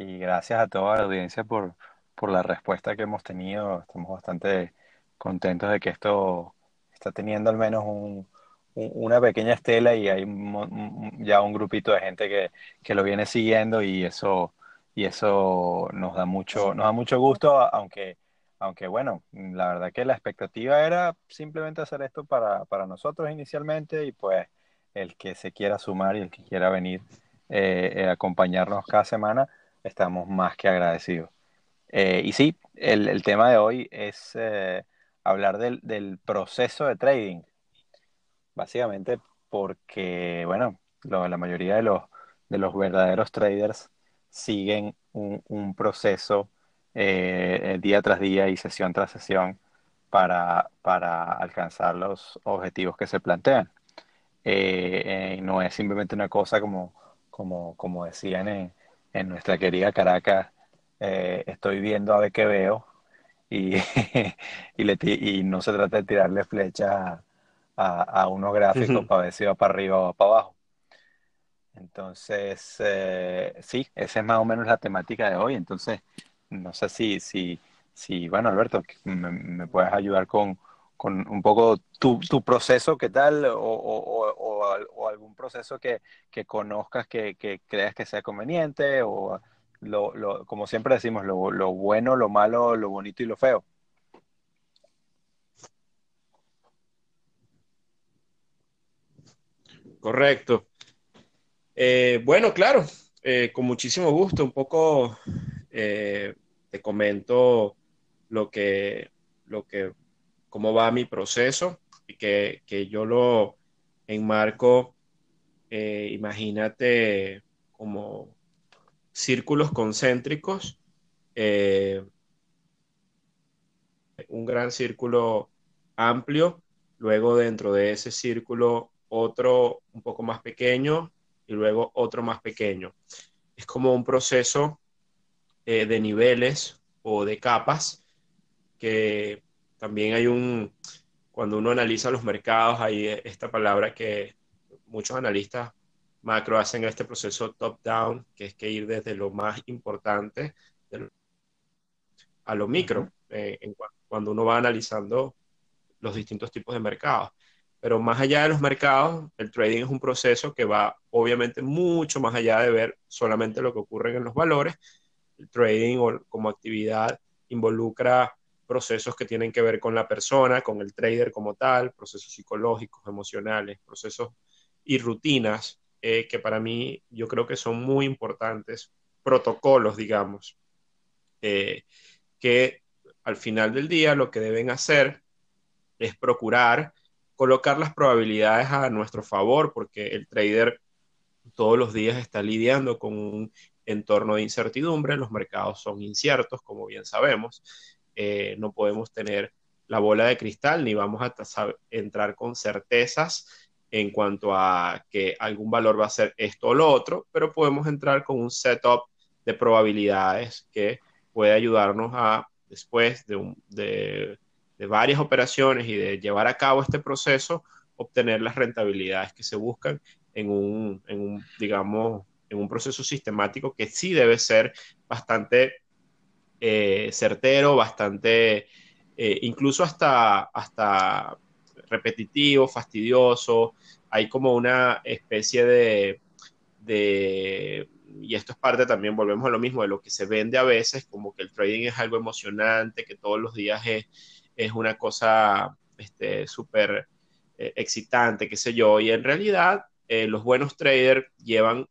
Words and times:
y 0.00 0.18
gracias 0.18 0.60
a 0.60 0.68
toda 0.68 0.96
la 0.96 1.02
audiencia 1.04 1.44
por, 1.44 1.74
por 2.14 2.30
la 2.30 2.42
respuesta 2.42 2.96
que 2.96 3.02
hemos 3.02 3.22
tenido. 3.22 3.80
Estamos 3.80 4.10
bastante 4.10 4.72
contentos 5.18 5.70
de 5.70 5.80
que 5.80 5.90
esto 5.90 6.54
está 6.92 7.12
teniendo 7.12 7.50
al 7.50 7.56
menos 7.56 7.84
un, 7.86 8.26
una 8.74 9.20
pequeña 9.20 9.54
estela 9.54 9.94
y 9.94 10.08
hay 10.08 10.24
ya 11.18 11.42
un 11.42 11.52
grupito 11.52 11.92
de 11.92 12.00
gente 12.00 12.28
que, 12.28 12.50
que, 12.82 12.94
lo 12.94 13.02
viene 13.02 13.26
siguiendo 13.26 13.82
y 13.82 14.04
eso, 14.04 14.54
y 14.94 15.04
eso 15.04 15.88
nos 15.92 16.16
da 16.16 16.24
mucho, 16.24 16.74
nos 16.74 16.86
da 16.86 16.92
mucho 16.92 17.18
gusto, 17.18 17.58
aunque, 17.60 18.16
aunque 18.58 18.86
bueno, 18.86 19.22
la 19.32 19.68
verdad 19.68 19.92
que 19.92 20.04
la 20.04 20.14
expectativa 20.14 20.80
era 20.86 21.14
simplemente 21.28 21.82
hacer 21.82 22.02
esto 22.02 22.24
para, 22.24 22.64
para 22.64 22.86
nosotros 22.86 23.30
inicialmente 23.30 24.06
y 24.06 24.12
pues 24.12 24.48
el 24.94 25.16
que 25.16 25.34
se 25.34 25.52
quiera 25.52 25.78
sumar 25.78 26.16
y 26.16 26.20
el 26.20 26.30
que 26.30 26.42
quiera 26.44 26.70
venir 26.70 27.02
eh, 27.48 27.92
eh 27.96 28.08
acompañarnos 28.08 28.86
cada 28.86 29.04
semana, 29.04 29.48
estamos 29.84 30.28
más 30.28 30.56
que 30.56 30.68
agradecidos. 30.68 31.30
Eh, 31.88 32.22
y 32.24 32.32
sí, 32.32 32.56
el, 32.76 33.08
el, 33.08 33.22
tema 33.22 33.50
de 33.50 33.58
hoy 33.58 33.88
es 33.90 34.32
eh, 34.34 34.84
hablar 35.24 35.58
del, 35.58 35.80
del, 35.82 36.18
proceso 36.18 36.86
de 36.86 36.96
trading. 36.96 37.42
Básicamente 38.54 39.18
porque, 39.48 40.44
bueno, 40.46 40.78
lo, 41.02 41.26
la 41.28 41.36
mayoría 41.36 41.76
de 41.76 41.82
los, 41.82 42.02
de 42.48 42.58
los 42.58 42.74
verdaderos 42.74 43.32
traders 43.32 43.90
siguen 44.28 44.94
un, 45.12 45.42
un 45.48 45.74
proceso 45.74 46.48
eh, 46.94 47.78
día 47.80 48.02
tras 48.02 48.20
día 48.20 48.48
y 48.48 48.56
sesión 48.56 48.92
tras 48.92 49.10
sesión 49.12 49.58
para, 50.10 50.70
para 50.82 51.32
alcanzar 51.32 51.96
los 51.96 52.38
objetivos 52.44 52.96
que 52.96 53.06
se 53.06 53.20
plantean. 53.20 53.70
no 55.42 55.62
es 55.62 55.74
simplemente 55.74 56.14
una 56.14 56.28
cosa 56.28 56.60
como, 56.60 56.92
como, 57.30 57.76
como 57.76 58.04
decían 58.04 58.48
en, 58.48 58.72
en 59.12 59.28
nuestra 59.28 59.58
querida 59.58 59.92
Caracas, 59.92 60.48
eh, 61.00 61.44
estoy 61.46 61.80
viendo 61.80 62.14
a 62.14 62.20
ver 62.20 62.32
qué 62.32 62.44
veo 62.46 62.86
y, 63.48 63.76
y, 64.76 64.84
le 64.84 64.98
y, 65.02 65.42
no 65.44 65.62
se 65.62 65.72
trata 65.72 65.98
de 65.98 66.04
tirarle 66.04 66.44
flecha 66.44 67.22
a, 67.76 68.02
a 68.02 68.28
unos 68.28 68.54
gráficos 68.54 69.06
para 69.06 69.22
ver 69.22 69.32
si 69.32 69.44
va 69.44 69.54
para 69.54 69.74
arriba 69.74 69.98
o 69.98 70.14
para 70.14 70.30
abajo. 70.30 70.56
Entonces, 71.74 72.76
eh, 72.80 73.54
sí, 73.62 73.86
esa 73.94 74.20
es 74.20 74.26
más 74.26 74.38
o 74.38 74.44
menos 74.44 74.66
la 74.66 74.76
temática 74.76 75.30
de 75.30 75.36
hoy. 75.36 75.54
Entonces, 75.54 76.00
no 76.50 76.72
sé 76.72 76.88
si, 76.88 77.20
si, 77.20 77.58
si 77.94 78.28
bueno, 78.28 78.48
Alberto, 78.50 78.82
me, 79.04 79.30
me 79.30 79.66
puedes 79.66 79.92
ayudar 79.92 80.26
con, 80.26 80.58
con 81.00 81.26
un 81.30 81.40
poco 81.40 81.78
tu, 81.98 82.20
tu, 82.20 82.42
proceso, 82.42 82.98
¿qué 82.98 83.08
tal? 83.08 83.46
O, 83.46 83.56
o, 83.58 85.08
algún 85.08 85.34
proceso 85.34 85.78
que, 85.78 86.02
que 86.30 86.44
conozcas 86.44 87.06
que, 87.06 87.36
que, 87.36 87.62
creas 87.66 87.94
que 87.94 88.04
sea 88.04 88.20
conveniente, 88.20 89.00
o 89.02 89.40
lo, 89.80 90.14
lo, 90.14 90.44
como 90.44 90.66
siempre 90.66 90.96
decimos, 90.96 91.24
lo, 91.24 91.50
lo, 91.50 91.72
bueno, 91.72 92.16
lo 92.16 92.28
malo, 92.28 92.76
lo 92.76 92.90
bonito 92.90 93.22
y 93.22 93.26
lo 93.26 93.36
feo. 93.38 93.64
Correcto. 100.00 100.66
Eh, 101.74 102.20
bueno, 102.26 102.52
claro, 102.52 102.84
eh, 103.22 103.50
con 103.54 103.64
muchísimo 103.64 104.10
gusto, 104.10 104.44
un 104.44 104.52
poco 104.52 105.18
eh, 105.70 106.34
te 106.68 106.82
comento 106.82 107.74
lo 108.28 108.50
que, 108.50 109.10
lo 109.46 109.66
que 109.66 109.94
cómo 110.50 110.74
va 110.74 110.90
mi 110.90 111.06
proceso 111.06 111.80
y 112.06 112.16
que, 112.16 112.62
que 112.66 112.88
yo 112.88 113.06
lo 113.06 113.56
enmarco, 114.06 114.94
eh, 115.70 116.10
imagínate 116.12 117.42
como 117.72 118.28
círculos 119.12 119.70
concéntricos, 119.72 120.78
eh, 121.34 122.04
un 124.28 124.44
gran 124.44 124.70
círculo 124.72 125.48
amplio, 125.96 126.60
luego 126.98 127.36
dentro 127.36 127.72
de 127.72 127.92
ese 127.92 128.10
círculo 128.10 128.90
otro 129.08 129.80
un 129.92 130.02
poco 130.02 130.22
más 130.22 130.40
pequeño 130.40 131.12
y 131.46 131.54
luego 131.54 131.90
otro 131.94 132.22
más 132.22 132.40
pequeño. 132.40 132.94
Es 133.56 133.66
como 133.66 133.94
un 133.94 134.04
proceso 134.04 134.80
eh, 135.66 135.86
de 135.86 136.00
niveles 136.00 136.80
o 137.02 137.24
de 137.24 137.38
capas 137.38 138.04
que 138.78 139.42
también 139.80 140.12
hay 140.14 140.26
un, 140.26 140.70
cuando 141.32 141.56
uno 141.56 141.70
analiza 141.70 142.10
los 142.10 142.22
mercados, 142.22 142.80
hay 142.80 143.08
esta 143.24 143.50
palabra 143.50 143.94
que 143.94 144.36
muchos 144.86 145.16
analistas 145.16 145.72
macro 146.22 146.58
hacen 146.58 146.84
este 146.84 147.06
proceso 147.06 147.52
top-down, 147.52 148.26
que 148.36 148.44
es 148.44 148.54
que 148.54 148.68
ir 148.70 148.86
desde 148.86 149.14
lo 149.14 149.30
más 149.30 149.62
importante 149.66 150.54
a 152.44 152.54
lo 152.54 152.68
micro, 152.68 153.10
eh, 153.30 153.56
en, 153.62 153.74
cuando 154.06 154.32
uno 154.32 154.44
va 154.44 154.58
analizando 154.58 155.34
los 156.00 156.14
distintos 156.14 156.50
tipos 156.50 156.74
de 156.74 156.80
mercados. 156.80 157.30
Pero 157.80 157.98
más 158.00 158.20
allá 158.20 158.42
de 158.42 158.50
los 158.50 158.60
mercados, 158.60 159.30
el 159.38 159.50
trading 159.50 159.84
es 159.84 159.88
un 159.88 159.98
proceso 159.98 160.52
que 160.52 160.66
va 160.66 160.94
obviamente 161.08 161.62
mucho 161.62 162.20
más 162.20 162.34
allá 162.34 162.60
de 162.60 162.70
ver 162.70 162.98
solamente 163.08 163.62
lo 163.62 163.72
que 163.72 163.78
ocurre 163.78 164.14
en 164.14 164.24
los 164.24 164.34
valores. 164.34 164.74
El 165.38 165.48
trading 165.48 166.18
como 166.28 166.50
actividad 166.50 167.18
involucra 167.48 168.36
procesos 168.70 169.16
que 169.16 169.24
tienen 169.24 169.50
que 169.50 169.62
ver 169.62 169.80
con 169.80 169.96
la 169.96 170.06
persona, 170.06 170.60
con 170.60 170.80
el 170.80 170.94
trader 170.94 171.32
como 171.32 171.56
tal, 171.56 171.90
procesos 171.90 172.32
psicológicos, 172.32 173.02
emocionales, 173.04 173.80
procesos 173.84 174.28
y 174.84 174.98
rutinas 174.98 175.80
eh, 176.00 176.28
que 176.28 176.38
para 176.38 176.60
mí 176.60 177.02
yo 177.10 177.26
creo 177.26 177.48
que 177.48 177.56
son 177.56 177.82
muy 177.82 178.06
importantes, 178.06 178.92
protocolos, 179.24 179.96
digamos, 179.96 180.56
eh, 181.42 181.82
que 182.38 182.84
al 183.24 183.34
final 183.34 183.74
del 183.74 183.88
día 183.88 184.14
lo 184.14 184.30
que 184.30 184.38
deben 184.38 184.70
hacer 184.70 185.20
es 185.98 186.16
procurar 186.16 186.94
colocar 187.34 187.76
las 187.76 187.92
probabilidades 187.92 188.70
a 188.70 188.88
nuestro 188.88 189.24
favor, 189.24 189.72
porque 189.72 190.06
el 190.06 190.28
trader 190.28 190.80
todos 191.54 191.76
los 191.76 191.92
días 191.92 192.18
está 192.18 192.40
lidiando 192.40 193.00
con 193.00 193.14
un 193.18 193.52
entorno 193.84 194.36
de 194.36 194.42
incertidumbre, 194.42 195.16
los 195.16 195.32
mercados 195.32 195.82
son 195.82 196.00
inciertos, 196.00 196.62
como 196.62 196.86
bien 196.86 197.04
sabemos, 197.04 197.64
eh, 198.14 198.56
no 198.58 198.72
podemos 198.72 199.12
tener 199.12 199.52
la 199.86 199.98
bola 199.98 200.26
de 200.26 200.36
cristal 200.36 200.84
ni 200.84 200.94
vamos 200.94 201.20
a 201.22 201.34
entrar 201.90 202.34
con 202.34 202.54
certezas 202.54 203.70
en 203.90 204.10
cuanto 204.10 204.54
a 204.54 205.04
que 205.10 205.36
algún 205.38 205.70
valor 205.70 206.00
va 206.00 206.06
a 206.06 206.10
ser 206.10 206.32
esto 206.36 206.68
o 206.68 206.74
lo 206.74 206.88
otro, 206.88 207.26
pero 207.32 207.52
podemos 207.52 207.86
entrar 207.86 208.22
con 208.22 208.40
un 208.40 208.50
setup 208.50 209.02
de 209.44 209.54
probabilidades 209.54 210.68
que 210.72 211.00
puede 211.32 211.52
ayudarnos 211.52 212.12
a, 212.14 212.48
después 212.68 213.24
de, 213.26 214.38
varias 214.88 215.20
operaciones 215.20 215.86
y 215.88 215.96
de 215.96 216.20
llevar 216.20 216.46
a 216.46 216.54
cabo 216.54 216.82
este 216.82 217.00
proceso, 217.00 217.64
obtener 217.96 218.40
las 218.40 218.54
rentabilidades 218.54 219.32
que 219.32 219.42
se 219.42 219.56
buscan 219.56 220.00
en 220.34 220.50
un, 220.50 221.02
en 221.06 221.20
un, 221.20 221.44
digamos, 221.58 222.24
en 222.48 222.58
un 222.58 222.68
proceso 222.68 223.04
sistemático 223.04 223.74
que 223.74 223.86
sí 223.86 224.12
debe 224.12 224.38
ser 224.38 224.72
bastante 225.08 225.82
eh, 226.60 227.08
certero, 227.12 227.74
bastante, 227.74 228.68
eh, 229.16 229.38
incluso 229.42 229.82
hasta, 229.82 230.40
hasta 230.40 231.38
repetitivo, 231.88 232.68
fastidioso. 232.68 233.74
Hay 234.10 234.28
como 234.28 234.54
una 234.54 235.00
especie 235.04 235.64
de, 235.64 236.20
de, 236.80 237.88
y 238.20 238.34
esto 238.34 238.52
es 238.52 238.58
parte 238.58 238.84
también, 238.84 239.16
volvemos 239.16 239.46
a 239.46 239.50
lo 239.50 239.58
mismo, 239.58 239.82
de 239.82 239.88
lo 239.88 240.02
que 240.02 240.10
se 240.10 240.26
vende 240.26 240.58
a 240.58 240.62
veces, 240.62 241.06
como 241.06 241.34
que 241.34 241.44
el 241.44 241.52
trading 241.52 241.86
es 241.86 241.98
algo 241.98 242.18
emocionante, 242.18 243.04
que 243.04 243.16
todos 243.16 243.40
los 243.40 243.54
días 243.54 243.86
es, 243.86 244.06
es 244.54 244.72
una 244.72 244.98
cosa 244.98 245.76
este, 245.96 246.46
súper 246.46 247.08
eh, 247.56 247.72
excitante, 247.76 248.48
qué 248.48 248.56
sé 248.56 248.74
yo, 248.74 249.00
y 249.00 249.10
en 249.10 249.24
realidad 249.24 249.84
los 250.08 250.42
buenos 250.42 250.76
traders 250.76 251.24
llevan 251.44 251.86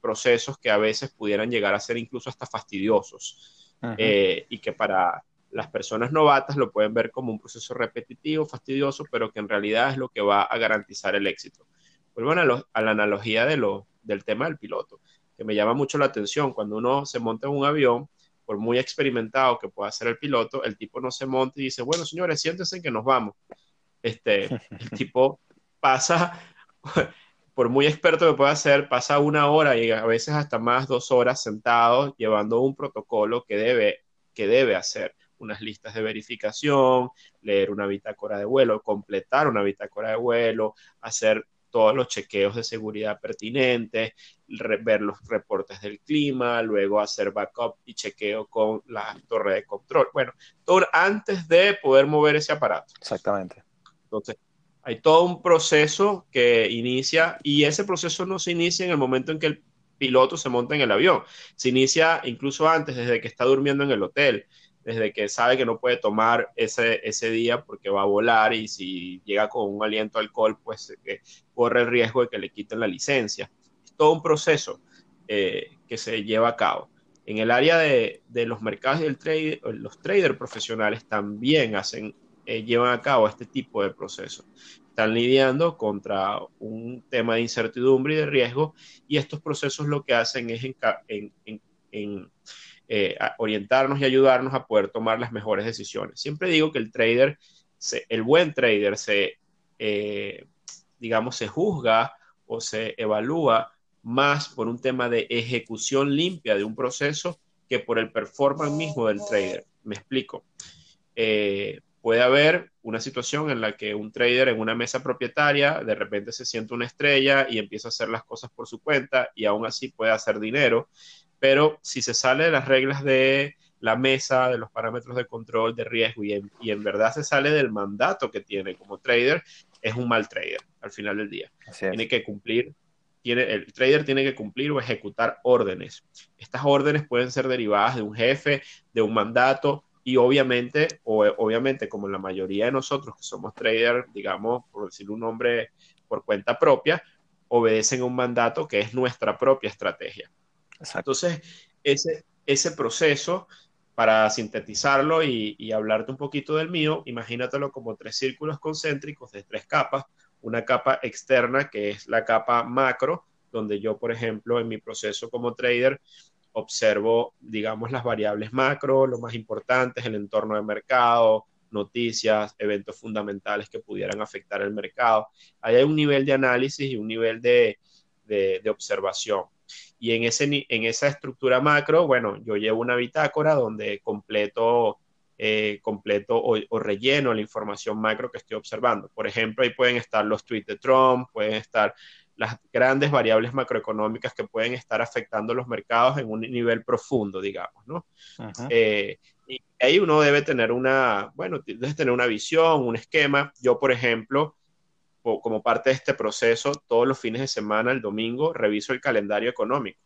procesos 0.00 0.58
que 0.58 0.70
a 0.70 0.76
veces 0.76 1.10
pudieran 1.10 1.50
llegar 1.50 1.74
a 1.74 1.80
ser 1.80 1.96
incluso 1.96 2.30
hasta 2.30 2.46
fastidiosos. 2.46 3.61
Eh, 3.98 4.46
y 4.48 4.58
que 4.58 4.72
para 4.72 5.24
las 5.50 5.68
personas 5.68 6.12
novatas 6.12 6.56
lo 6.56 6.70
pueden 6.70 6.94
ver 6.94 7.10
como 7.10 7.32
un 7.32 7.38
proceso 7.38 7.74
repetitivo, 7.74 8.46
fastidioso, 8.46 9.04
pero 9.10 9.30
que 9.30 9.40
en 9.40 9.48
realidad 9.48 9.90
es 9.90 9.98
lo 9.98 10.08
que 10.08 10.20
va 10.20 10.42
a 10.42 10.58
garantizar 10.58 11.14
el 11.14 11.26
éxito. 11.26 11.66
Vuelvo 12.14 12.32
a, 12.32 12.80
la 12.82 12.90
analogía 12.90 13.46
de 13.46 13.56
lo, 13.56 13.86
del 14.02 14.24
tema 14.24 14.46
del 14.46 14.58
piloto, 14.58 15.00
que 15.36 15.44
me 15.44 15.54
llama 15.54 15.74
mucho 15.74 15.98
la 15.98 16.06
atención. 16.06 16.52
Cuando 16.52 16.76
uno 16.76 17.06
se 17.06 17.18
monta 17.18 17.48
en 17.48 17.54
un 17.54 17.64
avión, 17.64 18.08
por 18.44 18.58
muy 18.58 18.78
experimentado 18.78 19.58
que 19.58 19.68
pueda 19.68 19.90
ser 19.92 20.08
el 20.08 20.18
piloto, 20.18 20.64
el 20.64 20.76
tipo 20.76 21.00
no 21.00 21.10
se 21.10 21.26
monta 21.26 21.60
y 21.60 21.64
dice, 21.64 21.82
bueno, 21.82 22.04
señores, 22.04 22.40
siéntense 22.40 22.82
que 22.82 22.90
nos 22.90 23.04
vamos. 23.04 23.34
Este, 24.02 24.44
el 24.44 24.90
tipo 24.96 25.40
pasa, 25.80 26.40
por 27.54 27.68
muy 27.68 27.86
experto 27.86 28.30
que 28.30 28.36
pueda 28.36 28.56
ser, 28.56 28.88
pasa 28.88 29.18
una 29.18 29.50
hora 29.50 29.76
y 29.76 29.90
a 29.90 30.04
veces 30.06 30.34
hasta 30.34 30.58
más 30.58 30.88
dos 30.88 31.10
horas 31.10 31.42
sentado 31.42 32.14
llevando 32.16 32.60
un 32.60 32.74
protocolo 32.74 33.44
que 33.44 33.56
debe, 33.56 34.04
que 34.34 34.46
debe 34.46 34.74
hacer 34.74 35.14
unas 35.38 35.60
listas 35.60 35.94
de 35.94 36.02
verificación, 36.02 37.10
leer 37.42 37.70
una 37.70 37.86
bitácora 37.86 38.38
de 38.38 38.44
vuelo, 38.44 38.82
completar 38.82 39.48
una 39.48 39.62
bitácora 39.62 40.10
de 40.10 40.16
vuelo, 40.16 40.74
hacer 41.00 41.46
todos 41.68 41.94
los 41.94 42.06
chequeos 42.08 42.54
de 42.54 42.62
seguridad 42.62 43.18
pertinentes, 43.20 44.12
ver 44.82 45.00
los 45.00 45.18
reportes 45.26 45.80
del 45.80 46.00
clima, 46.00 46.62
luego 46.62 47.00
hacer 47.00 47.32
backup 47.32 47.76
y 47.86 47.94
chequeo 47.94 48.46
con 48.46 48.82
la 48.86 49.18
torre 49.26 49.54
de 49.54 49.64
control. 49.64 50.08
Bueno, 50.12 50.32
todo 50.64 50.86
antes 50.92 51.48
de 51.48 51.78
poder 51.82 52.06
mover 52.06 52.36
ese 52.36 52.52
aparato. 52.52 52.92
Exactamente. 53.00 53.64
Entonces, 54.04 54.36
hay 54.82 55.00
todo 55.00 55.24
un 55.24 55.42
proceso 55.42 56.26
que 56.30 56.70
inicia 56.70 57.38
y 57.42 57.64
ese 57.64 57.84
proceso 57.84 58.26
no 58.26 58.38
se 58.38 58.52
inicia 58.52 58.84
en 58.84 58.90
el 58.90 58.98
momento 58.98 59.32
en 59.32 59.38
que 59.38 59.46
el 59.46 59.62
piloto 59.98 60.36
se 60.36 60.48
monta 60.48 60.74
en 60.74 60.80
el 60.80 60.90
avión, 60.90 61.22
se 61.54 61.68
inicia 61.68 62.20
incluso 62.24 62.68
antes, 62.68 62.96
desde 62.96 63.20
que 63.20 63.28
está 63.28 63.44
durmiendo 63.44 63.84
en 63.84 63.92
el 63.92 64.02
hotel, 64.02 64.46
desde 64.84 65.12
que 65.12 65.28
sabe 65.28 65.56
que 65.56 65.64
no 65.64 65.78
puede 65.78 65.96
tomar 65.96 66.50
ese, 66.56 67.00
ese 67.08 67.30
día 67.30 67.64
porque 67.64 67.88
va 67.88 68.02
a 68.02 68.06
volar 68.06 68.52
y 68.52 68.66
si 68.66 69.22
llega 69.24 69.48
con 69.48 69.72
un 69.72 69.84
aliento 69.84 70.18
alcohol, 70.18 70.58
pues 70.62 70.96
eh, 71.04 71.20
corre 71.54 71.82
el 71.82 71.86
riesgo 71.86 72.22
de 72.22 72.28
que 72.28 72.38
le 72.38 72.50
quiten 72.50 72.80
la 72.80 72.88
licencia. 72.88 73.48
Es 73.84 73.94
todo 73.94 74.12
un 74.12 74.22
proceso 74.22 74.80
eh, 75.28 75.78
que 75.86 75.96
se 75.96 76.24
lleva 76.24 76.48
a 76.48 76.56
cabo. 76.56 76.90
En 77.24 77.38
el 77.38 77.52
área 77.52 77.78
de, 77.78 78.22
de 78.28 78.46
los 78.46 78.60
mercados 78.60 79.02
y 79.02 79.04
el 79.04 79.16
trade, 79.16 79.60
los 79.62 80.00
traders 80.00 80.36
profesionales 80.36 81.06
también 81.06 81.76
hacen, 81.76 82.16
eh, 82.44 82.64
llevan 82.64 82.92
a 82.92 83.00
cabo 83.00 83.28
este 83.28 83.46
tipo 83.46 83.82
de 83.82 83.90
procesos. 83.90 84.46
Están 84.88 85.14
lidiando 85.14 85.78
contra 85.78 86.40
un 86.58 87.02
tema 87.08 87.36
de 87.36 87.42
incertidumbre 87.42 88.14
y 88.14 88.16
de 88.18 88.26
riesgo 88.26 88.74
y 89.08 89.16
estos 89.16 89.40
procesos 89.40 89.86
lo 89.86 90.04
que 90.04 90.14
hacen 90.14 90.50
es 90.50 90.62
eh, 92.88 93.16
orientarnos 93.38 94.00
y 94.00 94.04
ayudarnos 94.04 94.52
a 94.54 94.66
poder 94.66 94.88
tomar 94.88 95.20
las 95.20 95.32
mejores 95.32 95.64
decisiones. 95.64 96.20
Siempre 96.20 96.50
digo 96.50 96.72
que 96.72 96.78
el 96.78 96.90
trader, 96.90 97.38
el 98.08 98.22
buen 98.22 98.52
trader 98.52 98.98
se, 98.98 99.38
eh, 99.78 100.44
digamos, 100.98 101.36
se 101.36 101.48
juzga 101.48 102.12
o 102.46 102.60
se 102.60 102.94
evalúa 102.98 103.72
más 104.02 104.48
por 104.48 104.66
un 104.66 104.80
tema 104.80 105.08
de 105.08 105.26
ejecución 105.30 106.14
limpia 106.14 106.56
de 106.56 106.64
un 106.64 106.74
proceso 106.74 107.38
que 107.68 107.78
por 107.78 107.98
el 107.98 108.10
performance 108.10 108.74
mismo 108.74 109.06
del 109.06 109.20
trader. 109.26 109.64
Me 109.84 109.94
explico. 109.94 110.44
Puede 112.02 112.20
haber 112.20 112.70
una 112.82 113.00
situación 113.00 113.50
en 113.50 113.60
la 113.62 113.76
que 113.76 113.94
un 113.94 114.12
trader 114.12 114.48
en 114.48 114.60
una 114.60 114.74
mesa 114.74 115.02
propietaria 115.02 115.80
de 115.84 115.94
repente 115.94 116.32
se 116.32 116.44
siente 116.44 116.74
una 116.74 116.84
estrella 116.84 117.46
y 117.48 117.58
empieza 117.58 117.88
a 117.88 117.90
hacer 117.90 118.08
las 118.10 118.24
cosas 118.24 118.50
por 118.50 118.66
su 118.66 118.80
cuenta 118.82 119.30
y 119.34 119.46
aún 119.46 119.64
así 119.64 119.88
puede 119.88 120.12
hacer 120.12 120.40
dinero 120.40 120.88
pero 121.42 121.80
si 121.82 122.02
se 122.02 122.14
sale 122.14 122.44
de 122.44 122.50
las 122.52 122.68
reglas 122.68 123.02
de 123.02 123.56
la 123.80 123.96
mesa, 123.96 124.48
de 124.48 124.58
los 124.58 124.70
parámetros 124.70 125.16
de 125.16 125.26
control 125.26 125.74
de 125.74 125.82
riesgo 125.82 126.22
y 126.22 126.34
en, 126.70 126.84
verdad 126.84 127.12
se 127.12 127.24
sale 127.24 127.50
del 127.50 127.72
mandato 127.72 128.30
que 128.30 128.40
tiene 128.40 128.76
como 128.76 128.98
trader, 128.98 129.42
es 129.80 129.96
un 129.96 130.06
mal 130.06 130.28
trader 130.28 130.60
al 130.80 130.92
final 130.92 131.16
del 131.16 131.28
día. 131.28 131.50
Tiene 131.76 132.06
que 132.06 132.22
cumplir, 132.22 132.72
tiene, 133.22 133.42
el 133.52 133.72
trader 133.72 134.04
tiene 134.04 134.22
que 134.22 134.36
cumplir 134.36 134.70
o 134.70 134.78
ejecutar 134.78 135.40
órdenes. 135.42 136.04
Estas 136.38 136.62
órdenes 136.64 137.08
pueden 137.08 137.32
ser 137.32 137.48
derivadas 137.48 137.96
de 137.96 138.02
un 138.02 138.14
jefe, 138.14 138.62
de 138.92 139.02
un 139.02 139.12
mandato 139.12 139.82
y 140.04 140.16
obviamente, 140.16 141.00
o 141.04 141.24
obviamente 141.24 141.88
como 141.88 142.08
la 142.08 142.18
mayoría 142.18 142.66
de 142.66 142.72
nosotros 142.72 143.16
que 143.16 143.22
somos 143.22 143.54
traders, 143.54 144.12
digamos, 144.12 144.64
por 144.70 144.86
decir 144.86 145.10
un 145.10 145.20
nombre 145.20 145.70
por 146.08 146.24
cuenta 146.24 146.58
propia, 146.58 147.02
obedecen 147.48 148.00
a 148.00 148.04
un 148.04 148.14
mandato 148.14 148.66
que 148.66 148.80
es 148.80 148.94
nuestra 148.94 149.38
propia 149.38 149.70
estrategia. 149.70 150.30
Entonces, 150.94 151.40
ese, 151.84 152.24
ese 152.46 152.72
proceso, 152.72 153.46
para 153.94 154.28
sintetizarlo 154.30 155.22
y, 155.22 155.70
hablarte 155.72 156.10
un 156.10 156.16
poquito 156.16 156.56
del 156.56 156.70
mío, 156.70 157.02
imagínatelo 157.06 157.70
como 157.70 157.96
tres 157.96 158.16
círculos 158.16 158.58
concéntricos 158.58 159.30
de 159.32 159.42
tres 159.42 159.66
capas. 159.66 160.04
Una 160.40 160.64
capa 160.64 160.98
externa, 161.02 161.70
que 161.70 161.90
es 161.90 162.08
la 162.08 162.24
capa 162.24 162.64
macro, 162.64 163.26
donde 163.52 163.80
yo, 163.80 163.98
por 163.98 164.10
ejemplo, 164.10 164.58
en 164.58 164.66
mi 164.66 164.78
proceso 164.78 165.30
como 165.30 165.54
trader, 165.54 166.00
observo, 166.52 167.34
digamos, 167.40 167.90
las 167.90 168.04
variables 168.04 168.52
macro, 168.52 169.06
lo 169.06 169.18
más 169.18 169.34
importante 169.34 170.00
es 170.00 170.06
el 170.06 170.14
entorno 170.14 170.54
de 170.56 170.62
mercado, 170.62 171.46
noticias, 171.70 172.54
eventos 172.58 172.98
fundamentales 172.98 173.68
que 173.70 173.80
pudieran 173.80 174.20
afectar 174.20 174.62
el 174.62 174.72
mercado. 174.72 175.28
Ahí 175.60 175.76
hay 175.76 175.84
un 175.84 175.96
nivel 175.96 176.26
de 176.26 176.34
análisis 176.34 176.90
y 176.90 176.96
un 176.96 177.08
nivel 177.08 177.40
de, 177.40 177.78
de 178.24 178.70
observación. 178.70 179.44
Y 179.98 180.12
en, 180.12 180.24
ese, 180.24 180.44
en 180.68 180.84
esa 180.84 181.06
estructura 181.06 181.60
macro, 181.60 182.06
bueno, 182.06 182.36
yo 182.44 182.56
llevo 182.56 182.80
una 182.80 182.96
bitácora 182.96 183.54
donde 183.54 184.00
completo, 184.00 184.98
eh, 185.38 185.78
completo 185.82 186.42
o, 186.42 186.78
relleno 186.78 187.32
la 187.32 187.40
información 187.40 187.98
macro 188.00 188.30
que 188.30 188.38
estoy 188.38 188.56
observando. 188.56 189.08
Por 189.14 189.26
ejemplo, 189.26 189.64
ahí 189.64 189.70
pueden 189.70 189.96
estar 189.96 190.24
los 190.24 190.44
tweets 190.44 190.66
de 190.66 190.78
Trump, 190.78 191.28
pueden 191.32 191.54
estar 191.54 191.94
las 192.36 192.58
grandes 192.72 193.10
variables 193.10 193.52
macroeconómicas 193.52 194.34
que 194.34 194.44
pueden 194.44 194.74
estar 194.74 195.02
afectando 195.02 195.54
los 195.54 195.68
mercados 195.68 196.18
en 196.18 196.30
un 196.30 196.40
nivel 196.40 196.82
profundo, 196.84 197.40
digamos, 197.40 197.86
¿no? 197.86 198.06
Eh, 198.68 199.18
y 199.46 199.62
ahí 199.80 199.98
uno 199.98 200.20
debe 200.20 200.42
tener 200.42 200.72
una, 200.72 201.30
bueno, 201.34 201.60
debe 201.64 201.94
tener 201.94 202.12
una 202.12 202.26
visión, 202.26 202.86
un 202.86 202.96
esquema. 202.96 203.52
Yo, 203.60 203.78
por 203.78 203.92
ejemplo, 203.92 204.56
como 205.22 205.62
parte 205.62 205.90
de 205.90 205.96
este 205.96 206.14
proceso, 206.14 206.72
todos 206.86 207.06
los 207.06 207.18
fines 207.18 207.40
de 207.40 207.48
semana, 207.48 207.92
el 207.92 208.00
domingo, 208.00 208.52
reviso 208.52 208.92
el 208.92 209.00
calendario 209.00 209.50
económico, 209.50 210.00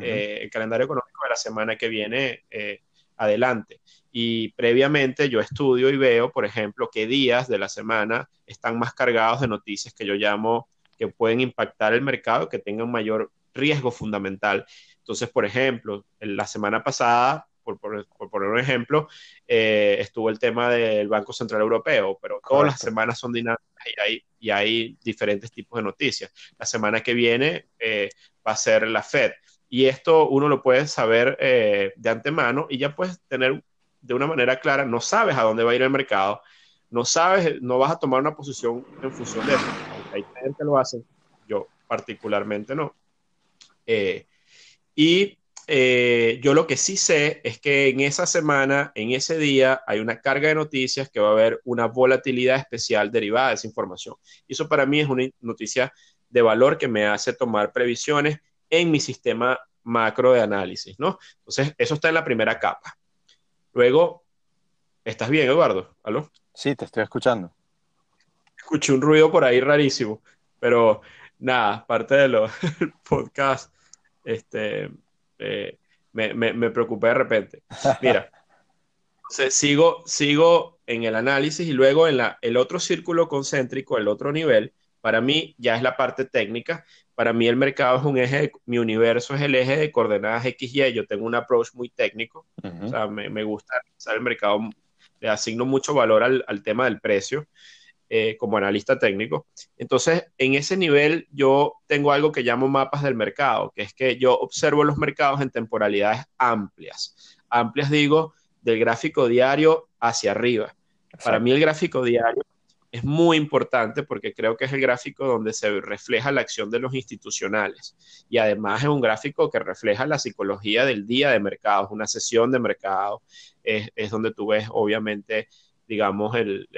eh, 0.00 0.38
el 0.42 0.50
calendario 0.50 0.84
económico 0.84 1.24
de 1.24 1.30
la 1.30 1.36
semana 1.36 1.76
que 1.76 1.88
viene 1.88 2.44
eh, 2.50 2.80
adelante. 3.16 3.80
Y 4.10 4.50
previamente 4.52 5.28
yo 5.28 5.40
estudio 5.40 5.90
y 5.90 5.96
veo, 5.96 6.30
por 6.30 6.44
ejemplo, 6.44 6.88
qué 6.92 7.06
días 7.06 7.48
de 7.48 7.58
la 7.58 7.68
semana 7.68 8.28
están 8.46 8.78
más 8.78 8.94
cargados 8.94 9.40
de 9.40 9.48
noticias 9.48 9.92
que 9.94 10.06
yo 10.06 10.14
llamo 10.14 10.68
que 11.02 11.08
pueden 11.08 11.40
impactar 11.40 11.94
el 11.94 12.02
mercado, 12.02 12.48
que 12.48 12.60
tengan 12.60 12.90
mayor 12.90 13.32
riesgo 13.52 13.90
fundamental. 13.90 14.64
Entonces, 14.98 15.28
por 15.28 15.44
ejemplo, 15.44 16.04
la 16.20 16.46
semana 16.46 16.84
pasada 16.84 17.48
por, 17.64 17.80
poner 17.80 18.48
un 18.48 18.58
ejemplo, 18.58 19.08
eh, 19.46 19.96
estuvo 19.98 20.30
el 20.30 20.38
tema 20.38 20.70
del 20.70 21.08
Banco 21.08 21.32
Central 21.32 21.60
Europeo, 21.60 22.18
pero 22.22 22.40
todas 22.48 22.66
las 22.66 22.80
semanas 22.80 23.18
son 23.18 23.32
dinámicas 23.32 23.86
y 23.86 24.00
hay, 24.00 24.24
y 24.38 24.50
hay 24.50 24.98
diferentes 25.02 25.50
tipos 25.50 25.78
de 25.78 25.82
noticias. 25.82 26.32
La 26.56 26.66
semana 26.66 27.00
que 27.00 27.14
viene 27.14 27.66
eh, 27.78 28.10
va 28.46 28.52
a 28.52 28.56
ser 28.56 28.86
la 28.86 29.02
Fed. 29.02 29.32
Y 29.68 29.86
esto 29.86 30.28
uno 30.28 30.48
lo 30.48 30.62
puede 30.62 30.86
saber 30.86 31.36
eh, 31.40 31.92
de 31.96 32.10
antemano 32.10 32.66
y 32.68 32.78
ya 32.78 32.94
puedes 32.94 33.20
tener 33.26 33.64
de 34.00 34.14
una 34.14 34.28
manera 34.28 34.60
clara, 34.60 34.84
no 34.84 35.00
sabes 35.00 35.36
a 35.36 35.42
dónde 35.42 35.64
va 35.64 35.72
a 35.72 35.74
ir 35.74 35.82
el 35.82 35.90
mercado, 35.90 36.42
no 36.90 37.04
sabes, 37.04 37.60
no 37.62 37.78
vas 37.78 37.92
a 37.92 37.98
tomar 37.98 38.20
una 38.20 38.36
posición 38.36 38.84
en 39.00 39.12
función 39.12 39.46
de 39.46 39.54
eso. 39.54 39.66
Hay 40.12 40.24
gente 40.40 40.56
que 40.58 40.64
lo 40.64 40.78
hacen, 40.78 41.04
yo 41.48 41.66
particularmente 41.88 42.74
no. 42.74 42.94
y 44.94 45.38
eh, 45.66 46.40
yo 46.42 46.54
lo 46.54 46.66
que 46.66 46.76
sí 46.76 46.96
sé 46.96 47.40
es 47.44 47.60
que 47.60 47.88
en 47.88 48.00
esa 48.00 48.26
semana, 48.26 48.92
en 48.94 49.12
ese 49.12 49.38
día, 49.38 49.82
hay 49.86 50.00
una 50.00 50.20
carga 50.20 50.48
de 50.48 50.54
noticias 50.54 51.08
que 51.08 51.20
va 51.20 51.28
a 51.28 51.32
haber 51.32 51.60
una 51.64 51.86
volatilidad 51.86 52.56
especial 52.56 53.10
derivada 53.10 53.48
de 53.48 53.54
esa 53.54 53.66
información. 53.66 54.16
Eso 54.48 54.68
para 54.68 54.86
mí 54.86 55.00
es 55.00 55.08
una 55.08 55.28
noticia 55.40 55.92
de 56.28 56.42
valor 56.42 56.78
que 56.78 56.88
me 56.88 57.06
hace 57.06 57.32
tomar 57.32 57.72
previsiones 57.72 58.38
en 58.70 58.90
mi 58.90 59.00
sistema 59.00 59.58
macro 59.84 60.32
de 60.32 60.40
análisis, 60.40 60.98
¿no? 60.98 61.18
Entonces, 61.38 61.74
eso 61.78 61.94
está 61.94 62.08
en 62.08 62.14
la 62.14 62.24
primera 62.24 62.58
capa. 62.58 62.96
Luego, 63.72 64.24
¿estás 65.04 65.30
bien, 65.30 65.48
Eduardo? 65.48 65.96
¿Aló? 66.02 66.30
Sí, 66.54 66.74
te 66.74 66.84
estoy 66.84 67.02
escuchando. 67.02 67.54
Escuché 68.72 68.94
un 68.94 69.02
ruido 69.02 69.30
por 69.30 69.44
ahí 69.44 69.60
rarísimo, 69.60 70.22
pero 70.58 71.02
nada, 71.38 71.86
parte 71.86 72.14
de 72.14 72.28
los 72.28 72.50
podcast, 73.06 73.70
este, 74.24 74.88
eh, 75.38 75.76
me, 76.12 76.32
me, 76.32 76.70
preocupé 76.70 77.08
de 77.08 77.14
repente. 77.14 77.62
Mira, 78.00 78.30
sigo, 79.50 80.02
sigo 80.06 80.78
en 80.86 81.04
el 81.04 81.16
análisis 81.16 81.68
y 81.68 81.74
luego 81.74 82.08
en 82.08 82.16
la, 82.16 82.38
el 82.40 82.56
otro 82.56 82.80
círculo 82.80 83.28
concéntrico, 83.28 83.98
el 83.98 84.08
otro 84.08 84.32
nivel, 84.32 84.72
para 85.02 85.20
mí 85.20 85.54
ya 85.58 85.76
es 85.76 85.82
la 85.82 85.94
parte 85.98 86.24
técnica. 86.24 86.86
Para 87.14 87.34
mí 87.34 87.48
el 87.48 87.56
mercado 87.56 87.98
es 87.98 88.04
un 88.06 88.16
eje, 88.16 88.52
mi 88.64 88.78
universo 88.78 89.34
es 89.34 89.42
el 89.42 89.54
eje 89.54 89.76
de 89.76 89.92
coordenadas 89.92 90.46
X 90.46 90.74
y 90.74 90.82
Y. 90.82 90.94
Yo 90.94 91.06
tengo 91.06 91.26
un 91.26 91.34
approach 91.34 91.74
muy 91.74 91.90
técnico. 91.90 92.46
O 92.80 92.88
sea, 92.88 93.06
me, 93.06 93.28
me 93.28 93.44
gusta 93.44 93.74
el 94.14 94.22
mercado, 94.22 94.60
le 95.20 95.28
asigno 95.28 95.66
mucho 95.66 95.92
valor 95.92 96.22
al, 96.22 96.42
al 96.48 96.62
tema 96.62 96.86
del 96.86 97.00
precio. 97.00 97.46
Eh, 98.14 98.36
como 98.36 98.58
analista 98.58 98.98
técnico. 98.98 99.46
Entonces, 99.78 100.26
en 100.36 100.52
ese 100.52 100.76
nivel 100.76 101.28
yo 101.32 101.76
tengo 101.86 102.12
algo 102.12 102.30
que 102.30 102.42
llamo 102.42 102.68
mapas 102.68 103.02
del 103.02 103.14
mercado, 103.14 103.72
que 103.74 103.80
es 103.80 103.94
que 103.94 104.18
yo 104.18 104.38
observo 104.38 104.84
los 104.84 104.98
mercados 104.98 105.40
en 105.40 105.48
temporalidades 105.48 106.22
amplias. 106.36 107.38
amplias 107.48 107.88
digo, 107.88 108.34
del 108.60 108.78
gráfico 108.78 109.28
diario 109.28 109.88
hacia 109.98 110.32
arriba. 110.32 110.74
Para 111.24 111.40
mí 111.40 111.52
el 111.52 111.60
gráfico 111.60 112.04
diario 112.04 112.42
es 112.90 113.02
muy 113.02 113.38
importante 113.38 114.02
porque 114.02 114.34
creo 114.34 114.58
que 114.58 114.66
es 114.66 114.72
el 114.74 114.82
gráfico 114.82 115.26
donde 115.26 115.54
se 115.54 115.80
refleja 115.80 116.30
la 116.30 116.42
acción 116.42 116.70
de 116.70 116.80
los 116.80 116.94
institucionales 116.94 117.96
y 118.28 118.36
además 118.36 118.82
es 118.82 118.90
un 118.90 119.00
gráfico 119.00 119.48
que 119.48 119.58
refleja 119.58 120.06
la 120.06 120.18
psicología 120.18 120.84
del 120.84 121.06
día 121.06 121.30
de 121.30 121.40
mercado, 121.40 121.86
es 121.86 121.90
una 121.90 122.06
sesión 122.06 122.52
de 122.52 122.58
mercado, 122.58 123.22
es, 123.64 124.10
donde 124.10 124.34
tú 124.34 124.48
ves 124.48 124.68
obviamente, 124.70 125.48
digamos, 125.86 126.34
el, 126.36 126.68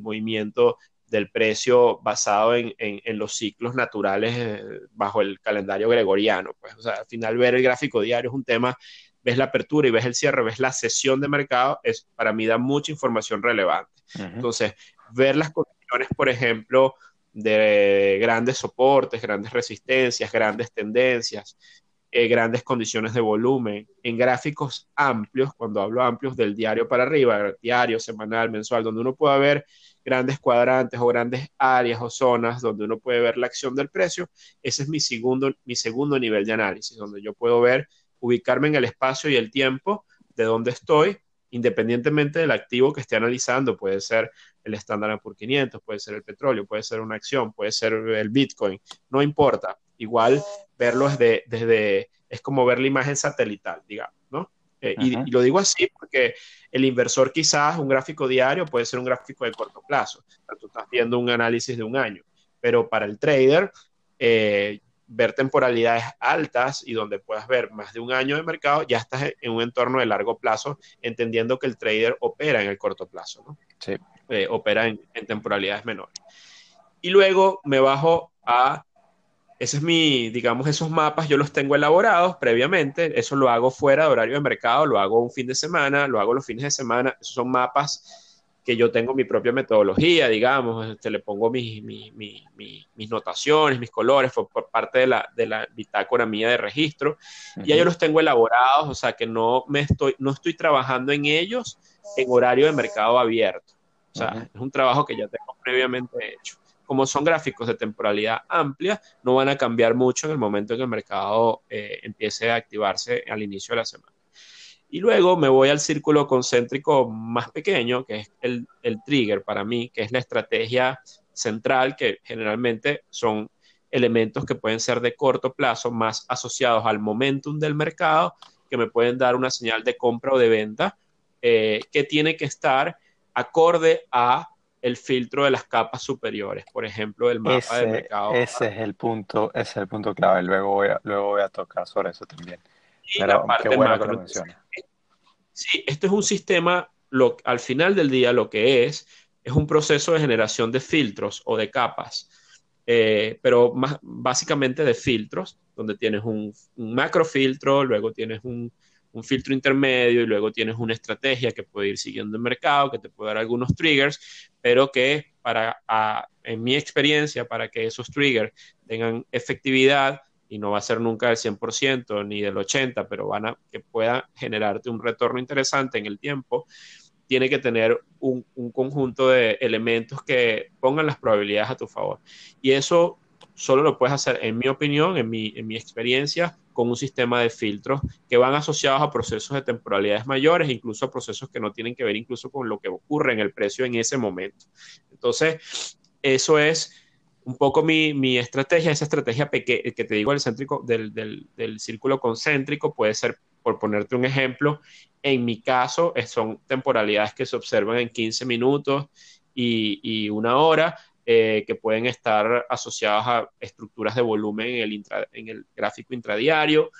movimiento 0.00 0.78
del 1.06 1.30
precio 1.30 2.00
basado 2.02 2.54
en, 2.54 2.74
los 3.18 3.34
ciclos 3.34 3.74
naturales 3.74 4.34
eh, 4.36 4.62
bajo 4.92 5.20
el 5.20 5.40
calendario 5.40 5.88
gregoriano. 5.88 6.52
Pues, 6.60 6.74
o 6.76 6.82
sea, 6.82 6.94
al 6.94 7.06
final 7.06 7.36
ver 7.36 7.54
el 7.54 7.62
gráfico 7.62 8.00
diario 8.00 8.30
es 8.30 8.34
un 8.34 8.44
tema 8.44 8.76
ves 9.22 9.38
la 9.38 9.44
apertura 9.44 9.88
y 9.88 9.90
ves 9.90 10.04
el 10.04 10.14
cierre, 10.14 10.42
ves 10.42 10.58
la 10.58 10.72
sesión 10.72 11.20
de 11.20 11.28
mercado, 11.28 11.80
es, 11.82 12.08
para 12.14 12.32
mí 12.32 12.46
da 12.46 12.58
mucha 12.58 12.92
información 12.92 13.42
relevante. 13.42 13.90
Entonces, 14.14 14.74
ver 15.12 15.36
las 15.36 15.50
condiciones, 15.50 16.08
por 16.16 16.28
ejemplo, 16.28 16.94
de 17.32 18.18
grandes 18.20 18.58
soportes, 18.58 19.22
grandes 19.22 19.52
resistencias, 19.52 20.30
grandes 20.30 20.70
tendencias, 20.72 21.56
eh, 22.14 22.28
grandes 22.28 22.62
condiciones 22.62 23.14
de 23.14 23.22
volumen, 23.22 23.88
en 24.02 24.18
gráficos 24.18 24.86
amplios, 24.94 25.54
cuando 25.56 25.80
hablo 25.80 26.02
amplios 26.02 26.36
del 26.36 26.54
diario 26.54 26.86
para 26.86 27.04
arriba, 27.04 27.54
diario, 27.62 27.98
semanal, 27.98 28.50
mensual, 28.50 28.84
donde 28.84 29.00
uno 29.00 29.14
pueda 29.14 29.38
ver 29.38 29.64
grandes 30.04 30.38
cuadrantes 30.38 31.00
o 31.00 31.06
grandes 31.06 31.48
áreas 31.56 32.02
o 32.02 32.10
zonas 32.10 32.60
donde 32.60 32.84
uno 32.84 32.98
puede 32.98 33.20
ver 33.20 33.38
la 33.38 33.46
acción 33.46 33.74
del 33.74 33.88
precio, 33.88 34.28
ese 34.62 34.82
es 34.82 34.90
mi 34.90 35.00
segundo, 35.00 35.54
mi 35.64 35.74
segundo 35.74 36.18
nivel 36.18 36.44
de 36.44 36.52
análisis, 36.52 36.98
donde 36.98 37.22
yo 37.22 37.32
puedo 37.32 37.62
ver, 37.62 37.88
ubicarme 38.20 38.68
en 38.68 38.74
el 38.74 38.84
espacio 38.84 39.30
y 39.30 39.36
el 39.36 39.50
tiempo 39.50 40.04
de 40.36 40.44
donde 40.44 40.70
estoy, 40.70 41.16
independientemente 41.48 42.40
del 42.40 42.50
activo 42.50 42.92
que 42.92 43.00
esté 43.00 43.16
analizando, 43.16 43.74
puede 43.74 44.02
ser 44.02 44.30
el 44.64 44.74
estándar 44.74 45.18
por 45.22 45.34
500, 45.34 45.80
puede 45.82 45.98
ser 45.98 46.16
el 46.16 46.22
petróleo, 46.22 46.66
puede 46.66 46.82
ser 46.82 47.00
una 47.00 47.14
acción, 47.14 47.54
puede 47.54 47.72
ser 47.72 47.94
el 47.94 48.28
Bitcoin, 48.28 48.78
no 49.08 49.22
importa. 49.22 49.78
Igual 50.02 50.42
verlo 50.76 51.08
desde, 51.08 51.44
desde 51.46 52.10
es 52.28 52.40
como 52.40 52.64
ver 52.66 52.80
la 52.80 52.88
imagen 52.88 53.16
satelital, 53.16 53.82
digamos, 53.86 54.16
¿no? 54.30 54.50
Eh, 54.80 54.96
y, 54.98 55.30
lo 55.30 55.40
digo 55.42 55.60
así 55.60 55.88
porque 55.96 56.34
el 56.72 56.84
inversor 56.84 57.32
quizás 57.32 57.78
un 57.78 57.88
gráfico 57.88 58.26
diario 58.26 58.66
puede 58.66 58.84
ser 58.84 58.98
un 58.98 59.04
gráfico 59.04 59.44
de 59.44 59.52
corto 59.52 59.80
plazo, 59.86 60.24
tú 60.58 60.66
estás 60.66 60.90
viendo 60.90 61.20
un 61.20 61.30
análisis 61.30 61.76
de 61.76 61.84
un 61.84 61.96
año, 61.96 62.24
pero 62.60 62.88
para 62.88 63.04
el 63.04 63.16
trader, 63.18 63.70
eh, 64.18 64.80
ver 65.06 65.34
temporalidades 65.34 66.04
altas 66.18 66.82
y 66.84 66.94
donde 66.94 67.20
puedas 67.20 67.46
ver 67.46 67.70
más 67.70 67.92
de 67.92 68.00
un 68.00 68.12
año 68.12 68.34
de 68.34 68.42
mercado, 68.42 68.82
ya 68.82 68.98
estás 68.98 69.34
en 69.40 69.52
un 69.52 69.62
entorno 69.62 70.00
de 70.00 70.06
largo 70.06 70.38
plazo, 70.38 70.80
entendiendo 71.00 71.58
que 71.58 71.68
el 71.68 71.76
trader 71.76 72.16
opera 72.20 72.60
en 72.60 72.68
el 72.68 72.78
corto 72.78 73.06
plazo, 73.06 73.44
¿no? 73.46 73.58
Sí. 73.78 73.96
Eh, 74.28 74.46
opera 74.50 74.86
en, 74.88 75.00
temporalidades 75.26 75.84
menores. 75.84 76.14
Y 77.02 77.10
luego 77.10 77.60
me 77.64 77.78
bajo 77.78 78.32
a, 78.44 78.84
ese 79.62 79.76
es 79.76 79.82
mi, 79.84 80.28
digamos, 80.30 80.66
esos 80.66 80.90
mapas 80.90 81.28
yo 81.28 81.36
los 81.36 81.52
tengo 81.52 81.76
elaborados 81.76 82.34
previamente, 82.34 83.16
eso 83.16 83.36
lo 83.36 83.48
hago 83.48 83.70
fuera 83.70 84.06
de 84.06 84.10
horario 84.10 84.34
de 84.34 84.40
mercado, 84.40 84.86
lo 84.86 84.98
hago 84.98 85.22
un 85.22 85.30
fin 85.30 85.46
de 85.46 85.54
semana, 85.54 86.08
lo 86.08 86.18
hago 86.18 86.34
los 86.34 86.44
fines 86.44 86.64
de 86.64 86.72
semana, 86.72 87.16
esos 87.20 87.34
son 87.34 87.48
mapas 87.48 88.50
que 88.64 88.76
yo 88.76 88.90
tengo 88.90 89.14
mi 89.14 89.22
propia 89.22 89.52
metodología, 89.52 90.28
digamos, 90.28 90.84
este, 90.88 91.10
le 91.10 91.20
pongo 91.20 91.48
mis, 91.48 91.80
mis, 91.80 93.08
notaciones, 93.08 93.78
mis 93.78 93.92
colores, 93.92 94.32
por, 94.32 94.68
parte 94.68 94.98
de 94.98 95.06
la, 95.06 95.30
de 95.36 95.46
la 95.46 95.68
bitácora 95.72 96.26
mía 96.26 96.48
de 96.48 96.56
registro, 96.56 97.16
y 97.62 97.68
ya 97.68 97.76
yo 97.76 97.84
los 97.84 97.98
tengo 97.98 98.18
elaborados, 98.18 98.88
o 98.88 98.94
sea 98.96 99.12
que 99.12 99.28
no, 99.28 99.62
me 99.68 99.82
estoy, 99.82 100.16
no 100.18 100.32
estoy 100.32 100.54
trabajando 100.54 101.12
en 101.12 101.26
ellos 101.26 101.78
en 102.16 102.26
horario 102.28 102.66
de 102.66 102.72
mercado 102.72 103.16
abierto. 103.16 103.74
O 104.12 104.18
sea, 104.18 104.48
es 104.52 104.60
un 104.60 104.72
trabajo 104.72 105.04
que 105.04 105.16
ya 105.16 105.28
tengo 105.28 105.56
previamente 105.62 106.34
hecho. 106.34 106.56
Como 106.92 107.06
son 107.06 107.24
gráficos 107.24 107.66
de 107.66 107.74
temporalidad 107.74 108.42
amplia, 108.50 109.00
no 109.22 109.36
van 109.36 109.48
a 109.48 109.56
cambiar 109.56 109.94
mucho 109.94 110.26
en 110.26 110.32
el 110.32 110.38
momento 110.38 110.74
en 110.74 110.78
que 110.78 110.82
el 110.82 110.90
mercado 110.90 111.62
eh, 111.70 112.00
empiece 112.02 112.50
a 112.50 112.56
activarse 112.56 113.24
al 113.30 113.42
inicio 113.42 113.72
de 113.72 113.76
la 113.76 113.86
semana. 113.86 114.12
Y 114.90 115.00
luego 115.00 115.38
me 115.38 115.48
voy 115.48 115.70
al 115.70 115.80
círculo 115.80 116.26
concéntrico 116.26 117.08
más 117.08 117.50
pequeño, 117.50 118.04
que 118.04 118.16
es 118.16 118.32
el, 118.42 118.66
el 118.82 118.98
trigger 119.06 119.42
para 119.42 119.64
mí, 119.64 119.88
que 119.88 120.02
es 120.02 120.12
la 120.12 120.18
estrategia 120.18 121.00
central, 121.32 121.96
que 121.96 122.18
generalmente 122.24 123.04
son 123.08 123.48
elementos 123.90 124.44
que 124.44 124.54
pueden 124.54 124.78
ser 124.78 125.00
de 125.00 125.16
corto 125.16 125.54
plazo, 125.54 125.90
más 125.90 126.26
asociados 126.28 126.84
al 126.84 126.98
momentum 126.98 127.58
del 127.58 127.74
mercado, 127.74 128.34
que 128.68 128.76
me 128.76 128.88
pueden 128.88 129.16
dar 129.16 129.34
una 129.34 129.50
señal 129.50 129.82
de 129.82 129.96
compra 129.96 130.34
o 130.34 130.38
de 130.38 130.50
venta, 130.50 130.98
eh, 131.40 131.80
que 131.90 132.04
tiene 132.04 132.36
que 132.36 132.44
estar 132.44 132.98
acorde 133.32 134.02
a 134.12 134.51
el 134.82 134.96
filtro 134.96 135.44
de 135.44 135.52
las 135.52 135.64
capas 135.64 136.02
superiores, 136.02 136.64
por 136.72 136.84
ejemplo, 136.84 137.30
el 137.30 137.38
mapa 137.38 137.78
de 137.78 137.86
mercado. 137.86 138.34
Ese 138.34 138.66
es 138.66 138.78
el 138.78 138.94
punto, 138.94 139.50
ese 139.54 139.70
es 139.70 139.76
el 139.78 139.88
punto 139.88 140.12
clave. 140.14 140.42
Luego 140.42 140.74
voy 140.74 140.88
a, 140.88 141.00
luego 141.04 141.28
voy 141.28 141.42
a 141.42 141.48
tocar 141.48 141.86
sobre 141.86 142.10
eso 142.10 142.26
también. 142.26 142.58
Pero 143.16 143.44
qué 143.62 143.68
bueno 143.76 143.98
que 143.98 144.06
lo 144.06 144.18
mencionas. 144.18 144.56
Sí, 145.52 145.84
esto 145.86 146.06
es 146.08 146.12
un 146.12 146.22
sistema, 146.22 146.90
lo, 147.10 147.36
al 147.44 147.60
final 147.60 147.94
del 147.94 148.10
día 148.10 148.32
lo 148.32 148.50
que 148.50 148.84
es, 148.84 149.06
es 149.44 149.52
un 149.52 149.66
proceso 149.66 150.12
de 150.12 150.20
generación 150.20 150.72
de 150.72 150.80
filtros 150.80 151.42
o 151.44 151.56
de 151.56 151.70
capas, 151.70 152.30
eh, 152.86 153.38
pero 153.40 153.72
más, 153.74 153.98
básicamente 154.02 154.84
de 154.84 154.94
filtros, 154.94 155.58
donde 155.76 155.96
tienes 155.96 156.24
un, 156.24 156.52
un 156.76 156.94
macro 156.94 157.24
filtro, 157.24 157.84
luego 157.84 158.12
tienes 158.12 158.40
un, 158.42 158.72
un 159.12 159.22
filtro 159.24 159.54
intermedio 159.54 160.22
y 160.22 160.26
luego 160.26 160.52
tienes 160.52 160.76
una 160.78 160.94
estrategia 160.94 161.52
que 161.52 161.62
puede 161.62 161.88
ir 161.88 161.98
siguiendo 161.98 162.36
el 162.36 162.42
mercado, 162.42 162.90
que 162.90 162.98
te 162.98 163.08
puede 163.08 163.28
dar 163.28 163.38
algunos 163.38 163.74
triggers, 163.74 164.50
pero 164.60 164.90
que 164.90 165.32
para, 165.42 165.82
en 166.42 166.62
mi 166.62 166.76
experiencia, 166.76 167.46
para 167.46 167.68
que 167.68 167.86
esos 167.86 168.10
triggers 168.10 168.52
tengan 168.86 169.26
efectividad, 169.32 170.20
y 170.48 170.58
no 170.58 170.70
va 170.70 170.78
a 170.78 170.82
ser 170.82 171.00
nunca 171.00 171.28
del 171.28 171.38
100% 171.38 172.26
ni 172.26 172.42
del 172.42 172.54
80%, 172.56 173.06
pero 173.08 173.26
van 173.26 173.46
a 173.46 173.58
que 173.70 173.80
pueda 173.80 174.28
generarte 174.34 174.90
un 174.90 175.02
retorno 175.02 175.38
interesante 175.38 175.96
en 175.96 176.04
el 176.04 176.18
tiempo, 176.18 176.66
tiene 177.26 177.48
que 177.48 177.58
tener 177.58 177.98
un, 178.20 178.44
un 178.56 178.70
conjunto 178.70 179.30
de 179.30 179.52
elementos 179.62 180.22
que 180.22 180.70
pongan 180.78 181.06
las 181.06 181.16
probabilidades 181.16 181.70
a 181.70 181.76
tu 181.76 181.86
favor. 181.86 182.20
Y 182.60 182.72
eso 182.72 183.18
solo 183.54 183.82
lo 183.82 183.98
puedes 183.98 184.14
hacer, 184.14 184.38
en 184.42 184.58
mi 184.58 184.68
opinión, 184.68 185.16
en 185.16 185.28
mi, 185.28 185.52
en 185.56 185.66
mi 185.66 185.76
experiencia, 185.76 186.58
con 186.72 186.88
un 186.88 186.96
sistema 186.96 187.40
de 187.40 187.50
filtros 187.50 188.00
que 188.28 188.36
van 188.36 188.54
asociados 188.54 189.02
a 189.02 189.10
procesos 189.10 189.54
de 189.54 189.62
temporalidades 189.62 190.26
mayores, 190.26 190.70
incluso 190.70 191.06
a 191.06 191.10
procesos 191.10 191.50
que 191.50 191.60
no 191.60 191.72
tienen 191.72 191.94
que 191.94 192.04
ver 192.04 192.16
incluso 192.16 192.50
con 192.50 192.68
lo 192.68 192.78
que 192.78 192.88
ocurre 192.88 193.32
en 193.32 193.40
el 193.40 193.52
precio 193.52 193.84
en 193.84 193.94
ese 193.94 194.16
momento. 194.16 194.66
Entonces, 195.10 195.98
eso 196.22 196.58
es 196.58 196.92
un 197.44 197.56
poco 197.56 197.82
mi, 197.82 198.14
mi 198.14 198.38
estrategia, 198.38 198.92
esa 198.92 199.04
estrategia 199.04 199.48
que 199.48 199.94
te 199.96 200.14
digo 200.14 200.30
del, 200.30 200.40
céntrico, 200.40 200.82
del, 200.86 201.12
del, 201.12 201.48
del, 201.56 201.80
círculo 201.80 202.20
concéntrico 202.20 202.94
puede 202.94 203.14
ser, 203.14 203.38
por 203.62 203.78
ponerte 203.78 204.14
un 204.14 204.24
ejemplo, 204.24 204.80
en 205.22 205.44
mi 205.44 205.60
caso 205.60 206.14
son 206.26 206.60
temporalidades 206.66 207.34
que 207.34 207.46
se 207.46 207.56
observan 207.56 207.98
en 207.98 208.08
15 208.10 208.44
minutos 208.46 209.06
y, 209.54 210.00
y 210.02 210.30
una 210.30 210.56
hora, 210.56 210.96
eh, 211.24 211.64
que 211.66 211.74
pueden 211.74 212.06
estar 212.06 212.66
asociados 212.68 213.24
a 213.26 213.50
estructuras 213.60 214.14
de 214.14 214.22
volumen 214.22 214.68
en 214.68 214.82
el, 214.82 215.04
en 215.32 215.48
el 215.48 215.66
gráfico 215.74 216.14
intradiario 216.14 216.90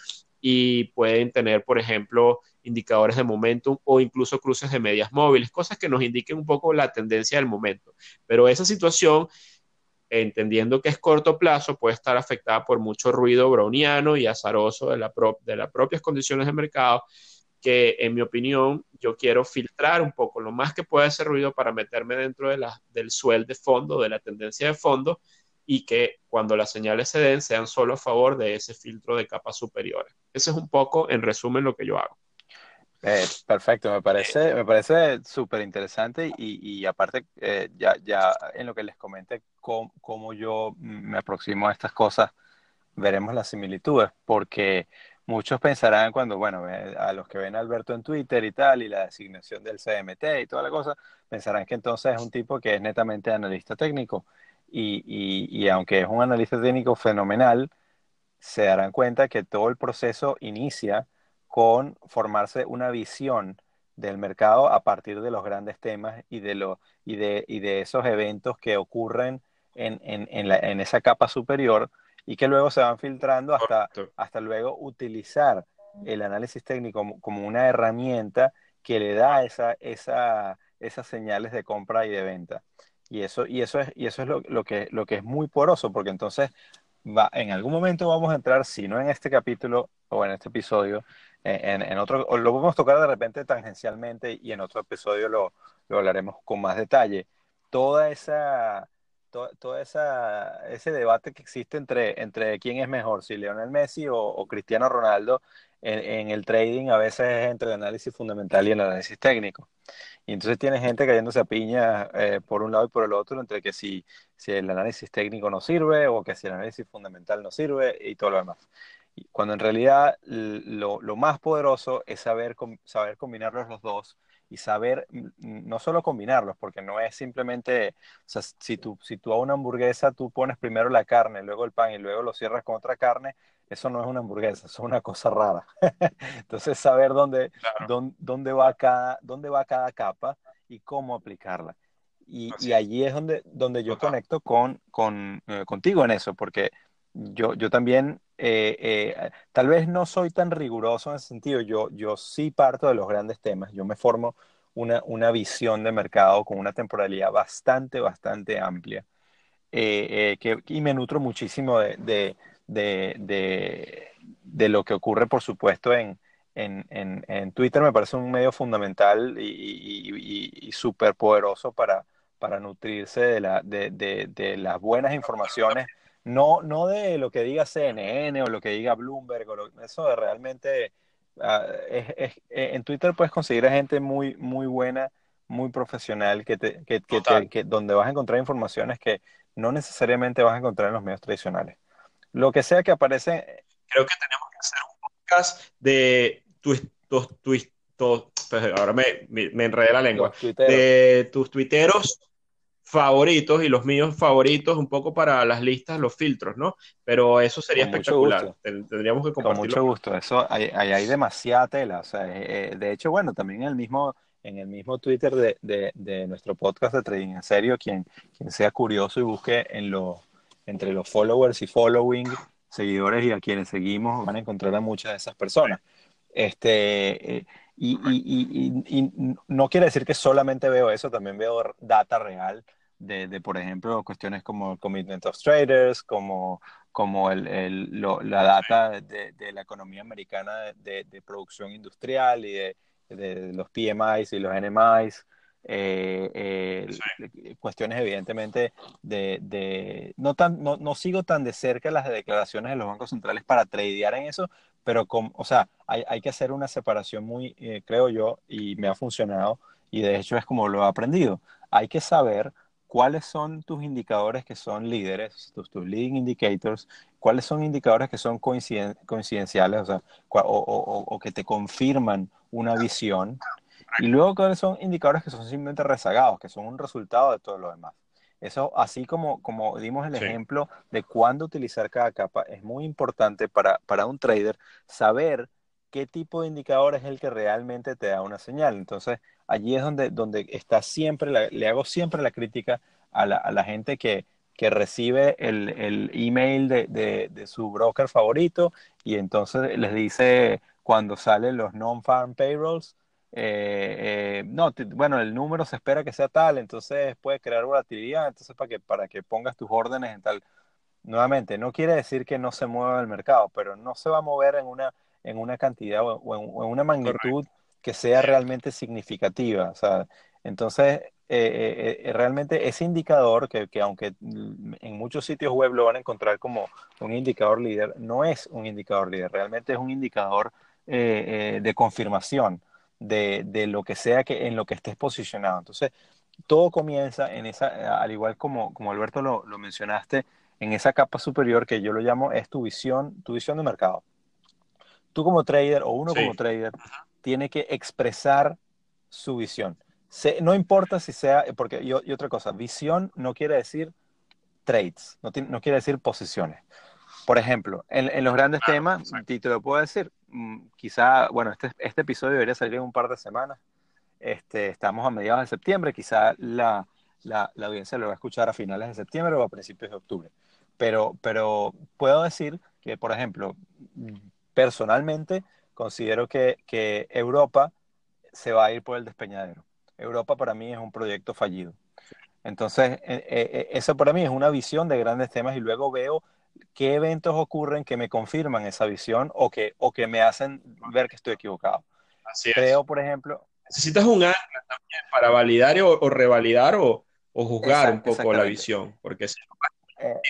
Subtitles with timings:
[0.40, 5.78] y pueden tener, por ejemplo, indicadores de momentum o incluso cruces de medias móviles, cosas
[5.78, 7.94] que nos indiquen un poco la tendencia del momento.
[8.26, 9.28] Pero esa situación,
[10.10, 15.56] entendiendo que es corto plazo, puede estar afectada por mucho ruido browniano y azaroso de
[15.56, 17.04] las propias condiciones de mercado
[17.62, 21.52] que en mi opinión yo quiero filtrar un poco lo más que pueda ese ruido
[21.52, 25.20] para meterme dentro de la, del suel de fondo, de la tendencia de fondo
[25.64, 29.28] y que cuando las señales se den sean solo a favor de ese filtro de
[29.28, 30.12] capas superiores.
[30.32, 32.18] Ese es un poco en resumen lo que yo hago.
[33.04, 38.66] Eh, perfecto, me parece, me parece súper interesante y, y aparte eh, ya, ya en
[38.66, 42.30] lo que les comenté cómo, cómo, yo me aproximo a estas cosas,
[42.94, 44.88] veremos las similitudes, porque
[45.32, 48.88] muchos pensarán cuando, bueno, a los que ven a Alberto en Twitter y tal, y
[48.88, 50.94] la designación del CMT y toda la cosa,
[51.28, 54.26] pensarán que entonces es un tipo que es netamente analista técnico.
[54.70, 55.02] Y,
[55.50, 57.70] y, aunque es un analista técnico fenomenal,
[58.38, 61.06] se darán cuenta que todo el proceso inicia
[61.48, 63.60] con formarse una visión
[63.96, 67.80] del mercado a partir de los grandes temas y de, lo, y de, y de
[67.82, 69.42] esos eventos que ocurren
[69.74, 71.90] en, en, en, la, en, esa capa superior
[72.26, 75.66] y que luego se van filtrando hasta, hasta luego utilizar
[76.04, 78.52] el análisis técnico como, como, una herramienta
[78.82, 82.62] que le da esa, esa, esas señales de compra y de venta.
[83.10, 85.48] Y eso, y eso es, y eso es lo, lo, que, lo que es muy
[85.48, 86.50] poroso, porque entonces
[87.06, 90.48] va, en algún momento vamos a entrar, si no en este capítulo o en este
[90.48, 91.04] episodio,
[91.44, 95.52] en, en otro, o lo podemos tocar de repente tangencialmente y en otro episodio lo,
[95.88, 97.26] lo hablaremos con más detalle.
[97.70, 98.88] Toda esa,
[99.32, 104.06] todo, todo esa, ese debate que existe entre, entre quién es mejor, si Lionel Messi
[104.08, 105.42] o, o Cristiano Ronaldo
[105.80, 109.68] en, en, el trading, a veces es entre el análisis fundamental y el análisis técnico.
[110.26, 113.40] Y entonces tiene gente cayéndose a piña eh, por un lado y por el otro,
[113.40, 114.04] entre que si,
[114.36, 118.14] si el análisis técnico no sirve o que si el análisis fundamental no sirve y
[118.16, 118.58] todo lo demás.
[119.32, 124.18] Cuando en realidad lo, lo más poderoso es saber, saber combinarlos los dos
[124.52, 125.06] y saber
[125.38, 129.54] no solo combinarlos, porque no es simplemente, o sea, si tú, si tú a una
[129.54, 132.96] hamburguesa tú pones primero la carne, luego el pan y luego lo cierras con otra
[132.96, 133.34] carne,
[133.70, 135.66] eso no es una hamburguesa, eso es una cosa rara.
[136.36, 137.86] Entonces, saber dónde, claro.
[137.88, 140.36] dónde, dónde, va cada, dónde va cada capa
[140.68, 141.74] y cómo aplicarla.
[142.26, 146.70] Y, y allí es donde, donde yo conecto con, con eh, contigo en eso, porque
[147.14, 151.88] yo, yo también, eh, eh, tal vez no soy tan riguroso en ese sentido, yo,
[151.92, 154.34] yo sí parto de los grandes temas, yo me formo
[154.74, 159.04] una, una visión de mercado con una temporalidad bastante, bastante amplia,
[159.72, 164.10] eh, que, y me nutro muchísimo de, de, de,
[164.42, 166.18] de, lo que ocurre, por supuesto, en,
[166.54, 167.82] en, en, en, Twitter.
[167.82, 172.04] Me parece un medio fundamental y, y, súper poderoso para,
[172.38, 175.86] para nutrirse de, la, de, de, las buenas informaciones
[176.24, 180.06] no, no de lo que diga CNN o lo que diga Bloomberg, o lo, eso
[180.06, 180.92] de realmente
[181.36, 185.10] uh, es, es, eh, en Twitter puedes conseguir a gente muy, muy buena,
[185.48, 189.20] muy profesional, que te, que, que, te, que, donde vas a encontrar informaciones que
[189.54, 191.76] no necesariamente vas a encontrar en los medios tradicionales.
[192.32, 193.64] Lo que sea que aparece...
[193.88, 199.26] Creo que tenemos que hacer un podcast de tus, tus, tus, tus pues ahora me,
[199.28, 202.20] me, me enredé la lengua, de tus tuiteros
[202.92, 206.76] favoritos y los míos favoritos un poco para las listas, los filtros, ¿no?
[207.02, 208.54] Pero eso sería Con espectacular.
[208.60, 209.60] Tendríamos que compartirlo.
[209.60, 210.14] Con mucho gusto.
[210.14, 212.00] Eso hay, hay, hay demasiada tela.
[212.00, 215.56] O sea, eh, de hecho, bueno, también en el mismo, en el mismo Twitter de,
[215.62, 218.04] de, de, nuestro podcast de Trading en Serio, quien,
[218.36, 220.18] quien sea curioso y busque en los,
[220.66, 222.28] entre los followers y following,
[222.68, 225.80] seguidores y a quienes seguimos, van a encontrar a muchas de esas personas.
[226.34, 231.74] Este, eh, y, y, y, y, no quiere decir que solamente veo eso, también veo
[231.80, 232.62] data real
[233.02, 236.60] de, de, por ejemplo, cuestiones como el Commitment of Traders, como,
[236.92, 242.44] como el, el, lo, la data de, de, la economía americana de, de producción industrial
[242.44, 242.76] y de,
[243.08, 245.26] los PMIs y los NMIs.
[245.64, 247.54] Eh, eh, sí.
[247.60, 252.76] cuestiones evidentemente de, de no, tan, no, no, sigo tan de cerca las declaraciones de
[252.76, 254.50] los bancos centrales para tradear en eso,
[254.82, 258.74] pero con, o sea, hay, hay que hacer una separación muy, eh, creo yo, y
[258.74, 259.60] me ha funcionado,
[259.92, 261.40] y de hecho es como lo he aprendido.
[261.70, 262.52] Hay que saber
[262.92, 266.86] cuáles son tus indicadores que son líderes, tus, tus leading indicators,
[267.18, 272.28] cuáles son indicadores que son coinciden, coincidenciales, o, sea, o, o, o, que te confirman
[272.50, 273.40] una visión,
[273.98, 277.56] y luego cuáles son indicadores que son simplemente rezagados, que son un resultado de todo
[277.56, 277.94] lo demás.
[278.42, 280.22] Eso, así como, como dimos el sí.
[280.26, 285.48] ejemplo de cuándo utilizar cada capa, es muy importante para, para un trader saber
[285.92, 288.76] qué tipo de indicador es el que realmente te da una señal.
[288.76, 292.80] Entonces, allí es donde, donde está siempre, la, le hago siempre la crítica
[293.12, 296.86] a la, a la gente que, que recibe el, el email de,
[297.30, 298.72] de, su broker favorito
[299.04, 302.96] y entonces les dice cuando salen los non-farm payrolls,
[303.32, 308.28] eh, eh, no, bueno, el número se espera que sea tal, entonces puede crear volatilidad,
[308.28, 310.42] entonces para que, para que pongas tus órdenes en tal.
[311.04, 314.22] Nuevamente, no quiere decir que no se mueva el mercado, pero no se va a
[314.22, 314.94] mover en una,
[315.24, 319.70] en una cantidad o en, o en una magnitud Correcto que sea realmente significativa.
[319.70, 320.06] O sea,
[320.44, 325.96] entonces, eh, eh, realmente ese indicador, que, que, aunque en muchos sitios web lo van
[325.96, 326.68] a encontrar como
[327.00, 330.52] un indicador líder, no es un indicador líder, realmente es un indicador
[330.86, 332.62] eh, de confirmación
[332.98, 335.58] de, de, lo que sea que en lo que estés posicionado.
[335.58, 335.92] Entonces,
[336.46, 340.24] todo comienza en esa, al igual como, como Alberto lo, lo mencionaste,
[340.60, 344.04] en esa capa superior que yo lo llamo es tu visión, tu visión de mercado.
[345.12, 346.20] Tú como trader o uno sí.
[346.20, 346.72] como trader
[347.22, 348.58] tiene que expresar
[349.08, 349.78] su visión.
[350.08, 353.92] Se, no importa si sea, porque y, otra cosa, visión no quiere decir
[354.64, 356.60] trades, no, no quiere decir posiciones.
[357.26, 362.02] por ejemplo, en, los grandes temas, te lo puedo decir, mm, quizá, bueno, este, este
[362.02, 363.58] episodio debería salir en un par de semanas.
[364.18, 366.86] Este, estamos a mediados de septiembre, quizá la,
[367.22, 369.96] la, la, audiencia lo va a escuchar a finales de septiembre o a principios de
[369.96, 370.30] octubre.
[370.76, 373.56] Pero, pero puedo decir que, por ejemplo,
[374.54, 377.72] personalmente considero que, que Europa
[378.32, 379.64] se va a ir por el despeñadero.
[379.98, 381.74] Europa para mí es un proyecto fallido.
[382.44, 386.22] Entonces, eh, eso para mí es una visión de grandes temas y luego veo
[386.74, 390.62] qué eventos ocurren que me confirman esa visión o que, o que me hacen
[390.92, 391.84] ver que estoy equivocado.
[392.24, 393.46] Así Creo, por ejemplo...
[393.68, 398.98] Necesitas un ancla también para validar o, revalidar o, o juzgar un poco la visión,
[399.00, 399.56] porque si no,
[400.06, 400.20] eh,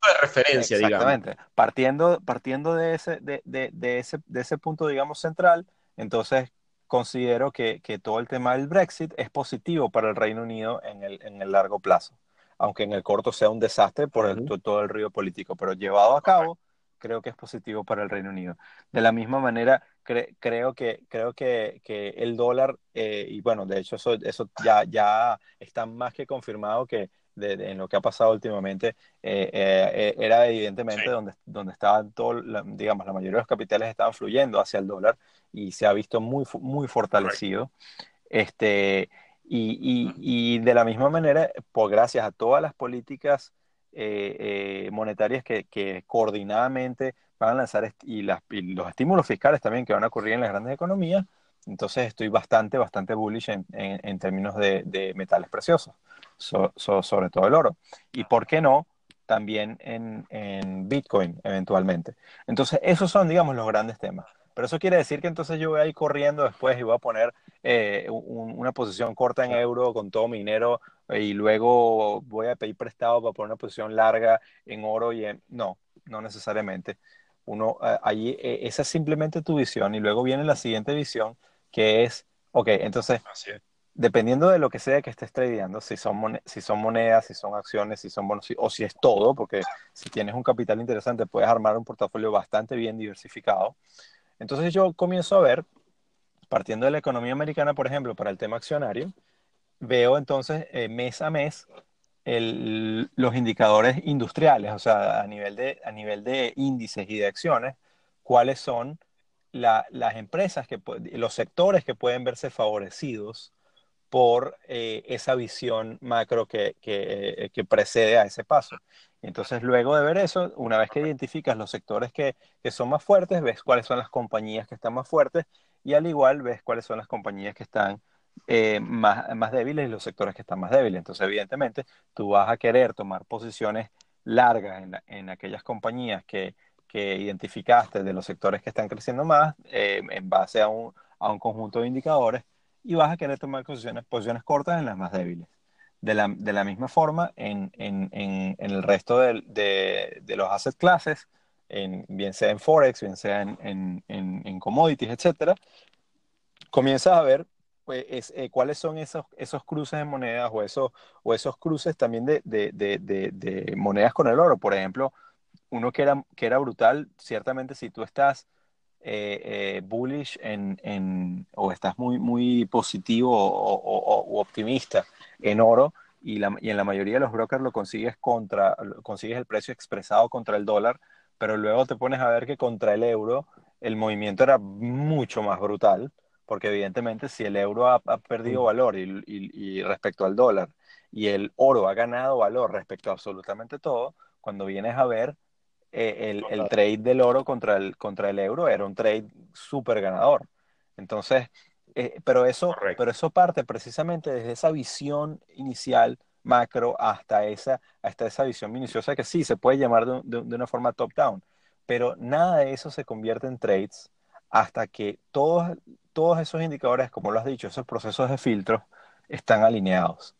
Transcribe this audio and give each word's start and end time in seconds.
punto 0.00 0.14
de 0.14 0.20
referencia, 0.20 0.76
exactamente. 0.76 1.36
Partiendo, 1.54 2.20
partiendo 2.20 2.74
de, 2.74 2.94
ese, 2.94 3.18
de, 3.20 3.42
de, 3.44 3.70
de, 3.72 3.98
ese, 3.98 4.18
de 4.26 4.40
ese 4.40 4.58
punto, 4.58 4.86
digamos, 4.86 5.18
central, 5.20 5.66
entonces 5.96 6.52
considero 6.86 7.52
que, 7.52 7.80
que, 7.80 7.98
todo 7.98 8.18
el 8.18 8.28
tema 8.28 8.56
del 8.56 8.66
Brexit 8.66 9.12
es 9.16 9.28
positivo 9.30 9.90
para 9.90 10.08
el 10.08 10.16
Reino 10.16 10.42
Unido 10.42 10.80
en 10.82 11.02
el, 11.02 11.20
en 11.22 11.42
el 11.42 11.52
largo 11.52 11.80
plazo 11.80 12.18
aunque 12.58 12.82
en 12.82 12.92
el 12.92 13.02
corto 13.02 13.32
sea 13.32 13.50
un 13.50 13.60
desastre 13.60 14.08
por 14.08 14.26
el, 14.26 14.46
todo 14.60 14.82
el 14.82 14.88
río 14.88 15.10
político, 15.10 15.56
pero 15.56 15.72
llevado 15.72 16.16
a 16.16 16.22
cabo, 16.22 16.58
creo 16.98 17.22
que 17.22 17.30
es 17.30 17.36
positivo 17.36 17.84
para 17.84 18.02
el 18.02 18.10
Reino 18.10 18.30
Unido. 18.30 18.56
De 18.90 19.00
la 19.00 19.12
misma 19.12 19.38
manera, 19.38 19.82
creo 20.02 20.74
que, 20.74 21.00
creo 21.08 21.32
que, 21.32 21.80
que 21.84 22.10
el 22.10 22.36
dólar, 22.36 22.76
eh, 22.94 23.26
y 23.28 23.40
bueno, 23.40 23.64
de 23.64 23.78
hecho 23.78 23.96
eso, 23.96 24.14
eso 24.14 24.50
ya, 24.64 24.84
ya 24.84 25.38
está 25.60 25.86
más 25.86 26.12
que 26.12 26.26
confirmado 26.26 26.86
que 26.86 27.10
de, 27.38 27.70
en 27.70 27.78
lo 27.78 27.88
que 27.88 27.96
ha 27.96 28.00
pasado 28.00 28.32
últimamente, 28.32 28.96
eh, 29.22 29.50
eh, 29.52 30.14
era 30.18 30.46
evidentemente 30.46 31.08
donde, 31.10 31.34
donde 31.44 31.72
estaban 31.72 32.12
todos, 32.12 32.44
digamos, 32.76 33.06
la 33.06 33.12
mayoría 33.12 33.36
de 33.36 33.42
los 33.42 33.46
capitales 33.46 33.88
estaban 33.88 34.14
fluyendo 34.14 34.60
hacia 34.60 34.80
el 34.80 34.86
dólar 34.86 35.16
y 35.52 35.72
se 35.72 35.86
ha 35.86 35.92
visto 35.92 36.20
muy, 36.20 36.44
muy 36.60 36.88
fortalecido. 36.88 37.70
Este, 38.30 39.08
y, 39.44 40.12
y, 40.18 40.58
de 40.58 40.74
la 40.74 40.84
misma 40.84 41.08
manera, 41.08 41.50
por 41.72 41.90
gracias 41.90 42.24
a 42.26 42.32
todas 42.32 42.60
las 42.60 42.74
políticas 42.74 43.52
eh, 43.92 44.86
eh, 44.86 44.90
monetarias 44.92 45.42
que, 45.42 45.64
que, 45.64 46.04
coordinadamente 46.06 47.14
van 47.38 47.50
a 47.50 47.54
lanzar 47.54 47.94
y, 48.02 48.22
las, 48.22 48.42
los 48.50 48.88
estímulos 48.88 49.26
fiscales 49.26 49.60
también 49.60 49.84
que 49.86 49.94
van 49.94 50.04
a 50.04 50.08
ocurrir 50.08 50.34
en 50.34 50.40
las 50.40 50.50
grandes 50.50 50.74
economías, 50.74 51.24
entonces 51.68 52.08
estoy 52.08 52.28
bastante, 52.28 52.78
bastante 52.78 53.14
bullish 53.14 53.50
en, 53.50 53.64
en, 53.72 54.18
términos 54.18 54.56
de, 54.56 54.82
de, 54.84 55.14
metales 55.14 55.48
preciosos, 55.48 55.94
sobre 56.36 57.30
todo 57.30 57.46
el 57.46 57.54
oro. 57.54 57.76
Y 58.12 58.24
por 58.24 58.46
qué 58.46 58.60
no, 58.60 58.86
también 59.26 59.76
en, 59.80 60.26
en 60.30 60.88
Bitcoin 60.88 61.38
eventualmente. 61.44 62.14
Entonces, 62.46 62.80
esos 62.82 63.10
son, 63.10 63.28
digamos, 63.28 63.54
los 63.54 63.66
grandes 63.66 63.98
temas. 63.98 64.26
Pero 64.54 64.66
eso 64.66 64.78
quiere 64.80 64.96
decir 64.96 65.20
que 65.20 65.28
entonces 65.28 65.60
yo 65.60 65.70
voy 65.70 65.80
a 65.80 65.86
ir 65.86 65.94
corriendo 65.94 66.42
después 66.42 66.76
y 66.78 66.82
voy 66.82 66.94
a 66.94 66.98
poner 66.98 67.32
eh, 67.62 68.06
una 68.10 68.72
posición 68.72 69.14
corta 69.14 69.44
en 69.44 69.52
euro 69.52 69.92
con 69.92 70.10
todo 70.10 70.26
mi 70.26 70.38
dinero 70.38 70.80
eh, 71.08 71.20
y 71.20 71.32
luego 71.32 72.22
voy 72.22 72.48
a 72.48 72.56
pedir 72.56 72.74
prestado 72.74 73.22
para 73.22 73.32
poner 73.32 73.50
una 73.52 73.56
posición 73.56 73.94
larga 73.94 74.40
en 74.66 74.82
oro 74.84 75.12
y 75.12 75.26
en... 75.26 75.42
No, 75.48 75.78
no 76.06 76.20
necesariamente. 76.22 76.98
Uno, 77.44 77.78
allí, 78.02 78.30
eh, 78.40 78.60
esa 78.62 78.82
es 78.82 78.88
simplemente 78.88 79.42
tu 79.42 79.56
visión 79.56 79.94
y 79.94 80.00
luego 80.00 80.22
viene 80.24 80.42
la 80.42 80.56
siguiente 80.56 80.92
visión 80.94 81.36
que 81.70 82.04
es, 82.04 82.26
ok, 82.52 82.68
entonces, 82.68 83.20
dependiendo 83.94 84.48
de 84.48 84.58
lo 84.58 84.70
que 84.70 84.78
sea 84.78 85.02
que 85.02 85.10
estés 85.10 85.32
tradeando, 85.32 85.80
si 85.80 85.96
son, 85.96 86.40
si 86.44 86.60
son 86.60 86.78
monedas, 86.78 87.26
si 87.26 87.34
son 87.34 87.54
acciones, 87.54 88.00
si 88.00 88.10
son 88.10 88.28
bonos, 88.28 88.46
o 88.56 88.70
si 88.70 88.84
es 88.84 88.94
todo, 89.00 89.34
porque 89.34 89.62
si 89.92 90.08
tienes 90.08 90.34
un 90.34 90.42
capital 90.42 90.80
interesante 90.80 91.26
puedes 91.26 91.48
armar 91.48 91.76
un 91.76 91.84
portafolio 91.84 92.30
bastante 92.30 92.76
bien 92.76 92.96
diversificado. 92.96 93.76
Entonces 94.38 94.72
yo 94.72 94.92
comienzo 94.92 95.36
a 95.36 95.40
ver, 95.40 95.64
partiendo 96.48 96.86
de 96.86 96.92
la 96.92 96.98
economía 96.98 97.32
americana, 97.32 97.74
por 97.74 97.86
ejemplo, 97.86 98.14
para 98.14 98.30
el 98.30 98.38
tema 98.38 98.56
accionario, 98.56 99.12
veo 99.80 100.16
entonces 100.16 100.66
eh, 100.72 100.88
mes 100.88 101.20
a 101.22 101.30
mes 101.30 101.66
los 102.24 103.34
indicadores 103.34 104.04
industriales, 104.04 104.72
o 104.72 104.78
sea, 104.78 105.22
a 105.22 105.26
nivel 105.26 105.56
de, 105.56 105.80
a 105.84 105.90
nivel 105.92 106.24
de 106.24 106.52
índices 106.56 107.08
y 107.08 107.18
de 107.18 107.26
acciones, 107.26 107.76
cuáles 108.22 108.60
son 108.60 108.98
las 109.52 110.16
empresas, 110.16 110.66
que, 110.66 110.80
los 111.12 111.34
sectores 111.34 111.84
que 111.84 111.94
pueden 111.94 112.24
verse 112.24 112.50
favorecidos 112.50 113.52
por 114.08 114.56
eh, 114.68 115.02
esa 115.06 115.34
visión 115.34 115.98
macro 116.00 116.46
que, 116.46 116.76
que, 116.80 117.64
precede 117.64 118.18
a 118.18 118.24
ese 118.24 118.44
paso. 118.44 118.76
Entonces, 119.22 119.62
luego 119.62 119.96
de 119.96 120.04
ver 120.04 120.18
eso, 120.18 120.52
una 120.56 120.78
vez 120.78 120.90
que 120.90 121.00
identificas 121.00 121.56
los 121.56 121.70
sectores 121.70 122.12
que, 122.12 122.36
que, 122.62 122.70
son 122.70 122.88
más 122.88 123.04
fuertes, 123.04 123.42
ves 123.42 123.62
cuáles 123.62 123.86
son 123.86 123.98
las 123.98 124.08
compañías 124.08 124.66
que 124.66 124.74
están 124.76 124.94
más 124.94 125.08
fuertes 125.08 125.44
y 125.84 125.94
al 125.94 126.06
igual 126.06 126.42
ves 126.42 126.62
cuáles 126.62 126.84
son 126.86 126.98
las 126.98 127.06
compañías 127.08 127.54
que 127.54 127.64
están 127.64 128.00
eh, 128.46 128.80
más, 128.80 129.34
más 129.36 129.52
débiles 129.52 129.88
y 129.88 129.90
los 129.90 130.02
sectores 130.02 130.34
que 130.34 130.42
están 130.42 130.60
más 130.60 130.70
débiles. 130.70 130.98
Entonces, 130.98 131.26
evidentemente, 131.26 131.84
tú 132.14 132.30
vas 132.30 132.48
a 132.48 132.56
querer 132.56 132.94
tomar 132.94 133.24
posiciones 133.26 133.90
largas 134.24 134.82
en, 134.82 134.96
en 135.06 135.30
aquellas 135.30 135.62
compañías 135.62 136.24
que, 136.24 136.54
que, 136.88 137.16
identificaste 137.16 138.02
de 138.02 138.12
los 138.12 138.26
sectores 138.26 138.62
que 138.62 138.70
están 138.70 138.88
creciendo 138.88 139.24
más 139.24 139.54
eh, 139.64 140.02
en 140.10 140.28
base 140.28 140.60
a 140.60 140.68
un, 140.68 140.92
a 141.18 141.30
un 141.30 141.38
conjunto 141.38 141.80
de 141.80 141.86
indicadores 141.86 142.44
y 142.84 142.94
vas 142.94 143.12
a 143.12 143.16
querer 143.16 143.38
tomar 143.38 143.64
posiciones, 143.64 144.04
posiciones 144.04 144.42
cortas 144.42 144.78
en 144.78 144.86
las 144.86 144.96
más 144.96 145.12
débiles. 145.12 145.48
De 146.00 146.14
la, 146.14 146.28
de 146.28 146.52
la 146.52 146.62
misma 146.62 146.86
forma, 146.86 147.32
en, 147.34 147.72
en, 147.74 148.08
en, 148.12 148.56
el 148.58 148.84
resto 148.84 149.18
de, 149.18 149.42
de, 149.46 150.20
de, 150.22 150.36
los 150.36 150.48
asset 150.48 150.76
classes, 150.76 151.26
en, 151.68 152.06
bien 152.08 152.32
sea 152.34 152.50
en 152.50 152.60
Forex, 152.60 153.00
bien 153.00 153.16
sea 153.16 153.42
en, 153.42 154.60
commodities, 154.60 155.10
etcétera, 155.10 155.56
comienzas 156.70 157.14
a 157.14 157.22
ver 157.22 157.46
pues, 157.84 158.32
eh, 158.36 158.48
cuáles 158.50 158.78
son 158.78 158.96
esos, 158.98 159.24
esos 159.36 159.64
cruces 159.64 159.98
de 159.98 160.04
monedas 160.04 160.50
o 160.52 160.62
esos, 160.62 160.92
o 161.22 161.34
esos 161.34 161.56
cruces 161.56 161.96
también 161.96 162.24
de, 162.24 162.42
de, 162.44 163.74
monedas 163.76 164.12
con 164.12 164.28
el 164.28 164.38
oro. 164.38 164.56
Por 164.56 164.74
ejemplo, 164.74 165.12
uno 165.70 165.92
que 165.92 166.02
era, 166.02 166.24
que 166.36 166.46
era 166.46 166.58
brutal, 166.58 167.08
ciertamente 167.18 167.74
si 167.74 167.90
tú 167.90 168.02
estás 168.02 168.46
eh, 169.00 169.76
eh, 169.76 169.80
bullish 169.84 170.38
en, 170.42 170.78
en, 170.82 171.46
o 171.54 171.70
estás 171.72 171.98
muy, 171.98 172.18
muy 172.18 172.66
positivo 172.66 173.30
o, 173.32 174.40
optimista 174.40 175.04
en 175.40 175.60
oro 175.60 175.94
y, 176.20 176.38
la, 176.38 176.56
y, 176.60 176.70
en 176.70 176.76
la 176.76 176.84
mayoría 176.84 177.14
de 177.14 177.20
los 177.20 177.32
brokers 177.32 177.62
lo 177.62 177.72
consigues 177.72 178.16
contra, 178.18 178.76
consigues 179.02 179.38
el 179.38 179.46
precio 179.46 179.72
expresado 179.72 180.28
contra 180.28 180.56
el 180.56 180.64
dólar, 180.64 181.00
pero 181.38 181.56
luego 181.56 181.86
te 181.86 181.96
pones 181.96 182.20
a 182.20 182.28
ver 182.28 182.46
que 182.46 182.56
contra 182.56 182.94
el 182.94 183.04
euro 183.04 183.46
el 183.80 183.96
movimiento 183.96 184.42
era 184.42 184.58
mucho 184.58 185.42
más 185.42 185.60
brutal, 185.60 186.12
porque 186.44 186.68
evidentemente 186.68 187.28
si 187.28 187.44
el 187.44 187.56
euro 187.56 187.88
ha, 187.88 188.00
perdido 188.00 188.64
valor 188.64 188.96
y, 188.96 189.22
y, 189.26 189.82
respecto 189.82 190.24
al 190.24 190.34
dólar 190.34 190.70
y 191.12 191.28
el 191.28 191.52
oro 191.56 191.88
ha 191.88 191.94
ganado 191.94 192.38
valor 192.38 192.72
respecto 192.72 193.10
a 193.10 193.12
absolutamente 193.12 193.78
todo, 193.78 194.14
cuando 194.40 194.66
vienes 194.66 194.96
a 194.96 195.06
ver 195.06 195.36
eh, 195.92 196.30
el, 196.30 196.44
el, 196.50 196.68
trade 196.68 196.98
del 196.98 197.20
oro 197.20 197.44
contra 197.44 197.76
el, 197.76 197.96
contra 197.96 198.30
el 198.30 198.38
euro 198.38 198.68
era 198.68 198.84
un 198.84 198.94
trade 198.94 199.26
súper 199.52 200.00
ganador. 200.00 200.46
Entonces, 200.96 201.48
eh, 201.94 202.20
pero, 202.24 202.46
eso, 202.46 202.74
pero 202.96 203.10
eso 203.10 203.30
parte 203.30 203.64
precisamente 203.64 204.30
desde 204.30 204.52
esa 204.52 204.70
visión 204.70 205.40
inicial 205.54 206.18
macro 206.42 206.94
hasta 206.98 207.44
esa, 207.46 207.80
hasta 208.02 208.26
esa 208.26 208.44
visión 208.44 208.70
minuciosa 208.70 209.16
que 209.16 209.24
sí 209.24 209.44
se 209.44 209.56
puede 209.56 209.78
llamar 209.78 210.06
de, 210.06 210.20
de, 210.24 210.56
una 210.56 210.66
forma 210.66 210.92
top-down, 210.92 211.42
pero 211.86 212.16
nada 212.16 212.58
de 212.58 212.72
eso 212.72 212.90
se 212.90 213.04
convierte 213.04 213.46
en 213.46 213.58
trades 213.58 214.10
hasta 214.50 214.86
que 214.86 215.18
todos, 215.30 215.76
todos 216.12 216.38
esos 216.38 216.62
indicadores, 216.62 217.10
como 217.10 217.30
lo 217.30 217.38
has 217.38 217.44
dicho, 217.44 217.68
esos 217.68 217.84
procesos 217.84 218.30
de 218.30 218.38
filtro 218.38 218.84
están 219.28 219.62
alineados. 219.62 220.34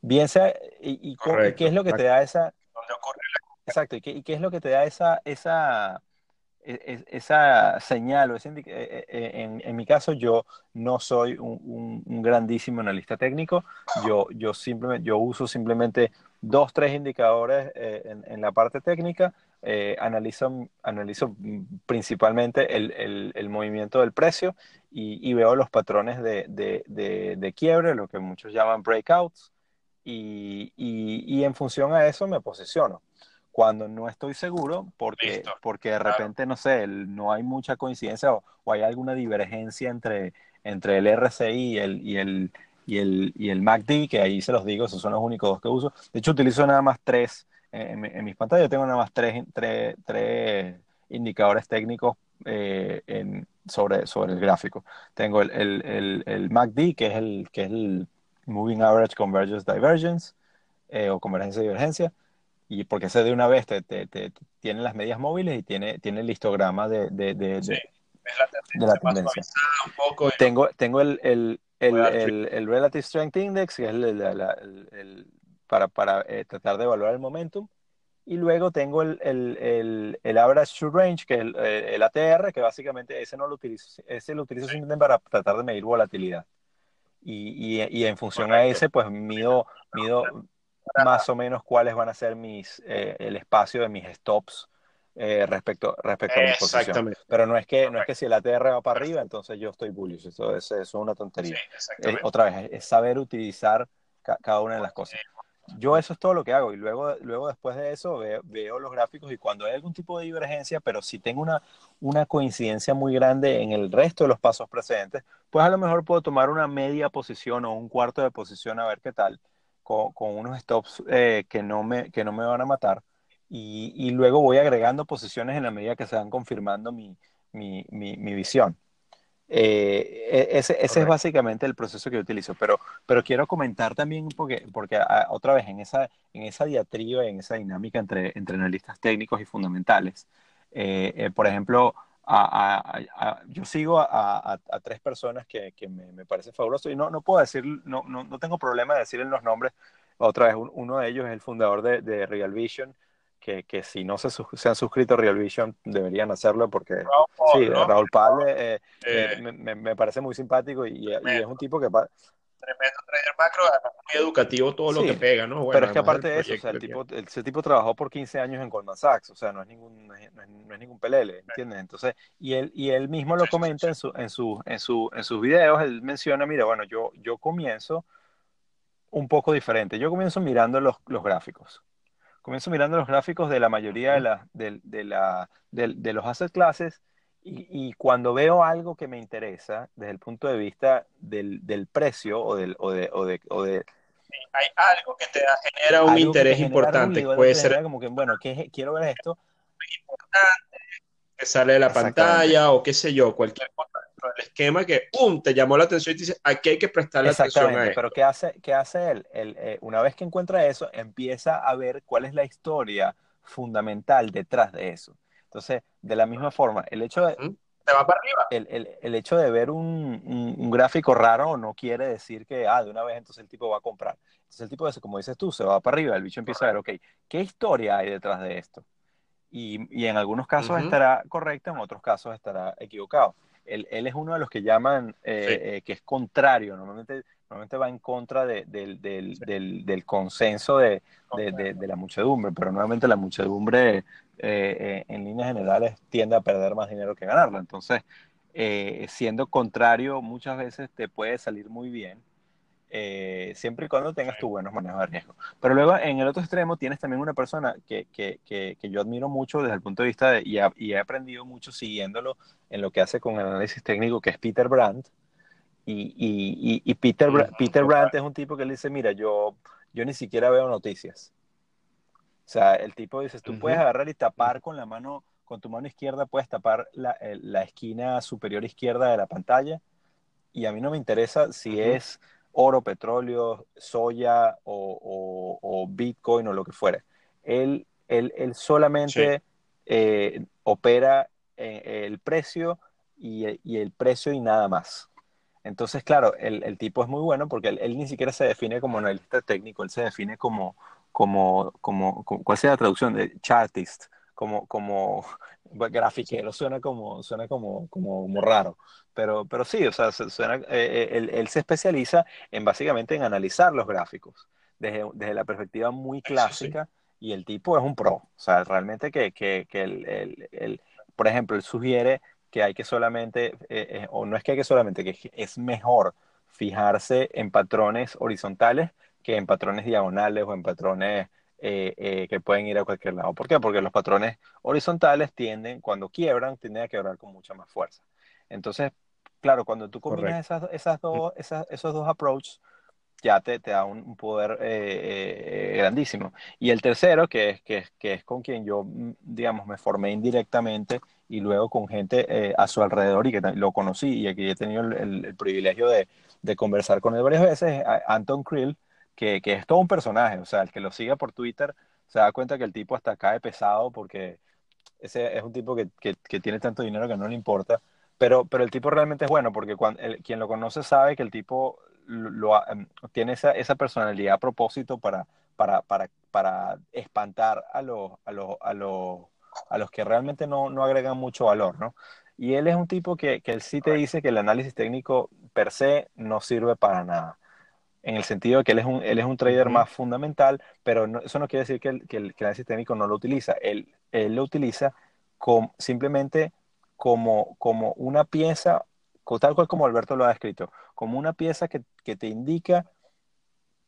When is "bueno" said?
165.62-165.70, 176.64-176.82, 198.08-198.34, 297.20-297.48, 369.30-369.52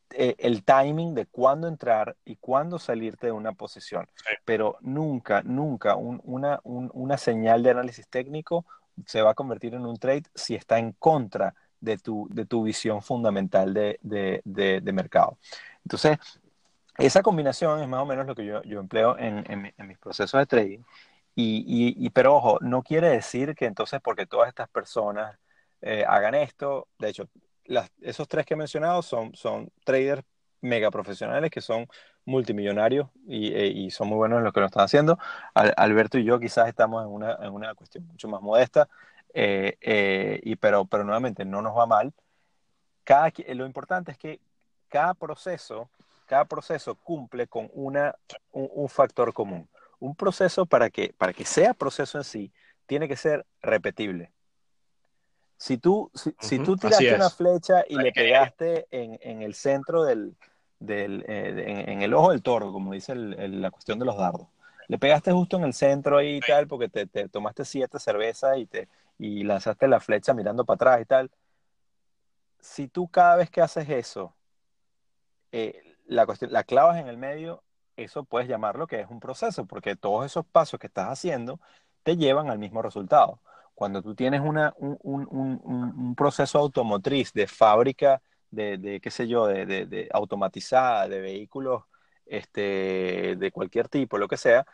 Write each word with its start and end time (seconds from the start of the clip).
eh, 0.09 0.35
el 0.39 0.65
timing 0.65 1.15
de 1.15 1.25
cuándo 1.25 1.69
entrar 1.69 2.17
y 2.25 2.35
cuándo 2.35 2.77
salirte 2.77 3.27
de 3.27 3.31
una 3.31 3.53
posición. 3.53 4.05
Pero 4.43 4.75
nunca, 4.81 5.43
nunca 5.43 5.95
una, 5.95 6.59
una 6.65 7.17
señal 7.17 7.63
de 7.63 7.69
análisis 7.69 8.05
técnico 8.09 8.65
se 9.05 9.21
va 9.21 9.31
a 9.31 9.35
convertir 9.35 9.75
en 9.75 9.85
un 9.85 9.95
trade 9.95 10.23
si 10.35 10.55
está 10.55 10.77
en 10.77 10.91
contra 10.91 11.55
de 11.81 11.97
tu, 11.97 12.27
de 12.31 12.45
tu 12.45 12.63
visión 12.63 13.01
fundamental 13.01 13.73
de, 13.73 13.99
de, 14.01 14.41
de, 14.43 14.93
mercado. 14.93 15.37
Entonces, 15.83 16.17
esa 16.97 17.21
combinación 17.21 17.81
es 17.81 17.87
más 17.87 18.01
o 18.01 18.05
menos 18.05 18.27
lo 18.27 18.35
que 18.35 18.45
yo, 18.45 18.61
yo 18.63 18.79
empleo 18.79 19.17
en, 19.17 19.45
en, 19.47 19.87
mis 19.87 19.97
procesos 19.97 20.39
de 20.39 20.45
trading. 20.45 20.79
Y, 21.35 21.95
y, 21.97 22.09
pero 22.09 22.35
ojo, 22.35 22.57
no 22.61 22.83
quiere 22.83 23.09
decir 23.09 23.55
que 23.55 23.65
entonces 23.65 24.01
porque 24.03 24.25
todas 24.25 24.49
estas 24.49 24.67
personas 24.69 25.37
eh, 25.81 26.03
hagan 26.05 26.35
esto, 26.35 26.89
de 26.97 27.09
hecho, 27.09 27.29
esos 28.01 28.27
tres 28.27 28.45
que 28.45 28.55
he 28.55 28.57
mencionado 28.57 29.01
son, 29.01 29.33
son 29.35 29.71
traders 29.85 30.23
mega 30.61 30.91
profesionales 30.91 31.51
que 31.51 31.61
son 31.61 31.87
multimillonarios 32.25 33.09
y, 33.27 33.53
eh, 33.53 33.67
y, 33.67 33.91
son 33.91 34.09
muy 34.09 34.17
buenos 34.17 34.39
en 34.39 34.43
lo 34.43 34.51
que 34.51 34.59
lo 34.59 34.67
están 34.67 34.83
haciendo. 34.83 35.17
Alberto 35.53 36.17
y 36.17 36.23
yo 36.23 36.39
quizás 36.39 36.67
estamos 36.67 37.03
en 37.03 37.09
una, 37.11 37.37
en 37.41 37.51
una 37.51 37.73
cuestión 37.75 38.05
mucho 38.07 38.27
más 38.27 38.41
modesta, 38.41 38.89
eh, 39.33 39.77
eh, 39.81 40.39
y 40.43 40.55
pero, 40.55 40.85
pero 40.85 41.03
nuevamente 41.03 41.45
no 41.45 41.61
nos 41.61 41.77
va 41.77 41.85
mal. 41.85 42.13
Cada, 43.03 43.31
lo 43.53 43.65
importante 43.65 44.11
es 44.11 44.17
que 44.17 44.39
cada 44.87 45.13
proceso, 45.13 45.89
cada 46.25 46.45
proceso 46.45 46.95
cumple 46.95 47.47
con 47.47 47.69
una, 47.73 48.15
un, 48.51 48.89
factor 48.89 49.33
común. 49.33 49.67
Un 49.99 50.15
proceso 50.15 50.65
para 50.65 50.89
que, 50.89 51.13
para 51.17 51.33
que 51.33 51.45
sea 51.45 51.73
proceso 51.73 52.17
en 52.17 52.23
sí, 52.23 52.51
tiene 52.85 53.07
que 53.07 53.15
ser 53.15 53.45
repetible. 53.61 54.31
Si 55.57 55.77
tú, 55.77 56.09
si, 56.13 56.59
tú 56.59 56.77
tiraste 56.77 57.13
una 57.15 57.29
flecha 57.29 57.83
y 57.87 57.97
le 57.97 58.11
pegaste 58.11 58.87
en, 58.91 59.19
en, 59.21 59.41
el 59.41 59.53
centro 59.53 60.03
del, 60.03 60.35
del 60.79 61.25
eh, 61.27 61.85
en, 61.87 62.01
el 62.01 62.13
ojo 62.13 62.31
del 62.31 62.41
toro, 62.41 62.71
como 62.71 62.93
dice 62.93 63.13
la 63.13 63.69
cuestión 63.69 63.99
de 63.99 64.05
los 64.05 64.17
dardos, 64.17 64.47
le 64.87 64.97
pegaste 64.97 65.31
justo 65.31 65.57
en 65.57 65.65
el 65.65 65.73
centro 65.73 66.17
ahí 66.17 66.37
y 66.37 66.39
tal, 66.39 66.67
porque 66.67 66.87
te, 66.87 67.05
te 67.05 67.27
tomaste 67.27 67.65
siete 67.65 67.99
cervezas 67.99 68.57
y 68.57 68.65
te, 68.65 68.87
y 69.19 69.43
lanzaste 69.43 69.87
la 69.87 69.99
flecha 69.99 70.33
mirando 70.33 70.65
para 70.65 70.75
atrás 70.75 71.01
y 71.01 71.05
tal. 71.05 71.31
Si 72.59 72.87
tú 72.87 73.07
cada 73.09 73.35
vez 73.35 73.49
que 73.51 73.61
haces 73.61 73.87
eso, 73.89 74.35
eh, 75.51 75.95
la, 76.05 76.25
cuestión, 76.25 76.51
la 76.51 76.63
clavas 76.63 76.97
en 76.97 77.07
el 77.07 77.17
medio, 77.17 77.63
eso 77.97 78.23
puedes 78.23 78.49
llamarlo 78.49 78.87
que 78.87 79.01
es 79.01 79.09
un 79.09 79.19
proceso, 79.19 79.65
porque 79.65 79.95
todos 79.95 80.25
esos 80.25 80.45
pasos 80.45 80.79
que 80.79 80.87
estás 80.87 81.09
haciendo 81.09 81.59
te 82.03 82.17
llevan 82.17 82.49
al 82.49 82.59
mismo 82.59 82.81
resultado. 82.81 83.41
Cuando 83.75 84.01
tú 84.01 84.15
tienes 84.15 84.41
una, 84.41 84.73
un, 84.77 84.97
un, 85.01 85.27
un, 85.29 85.61
un 85.63 86.15
proceso 86.15 86.59
automotriz 86.59 87.33
de 87.33 87.47
fábrica, 87.47 88.21
de, 88.51 88.77
de 88.77 88.99
qué 89.01 89.11
sé 89.11 89.27
yo, 89.27 89.47
de, 89.47 89.65
de, 89.65 89.85
de, 89.85 90.09
automatizada, 90.11 91.07
de 91.07 91.19
vehículos 91.21 91.83
este, 92.25 93.35
de 93.37 93.51
cualquier 93.51 93.89
tipo, 93.89 94.17
lo 94.17 94.27
que 94.27 94.37
sea, 94.37 94.65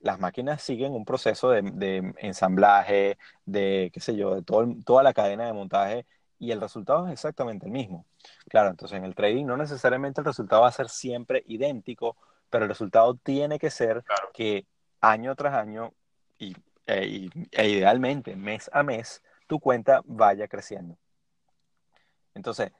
las 0.00 0.18
máquinas 0.18 0.62
siguen 0.62 0.92
un 0.92 1.04
proceso 1.04 1.50
de, 1.50 2.12
ensamblaje, 2.18 3.18
de, 3.44 3.90
qué 3.92 4.00
sé 4.00 4.16
yo, 4.16 4.34
de 4.34 4.42
todo, 4.42 4.66
toda 4.84 5.02
la 5.02 5.12
cadena 5.12 5.46
de 5.46 5.52
montaje 5.52 6.06
y 6.38 6.52
el 6.52 6.60
resultado 6.60 7.06
es 7.06 7.12
exactamente 7.12 7.66
el 7.66 7.72
mismo. 7.72 8.06
Claro, 8.48 8.70
entonces 8.70 8.98
en 8.98 9.04
el 9.04 9.14
trading 9.14 9.44
no 9.44 9.56
necesariamente 9.56 10.20
el 10.20 10.24
resultado 10.24 10.62
va 10.62 10.68
a 10.68 10.72
ser 10.72 10.88
siempre 10.88 11.44
idéntico, 11.46 12.16
pero 12.48 12.64
el 12.64 12.70
resultado 12.70 13.14
tiene 13.14 13.58
que 13.58 13.70
ser 13.70 14.02
que 14.32 14.66
año 15.00 15.36
tras 15.36 15.54
año 15.54 15.92
y, 16.38 16.56
e, 16.86 17.28
e, 17.52 17.68
idealmente 17.68 18.36
mes 18.36 18.70
a 18.72 18.82
mes 18.82 19.22
tu 19.46 19.60
cuenta 19.60 20.00
vaya 20.04 20.48
creciendo. 20.48 20.96
Entonces. 22.34 22.72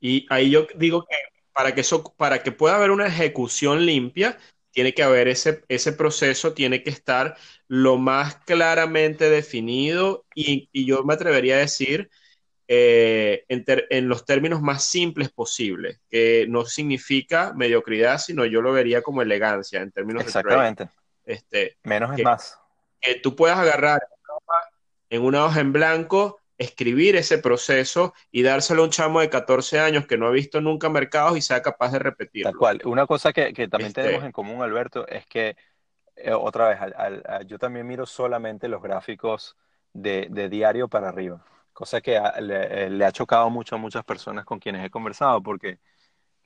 Y 0.00 0.26
ahí 0.28 0.50
yo 0.50 0.66
digo 0.76 1.04
que 1.04 1.16
para 1.52 1.74
que 1.74 1.80
eso, 1.82 2.02
para 2.16 2.42
que 2.42 2.52
pueda 2.52 2.76
haber 2.76 2.90
una 2.90 3.06
ejecución 3.06 3.86
limpia, 3.86 4.36
tiene 4.74 4.92
que 4.92 5.04
haber 5.04 5.28
ese, 5.28 5.62
ese 5.68 5.92
proceso, 5.92 6.52
tiene 6.52 6.82
que 6.82 6.90
estar 6.90 7.36
lo 7.68 7.96
más 7.96 8.36
claramente 8.44 9.30
definido 9.30 10.26
y, 10.34 10.68
yo 10.84 11.04
me 11.04 11.14
atrevería 11.14 11.54
a 11.54 11.58
decir 11.58 12.10
eh, 12.66 13.44
en, 13.48 14.08
los 14.08 14.26
términos 14.26 14.60
más 14.60 14.82
simples 14.84 15.30
posibles, 15.30 16.00
que 16.10 16.46
no 16.48 16.64
significa 16.64 17.52
mediocridad, 17.54 18.18
sino 18.18 18.44
yo 18.44 18.60
lo 18.60 18.72
vería 18.72 19.00
como 19.00 19.22
elegancia 19.22 19.80
en 19.80 19.92
términos 19.92 20.24
Exactamente. 20.24 20.88
Este, 21.24 21.76
Menos 21.84 22.18
es 22.18 22.24
más. 22.24 22.58
Que 23.00 23.14
tú 23.14 23.36
puedas 23.36 23.58
agarrar 23.58 24.02
en 25.08 25.22
una 25.22 25.44
hoja 25.44 25.60
en 25.60 25.72
blanco 25.72 26.40
escribir 26.64 27.16
ese 27.16 27.38
proceso 27.38 28.14
y 28.30 28.42
dárselo 28.42 28.82
a 28.82 28.84
un 28.86 28.90
chamo 28.90 29.20
de 29.20 29.30
14 29.30 29.80
años 29.80 30.06
que 30.06 30.18
no 30.18 30.26
ha 30.26 30.30
visto 30.30 30.60
nunca 30.60 30.88
mercados 30.88 31.36
y 31.36 31.40
sea 31.40 31.62
capaz 31.62 31.92
de 31.92 31.98
repetirlo. 31.98 32.50
Tal 32.50 32.58
cual. 32.58 32.80
Una 32.84 33.06
cosa 33.06 33.32
que, 33.32 33.52
también 33.68 33.88
este 33.88 34.02
tenemos 34.02 34.24
en 34.24 34.32
común, 34.32 34.62
Alberto, 34.62 35.06
es 35.06 35.26
que, 35.26 35.56
eh, 36.16 36.32
otra 36.32 36.68
vez, 36.68 36.78
yo 37.46 37.58
también 37.58 37.86
miro 37.86 38.06
solamente 38.06 38.68
los 38.68 38.82
gráficos 38.82 39.56
de, 39.92 40.28
diario 40.48 40.88
para 40.88 41.08
arriba, 41.08 41.44
cosa 41.72 42.00
que 42.00 42.20
le, 42.40 42.90
le, 42.90 43.04
ha 43.04 43.12
chocado 43.12 43.48
mucho 43.50 43.76
a 43.76 43.78
muchas 43.78 44.04
personas 44.04 44.44
con 44.44 44.58
quienes 44.58 44.84
he 44.84 44.90
conversado, 44.90 45.42
porque 45.42 45.78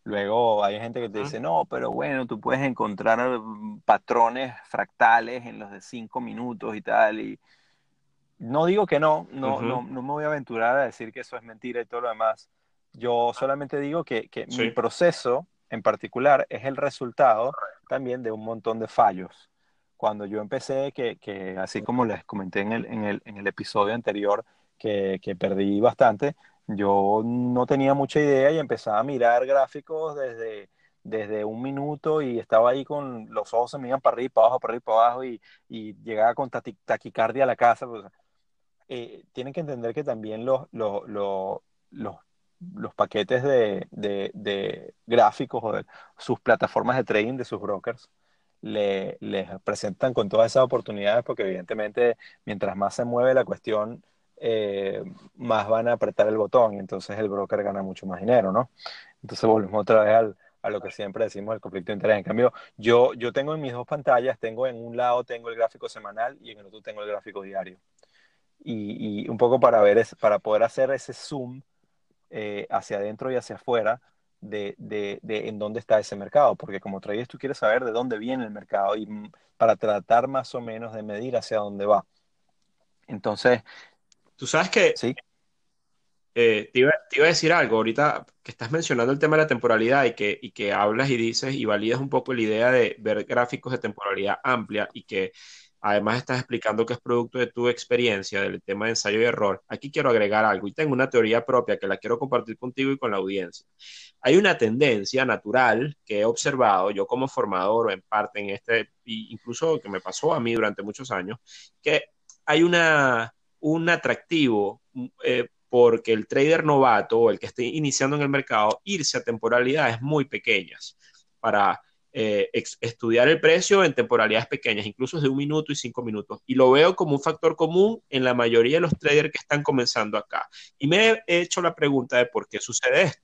luego 0.05 0.65
hay 0.65 0.81
gente 0.81 1.01
que 1.01 1.09
te 1.09 1.21
dice, 1.21 1.39
no, 1.39 1.67
pero 1.69 1.91
bueno, 1.91 2.27
tú 2.27 2.41
puedes 2.41 2.63
encontrar 2.63 3.39
mm, 3.39 3.81
patrones 3.83 4.55
fractales 4.65 5.47
en 5.47 5.59
los 5.59 5.71
de 5.71 5.81
5 5.81 6.21
minutos 6.21 6.75
y 6.75 6.81
tal, 6.81 7.21
y 7.21 7.39
no 8.39 8.67
digo 8.67 8.87
que 8.87 9.01
no, 9.01 9.27
no, 9.33 9.61
no, 9.61 9.83
no 9.83 10.03
me 10.03 10.09
voy 10.09 10.25
a 10.25 10.29
aventurar 10.29 10.77
a 10.77 10.85
decir 10.85 11.13
que 11.13 11.21
eso 11.21 11.37
es 11.37 11.43
mentira 11.43 11.81
y 11.81 11.87
todo 11.87 12.03
lo 12.03 12.09
demás. 12.09 12.49
Yo 12.93 13.33
solamente 13.35 13.79
digo 13.81 14.05
que, 14.05 14.29
que 14.29 14.47
mi 14.47 14.71
proceso 14.71 15.47
en 15.71 15.83
particular 15.83 16.47
es 16.49 16.65
el 16.65 16.77
resultado 16.77 17.53
también 17.89 18.23
de 18.23 18.31
un 18.31 18.45
montón 18.45 18.79
de 18.79 18.89
fallos. 18.89 19.51
Cuando 19.97 20.27
yo 20.27 20.41
empecé, 20.41 20.93
que, 20.93 21.17
que 21.17 21.59
así 21.59 21.83
como 21.83 22.05
les 22.05 22.25
comenté 22.25 22.61
en 22.61 22.73
el, 22.73 22.87
en 22.87 23.05
el, 23.05 23.23
en 23.25 23.37
el 23.39 23.47
episodio 23.47 23.95
anterior, 23.95 24.45
que, 24.79 25.19
que, 25.21 25.35
perdí 25.35 25.81
bastante, 25.81 26.37
yo 26.69 27.23
no 27.25 27.67
tenía 27.67 27.95
mucha 27.95 28.21
idea 28.21 28.53
y 28.53 28.59
empezaba 28.59 29.01
a 29.01 29.03
mirar 29.03 29.45
gráficos 29.45 30.15
desde, 30.15 30.71
desde 31.03 31.45
un 31.45 31.61
minuto 31.63 32.23
y 32.23 32.39
estaba 32.39 32.71
ahí 32.71 32.85
con 32.85 33.27
los 33.31 33.53
ojos 33.55 33.73
se 33.73 33.79
me 33.79 33.89
iban 33.89 34.01
para 34.01 34.15
arriba 34.15 34.27
y 34.27 34.29
para 34.29 34.47
abajo, 34.47 34.61
para 34.61 34.73
arriba 34.73 34.83
y 34.83 34.87
para 34.87 34.99
abajo 34.99 35.25
y, 35.25 35.41
y 35.69 35.95
llegaba 36.05 36.35
con 36.35 36.49
taquicardia 36.51 37.43
a 37.43 37.47
la 37.47 37.57
casa. 37.57 37.87
Pues, 37.87 38.05
eh, 38.89 39.25
tienen 39.33 39.53
que 39.53 39.61
entender 39.61 39.95
que 39.95 40.05
también 40.05 40.45
los, 40.45 40.67
los, 40.73 41.07
los, 41.09 41.61
los, 41.91 42.95
paquetes 42.95 43.43
de, 43.43 43.87
de, 43.91 44.95
gráficos 45.07 45.63
o 45.63 45.73
de 45.73 45.85
sus 46.17 46.41
plataformas 46.41 46.97
de 46.97 47.05
trading 47.05 47.37
de 47.37 47.45
sus 47.45 47.61
brokers 47.61 48.09
le, 48.61 49.19
les 49.21 49.49
presentan 49.63 50.15
con 50.15 50.29
todas 50.29 50.53
esas 50.53 50.65
oportunidades 50.65 51.25
porque 51.25 51.43
evidentemente 51.43 52.17
mientras 52.45 52.77
más 52.77 52.95
se 52.95 53.05
mueve 53.05 53.35
la 53.35 53.45
cuestión, 53.45 54.03
eh, 54.41 55.03
más 55.37 55.69
van 55.69 55.89
a 55.89 55.93
apretar 55.95 56.29
el 56.29 56.37
botón 56.37 56.75
y 56.75 56.79
entonces 56.79 57.19
el 57.19 57.29
broker 57.29 57.63
gana 57.63 57.83
mucho 57.83 58.07
más 58.07 58.21
dinero, 58.21 58.53
¿no? 58.53 58.71
Entonces 59.23 59.49
volvemos 59.49 59.81
otra 59.83 60.03
vez 60.05 60.15
al, 60.15 60.37
a 60.63 60.71
lo 60.71 60.81
que 60.81 60.91
siempre 60.91 61.25
decimos 61.25 61.55
el 61.55 61.61
conflicto 61.61 61.93
de 61.93 61.95
interés. 61.95 62.19
En 62.19 62.25
cambio, 62.25 62.53
yo, 62.77 63.15
yo 63.15 63.33
tengo 63.33 63.55
en 63.55 63.61
mis 63.61 63.73
dos 63.73 63.87
pantallas, 63.87 64.39
tengo 64.39 64.67
en 64.67 64.77
un 64.77 64.97
lado 64.97 65.25
tengo 65.25 65.51
el 65.51 65.57
gráfico 65.57 65.89
semanal 65.89 66.39
y 66.41 66.53
en 66.53 66.59
el 66.59 66.67
otro 66.67 66.81
tengo 66.83 67.03
el 67.03 67.09
gráfico 67.09 67.43
diario. 67.43 67.79
Y, 68.61 69.25
y 69.25 69.29
un 69.29 69.39
poco 69.39 69.61
para 69.61 69.81
ver, 69.81 70.05
para 70.21 70.39
poder 70.39 70.63
hacer 70.63 70.91
ese 70.91 71.13
zoom 71.13 71.63
eh, 72.31 72.67
hacia 72.71 72.99
adentro 72.99 73.33
y 73.33 73.37
hacia 73.37 73.57
afuera 73.57 74.01
de, 74.41 74.75
de, 74.79 75.19
de, 75.23 75.49
en 75.49 75.59
dónde 75.59 75.81
está 75.81 75.99
ese 75.99 76.17
mercado, 76.17 76.57
porque 76.57 76.81
como 76.81 77.01
trader 77.01 77.27
tú 77.27 77.39
quieres 77.39 77.59
saber 77.59 77.85
de 77.85 77.93
dónde 77.93 78.19
viene 78.19 78.45
el 78.45 78.51
mercado 78.51 78.97
y 78.97 79.09
para 79.57 79.77
tratar 79.77 80.29
más 80.29 80.55
o 80.55 80.61
menos 80.61 80.93
de 80.95 81.03
medir 81.03 81.37
hacia 81.37 81.59
dónde 81.59 81.87
va. 81.87 82.05
Entonces, 83.07 83.63
tú 84.37 84.47
sabes 84.47 84.71
que 84.71 84.95
sí. 84.97 85.15
Eh, 86.35 86.71
te, 86.73 86.79
iba, 86.79 86.91
a 86.91 87.27
decir 87.27 87.53
algo, 87.53 87.77
ahorita 87.77 88.25
que 88.43 88.53
estás 88.53 88.71
mencionando 88.71 89.13
el 89.13 89.19
tema 89.19 89.37
de 89.37 89.43
la 89.43 89.49
temporalidad 89.49 90.05
y 90.05 90.15
que, 90.15 90.39
y 90.41 90.53
que 90.53 90.73
hablas 90.73 91.11
y 91.11 91.17
dices 91.17 91.55
y 91.55 91.65
validas 91.65 91.99
un 91.99 92.09
poco 92.09 92.33
la 92.33 92.43
idea 92.43 92.71
de 92.71 92.95
ver 93.01 93.25
gráficos 93.25 93.73
de 93.73 93.79
temporalidad 93.79 94.39
amplia 94.45 94.89
y 94.93 95.03
que 95.03 95.33
además 95.81 96.19
estás 96.19 96.39
explicando 96.39 96.85
que 96.85 96.95
es 96.95 97.01
producto 97.01 97.39
de 97.39 97.47
tu 97.47 97.69
experiencia 97.69 98.43
del 98.43 98.63
tema 98.63 98.87
de 98.87 98.93
ensayo 98.93 99.21
y 99.21 99.25
error. 99.25 99.63
Aquí 99.69 99.91
quiero 99.91 100.11
agregar 100.11 100.45
algo 100.45 100.67
y 100.67 100.73
tengo 100.73 100.93
una 100.93 101.09
teoría 101.09 101.45
propia 101.45 101.79
que 101.79 101.87
la 101.87 101.97
quiero 101.97 102.19
compartir 102.19 102.59
contigo 102.59 102.91
y 102.91 102.99
con 102.99 103.11
la 103.11 103.19
audiencia. 103.19 103.67
Hay 104.21 104.37
una 104.37 104.59
tendencia 104.59 105.25
natural 105.25 105.97
que 106.05 106.21
he 106.21 106.25
observado 106.25 106.91
yo 106.91 107.07
como 107.07 107.29
formador 107.29 107.93
en 107.93 108.03
parte 108.03 108.41
en 108.41 108.51
este, 108.51 108.91
incluso 109.05 109.81
que 109.81 109.89
me 109.89 110.01
pasó 110.01 110.35
a 110.35 110.41
mí 110.41 110.55
durante 110.55 110.83
muchos 110.83 111.11
años, 111.11 111.39
que 111.83 112.05
hay 112.45 112.63
una, 112.63 113.35
un 113.61 113.89
atractivo 113.89 114.83
eh, 115.25 115.49
porque 115.69 116.13
el 116.13 116.27
trader 116.27 116.65
novato 116.65 117.19
o 117.19 117.31
el 117.31 117.39
que 117.39 117.47
esté 117.47 117.65
iniciando 117.65 118.17
en 118.17 118.23
el 118.23 118.29
mercado, 118.29 118.81
irse 118.85 119.19
a 119.19 119.23
temporalidades 119.23 120.01
muy 120.01 120.25
pequeñas 120.25 120.97
para 121.41 121.81
eh, 122.13 122.51
estudiar 122.81 123.29
el 123.29 123.41
precio 123.41 123.85
en 123.85 123.95
temporalidades 123.95 124.47
pequeñas, 124.47 124.87
incluso 124.87 125.21
de 125.21 125.29
un 125.29 125.37
minuto 125.37 125.73
y 125.73 125.77
cinco 125.77 126.03
minutos. 126.03 126.41
Y 126.47 126.55
lo 126.55 126.71
veo 126.71 126.97
como 126.97 127.13
un 127.13 127.23
factor 127.23 127.57
común 127.57 128.03
en 128.09 128.25
la 128.25 128.35
mayoría 128.35 128.77
de 128.77 128.81
los 128.81 128.99
traders 128.99 129.31
que 129.31 129.39
están 129.39 129.63
comenzando 129.63 130.19
acá. 130.19 130.49
Y 130.79 130.87
me 130.87 131.23
he 131.27 131.41
hecho 131.41 131.61
la 131.63 131.75
pregunta 131.75 132.17
de 132.17 132.27
por 132.27 132.49
qué 132.49 132.59
sucede 132.61 133.03
esto. 133.03 133.23